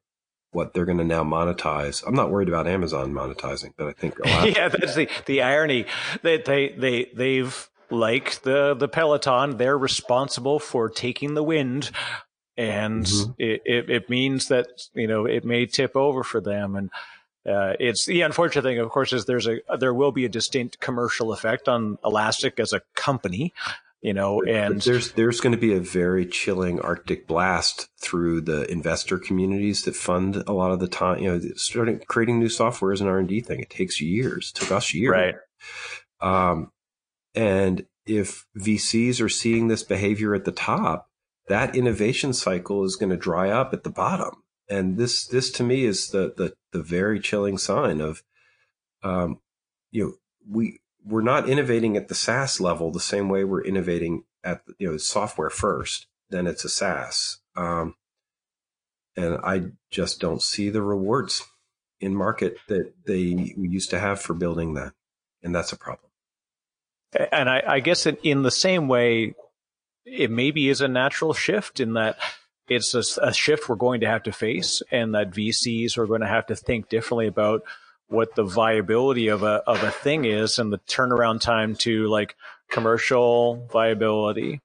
what 0.52 0.74
they're 0.74 0.84
going 0.84 0.98
to 0.98 1.04
now 1.04 1.22
monetize. 1.22 2.02
I'm 2.06 2.14
not 2.14 2.30
worried 2.30 2.48
about 2.48 2.66
Amazon 2.66 3.12
monetizing, 3.12 3.72
but 3.76 3.86
I 3.86 3.92
think 3.92 4.14
yeah, 4.24 4.68
that's 4.68 4.94
the 4.94 5.08
the 5.26 5.42
irony 5.42 5.86
that 6.22 6.44
they 6.44 6.70
they 6.70 7.10
they've 7.14 7.68
like 7.90 8.42
the 8.42 8.74
the 8.74 8.88
Peloton, 8.88 9.56
they're 9.56 9.78
responsible 9.78 10.58
for 10.58 10.88
taking 10.88 11.34
the 11.34 11.42
wind 11.42 11.90
and 12.60 13.06
mm-hmm. 13.06 13.30
it, 13.38 13.62
it, 13.64 13.90
it, 13.90 14.10
means 14.10 14.48
that 14.48 14.66
you 14.92 15.06
know 15.06 15.24
it 15.24 15.44
may 15.44 15.66
tip 15.66 15.96
over 15.96 16.22
for 16.22 16.40
them 16.40 16.76
and 16.76 16.90
uh, 17.48 17.72
it's 17.80 18.04
the 18.04 18.20
unfortunate 18.20 18.62
thing 18.62 18.78
of 18.78 18.90
course 18.90 19.12
is 19.12 19.24
there's 19.24 19.48
a 19.48 19.60
there 19.78 19.94
will 19.94 20.12
be 20.12 20.26
a 20.26 20.28
distinct 20.28 20.78
commercial 20.78 21.32
effect 21.32 21.68
on 21.68 21.96
elastic 22.04 22.60
as 22.60 22.72
a 22.72 22.82
company 22.94 23.54
you 24.02 24.14
know 24.14 24.42
and 24.42 24.80
there's 24.82 25.12
there's 25.12 25.40
going 25.40 25.54
to 25.54 25.60
be 25.60 25.74
a 25.74 25.80
very 25.80 26.26
chilling 26.26 26.80
arctic 26.80 27.26
blast 27.26 27.88
through 28.00 28.40
the 28.40 28.70
investor 28.70 29.18
communities 29.18 29.84
that 29.84 29.96
fund 29.96 30.42
a 30.46 30.52
lot 30.52 30.70
of 30.70 30.80
the 30.80 30.88
time 30.88 31.18
you 31.18 31.30
know 31.30 31.40
starting 31.56 32.00
creating 32.08 32.38
new 32.38 32.48
software 32.48 32.92
is 32.92 33.00
an 33.00 33.08
r&d 33.08 33.40
thing. 33.40 33.60
It 33.60 33.70
takes 33.70 34.00
years 34.00 34.52
it 34.54 34.60
took 34.60 34.72
us 34.72 34.94
years. 34.94 35.12
Right. 35.12 35.34
Um, 36.20 36.72
and 37.34 37.86
if 38.06 38.46
vcs 38.58 39.20
are 39.22 39.28
seeing 39.28 39.68
this 39.68 39.82
behavior 39.82 40.34
at 40.34 40.44
the 40.44 40.52
top 40.52 41.10
that 41.50 41.74
innovation 41.74 42.32
cycle 42.32 42.84
is 42.84 42.94
going 42.94 43.10
to 43.10 43.16
dry 43.16 43.50
up 43.50 43.72
at 43.72 43.82
the 43.82 43.90
bottom. 43.90 44.44
And 44.68 44.96
this, 44.96 45.26
this 45.26 45.50
to 45.52 45.64
me 45.64 45.84
is 45.84 46.10
the, 46.10 46.32
the, 46.36 46.54
the 46.72 46.80
very 46.80 47.18
chilling 47.18 47.58
sign 47.58 48.00
of, 48.00 48.22
um, 49.02 49.40
you 49.90 50.04
know, 50.04 50.12
we, 50.48 50.78
we're 51.04 51.22
not 51.22 51.48
innovating 51.48 51.96
at 51.96 52.08
the 52.08 52.14
SaaS 52.14 52.60
level 52.60 52.90
the 52.90 53.00
same 53.00 53.28
way 53.28 53.44
we're 53.44 53.64
innovating 53.64 54.24
at, 54.44 54.62
you 54.78 54.90
know, 54.90 54.96
software 54.96 55.50
first, 55.50 56.06
then 56.30 56.46
it's 56.46 56.64
a 56.64 56.68
SaaS. 56.68 57.38
Um, 57.56 57.94
and 59.16 59.38
I 59.42 59.72
just 59.90 60.20
don't 60.20 60.42
see 60.42 60.70
the 60.70 60.82
rewards 60.82 61.44
in 62.00 62.14
market 62.14 62.56
that 62.68 62.92
they 63.06 63.54
used 63.56 63.90
to 63.90 63.98
have 63.98 64.20
for 64.20 64.34
building 64.34 64.74
that. 64.74 64.92
And 65.42 65.54
that's 65.54 65.72
a 65.72 65.76
problem. 65.76 66.10
And 67.32 67.48
I, 67.48 67.62
I 67.66 67.80
guess 67.80 68.06
in, 68.06 68.16
in 68.22 68.42
the 68.42 68.50
same 68.50 68.88
way, 68.88 69.34
it 70.04 70.30
maybe 70.30 70.68
is 70.68 70.80
a 70.80 70.88
natural 70.88 71.32
shift 71.32 71.80
in 71.80 71.94
that 71.94 72.18
it's 72.68 72.94
a, 72.94 73.02
a, 73.22 73.32
shift 73.32 73.68
we're 73.68 73.76
going 73.76 74.00
to 74.00 74.06
have 74.06 74.22
to 74.22 74.32
face 74.32 74.82
and 74.90 75.14
that 75.14 75.32
VCs 75.32 75.98
are 75.98 76.06
going 76.06 76.20
to 76.20 76.28
have 76.28 76.46
to 76.46 76.56
think 76.56 76.88
differently 76.88 77.26
about 77.26 77.62
what 78.10 78.34
the 78.34 78.44
viability 78.44 79.28
of 79.28 79.42
a, 79.42 79.62
of 79.66 79.82
a 79.82 79.90
thing 79.90 80.24
is 80.24 80.58
and 80.58 80.72
the 80.72 80.78
turnaround 80.78 81.40
time 81.40 81.74
to 81.76 82.06
like 82.08 82.36
commercial 82.68 83.66
viability, 83.72 84.60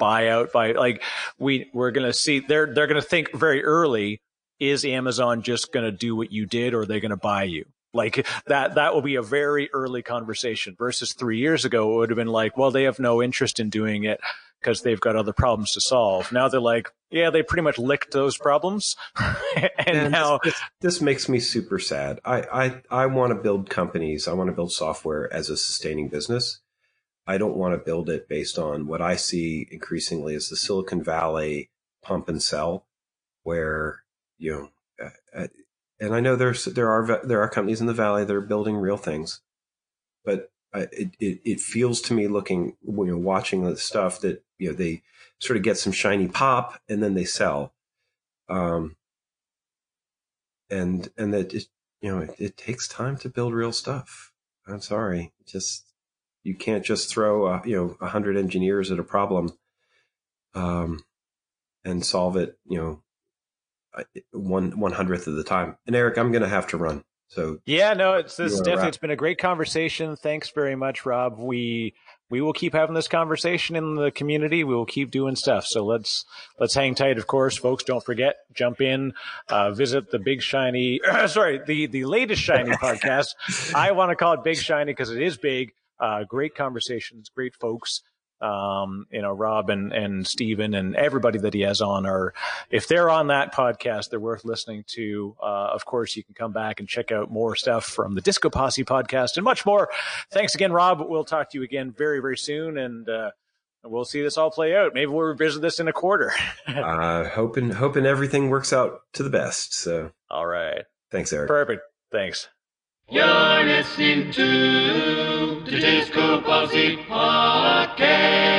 buyout, 0.00 0.52
by 0.52 0.72
like 0.72 1.02
we, 1.38 1.70
we're 1.72 1.90
going 1.90 2.06
to 2.06 2.12
see 2.12 2.40
they're, 2.40 2.66
they're 2.66 2.86
going 2.86 3.00
to 3.00 3.08
think 3.08 3.32
very 3.32 3.64
early. 3.64 4.20
Is 4.60 4.84
Amazon 4.84 5.42
just 5.42 5.72
going 5.72 5.84
to 5.84 5.92
do 5.92 6.16
what 6.16 6.32
you 6.32 6.44
did 6.44 6.74
or 6.74 6.80
are 6.80 6.86
they 6.86 6.98
going 6.98 7.10
to 7.10 7.16
buy 7.16 7.44
you? 7.44 7.64
Like 7.94 8.26
that, 8.46 8.74
that 8.74 8.92
will 8.92 9.02
be 9.02 9.14
a 9.14 9.22
very 9.22 9.70
early 9.72 10.02
conversation 10.02 10.74
versus 10.76 11.12
three 11.12 11.38
years 11.38 11.64
ago. 11.64 11.92
It 11.92 11.96
would 11.96 12.10
have 12.10 12.16
been 12.16 12.26
like, 12.26 12.56
well, 12.56 12.72
they 12.72 12.82
have 12.82 12.98
no 12.98 13.22
interest 13.22 13.60
in 13.60 13.70
doing 13.70 14.04
it 14.04 14.20
because 14.60 14.82
they've 14.82 15.00
got 15.00 15.16
other 15.16 15.32
problems 15.32 15.72
to 15.72 15.80
solve. 15.80 16.30
Now 16.32 16.48
they're 16.48 16.60
like, 16.60 16.90
yeah, 17.10 17.30
they 17.30 17.42
pretty 17.42 17.62
much 17.62 17.78
licked 17.78 18.12
those 18.12 18.36
problems. 18.36 18.96
and, 19.56 19.70
and, 19.86 20.12
now 20.12 20.40
this, 20.42 20.60
this, 20.80 21.00
makes 21.00 21.28
me 21.28 21.40
super 21.40 21.78
sad. 21.78 22.20
I, 22.24 22.42
I, 22.90 23.02
I 23.02 23.06
want 23.06 23.30
to 23.30 23.42
build 23.42 23.70
companies. 23.70 24.28
I 24.28 24.32
want 24.32 24.48
to 24.48 24.54
build 24.54 24.72
software 24.72 25.32
as 25.32 25.48
a 25.48 25.56
sustaining 25.56 26.08
business. 26.08 26.60
I 27.26 27.38
don't 27.38 27.56
want 27.56 27.74
to 27.74 27.78
build 27.78 28.08
it 28.08 28.28
based 28.28 28.58
on 28.58 28.86
what 28.86 29.02
I 29.02 29.16
see 29.16 29.68
increasingly 29.70 30.34
as 30.34 30.48
the 30.48 30.56
Silicon 30.56 31.02
Valley 31.02 31.70
pump 32.02 32.28
and 32.28 32.42
sell, 32.42 32.86
where 33.42 34.02
you 34.38 34.52
know, 34.52 34.68
uh, 35.04 35.42
uh 35.42 35.46
and 36.00 36.14
I 36.14 36.20
know 36.20 36.36
there's 36.36 36.64
there 36.64 36.88
are 36.88 37.20
there 37.24 37.42
are 37.42 37.50
companies 37.50 37.82
in 37.82 37.86
the 37.86 37.92
valley 37.92 38.24
that 38.24 38.34
are 38.34 38.40
building 38.40 38.76
real 38.76 38.96
things, 38.96 39.42
but 40.24 40.50
it, 40.74 41.10
it, 41.18 41.40
it 41.44 41.60
feels 41.60 42.00
to 42.02 42.14
me 42.14 42.28
looking 42.28 42.76
you 42.86 43.06
know 43.06 43.16
watching 43.18 43.64
the 43.64 43.76
stuff 43.76 44.20
that 44.20 44.44
you 44.58 44.70
know 44.70 44.74
they 44.74 45.02
sort 45.40 45.56
of 45.56 45.62
get 45.62 45.78
some 45.78 45.92
shiny 45.92 46.28
pop 46.28 46.80
and 46.88 47.02
then 47.02 47.14
they 47.14 47.24
sell. 47.24 47.74
Um 48.48 48.96
and 50.70 51.08
and 51.16 51.32
that 51.32 51.54
it, 51.54 51.64
you 52.00 52.10
know 52.10 52.22
it, 52.22 52.34
it 52.38 52.56
takes 52.56 52.88
time 52.88 53.16
to 53.18 53.28
build 53.28 53.54
real 53.54 53.72
stuff. 53.72 54.32
I'm 54.66 54.80
sorry. 54.80 55.32
Just 55.46 55.88
you 56.44 56.54
can't 56.54 56.84
just 56.84 57.10
throw 57.10 57.46
a, 57.46 57.62
you 57.64 57.76
know 57.76 57.96
a 58.00 58.08
hundred 58.08 58.36
engineers 58.36 58.90
at 58.90 58.98
a 58.98 59.04
problem 59.04 59.52
um 60.54 61.04
and 61.84 62.04
solve 62.04 62.36
it 62.36 62.58
you 62.66 62.78
know 62.78 63.02
one 64.32 64.78
one 64.78 64.92
hundredth 64.92 65.26
of 65.26 65.34
the 65.34 65.44
time. 65.44 65.76
And 65.86 65.94
eric 65.94 66.16
i'm 66.16 66.32
gonna 66.32 66.48
have 66.48 66.66
to 66.68 66.76
run 66.76 67.04
So 67.28 67.58
yeah, 67.66 67.92
no, 67.92 68.14
it's 68.14 68.36
this 68.36 68.58
definitely 68.60 68.88
it's 68.88 68.96
been 68.96 69.10
a 69.10 69.16
great 69.16 69.38
conversation. 69.38 70.16
Thanks 70.16 70.50
very 70.50 70.74
much, 70.74 71.04
Rob. 71.04 71.38
We 71.38 71.94
we 72.30 72.40
will 72.40 72.52
keep 72.52 72.74
having 72.74 72.94
this 72.94 73.08
conversation 73.08 73.76
in 73.76 73.94
the 73.96 74.10
community. 74.10 74.64
We 74.64 74.74
will 74.74 74.86
keep 74.86 75.10
doing 75.10 75.36
stuff. 75.36 75.66
So 75.66 75.84
let's 75.84 76.24
let's 76.58 76.74
hang 76.74 76.94
tight, 76.94 77.18
of 77.18 77.26
course, 77.26 77.56
folks. 77.56 77.84
Don't 77.84 78.04
forget, 78.04 78.36
jump 78.54 78.80
in, 78.80 79.12
uh, 79.48 79.72
visit 79.72 80.10
the 80.10 80.18
Big 80.18 80.42
Shiny. 80.42 81.00
sorry, 81.26 81.60
the 81.66 81.86
the 81.86 82.04
latest 82.06 82.42
Shiny 82.42 82.70
podcast. 82.82 83.28
I 83.74 83.92
want 83.92 84.10
to 84.10 84.16
call 84.16 84.32
it 84.34 84.44
Big 84.44 84.56
Shiny 84.56 84.92
because 84.92 85.10
it 85.10 85.20
is 85.22 85.36
big. 85.36 85.72
Uh, 86.00 86.24
great 86.24 86.54
conversations, 86.54 87.28
great 87.28 87.54
folks. 87.56 88.02
Um, 88.40 89.06
you 89.10 89.20
know, 89.20 89.32
Rob 89.32 89.68
and, 89.70 89.92
and 89.92 90.26
Steven 90.26 90.74
and 90.74 90.94
everybody 90.94 91.38
that 91.40 91.54
he 91.54 91.62
has 91.62 91.80
on 91.80 92.06
are, 92.06 92.34
if 92.70 92.86
they're 92.86 93.10
on 93.10 93.28
that 93.28 93.52
podcast, 93.54 94.10
they're 94.10 94.20
worth 94.20 94.44
listening 94.44 94.84
to. 94.88 95.36
Uh, 95.42 95.70
of 95.72 95.84
course, 95.84 96.16
you 96.16 96.22
can 96.22 96.34
come 96.34 96.52
back 96.52 96.80
and 96.80 96.88
check 96.88 97.10
out 97.10 97.30
more 97.30 97.56
stuff 97.56 97.84
from 97.84 98.14
the 98.14 98.20
Disco 98.20 98.48
Posse 98.48 98.84
podcast 98.84 99.36
and 99.36 99.44
much 99.44 99.66
more. 99.66 99.88
Thanks 100.30 100.54
again, 100.54 100.72
Rob. 100.72 101.00
We'll 101.00 101.24
talk 101.24 101.50
to 101.50 101.58
you 101.58 101.64
again 101.64 101.92
very, 101.96 102.20
very 102.20 102.38
soon. 102.38 102.78
And, 102.78 103.08
uh, 103.08 103.30
we'll 103.84 104.04
see 104.04 104.22
this 104.22 104.36
all 104.36 104.50
play 104.50 104.74
out. 104.74 104.94
Maybe 104.94 105.06
we'll 105.06 105.26
revisit 105.26 105.62
this 105.62 105.80
in 105.80 105.88
a 105.88 105.92
quarter. 105.92 106.32
uh, 106.66 107.28
hoping 107.28 107.70
hoping 107.70 108.06
everything 108.06 108.50
works 108.50 108.72
out 108.72 109.00
to 109.14 109.22
the 109.22 109.30
best. 109.30 109.74
So 109.74 110.10
all 110.30 110.46
right. 110.46 110.84
thanks, 111.10 111.32
Eric. 111.32 111.48
Perfect. 111.48 111.82
Thanks. 112.12 112.48
You're 113.10 113.64
listening 113.64 114.30
to 114.32 115.37
the 115.70 115.78
Disco 115.80 116.40
Posse 116.40 116.96
Podcast. 117.08 118.57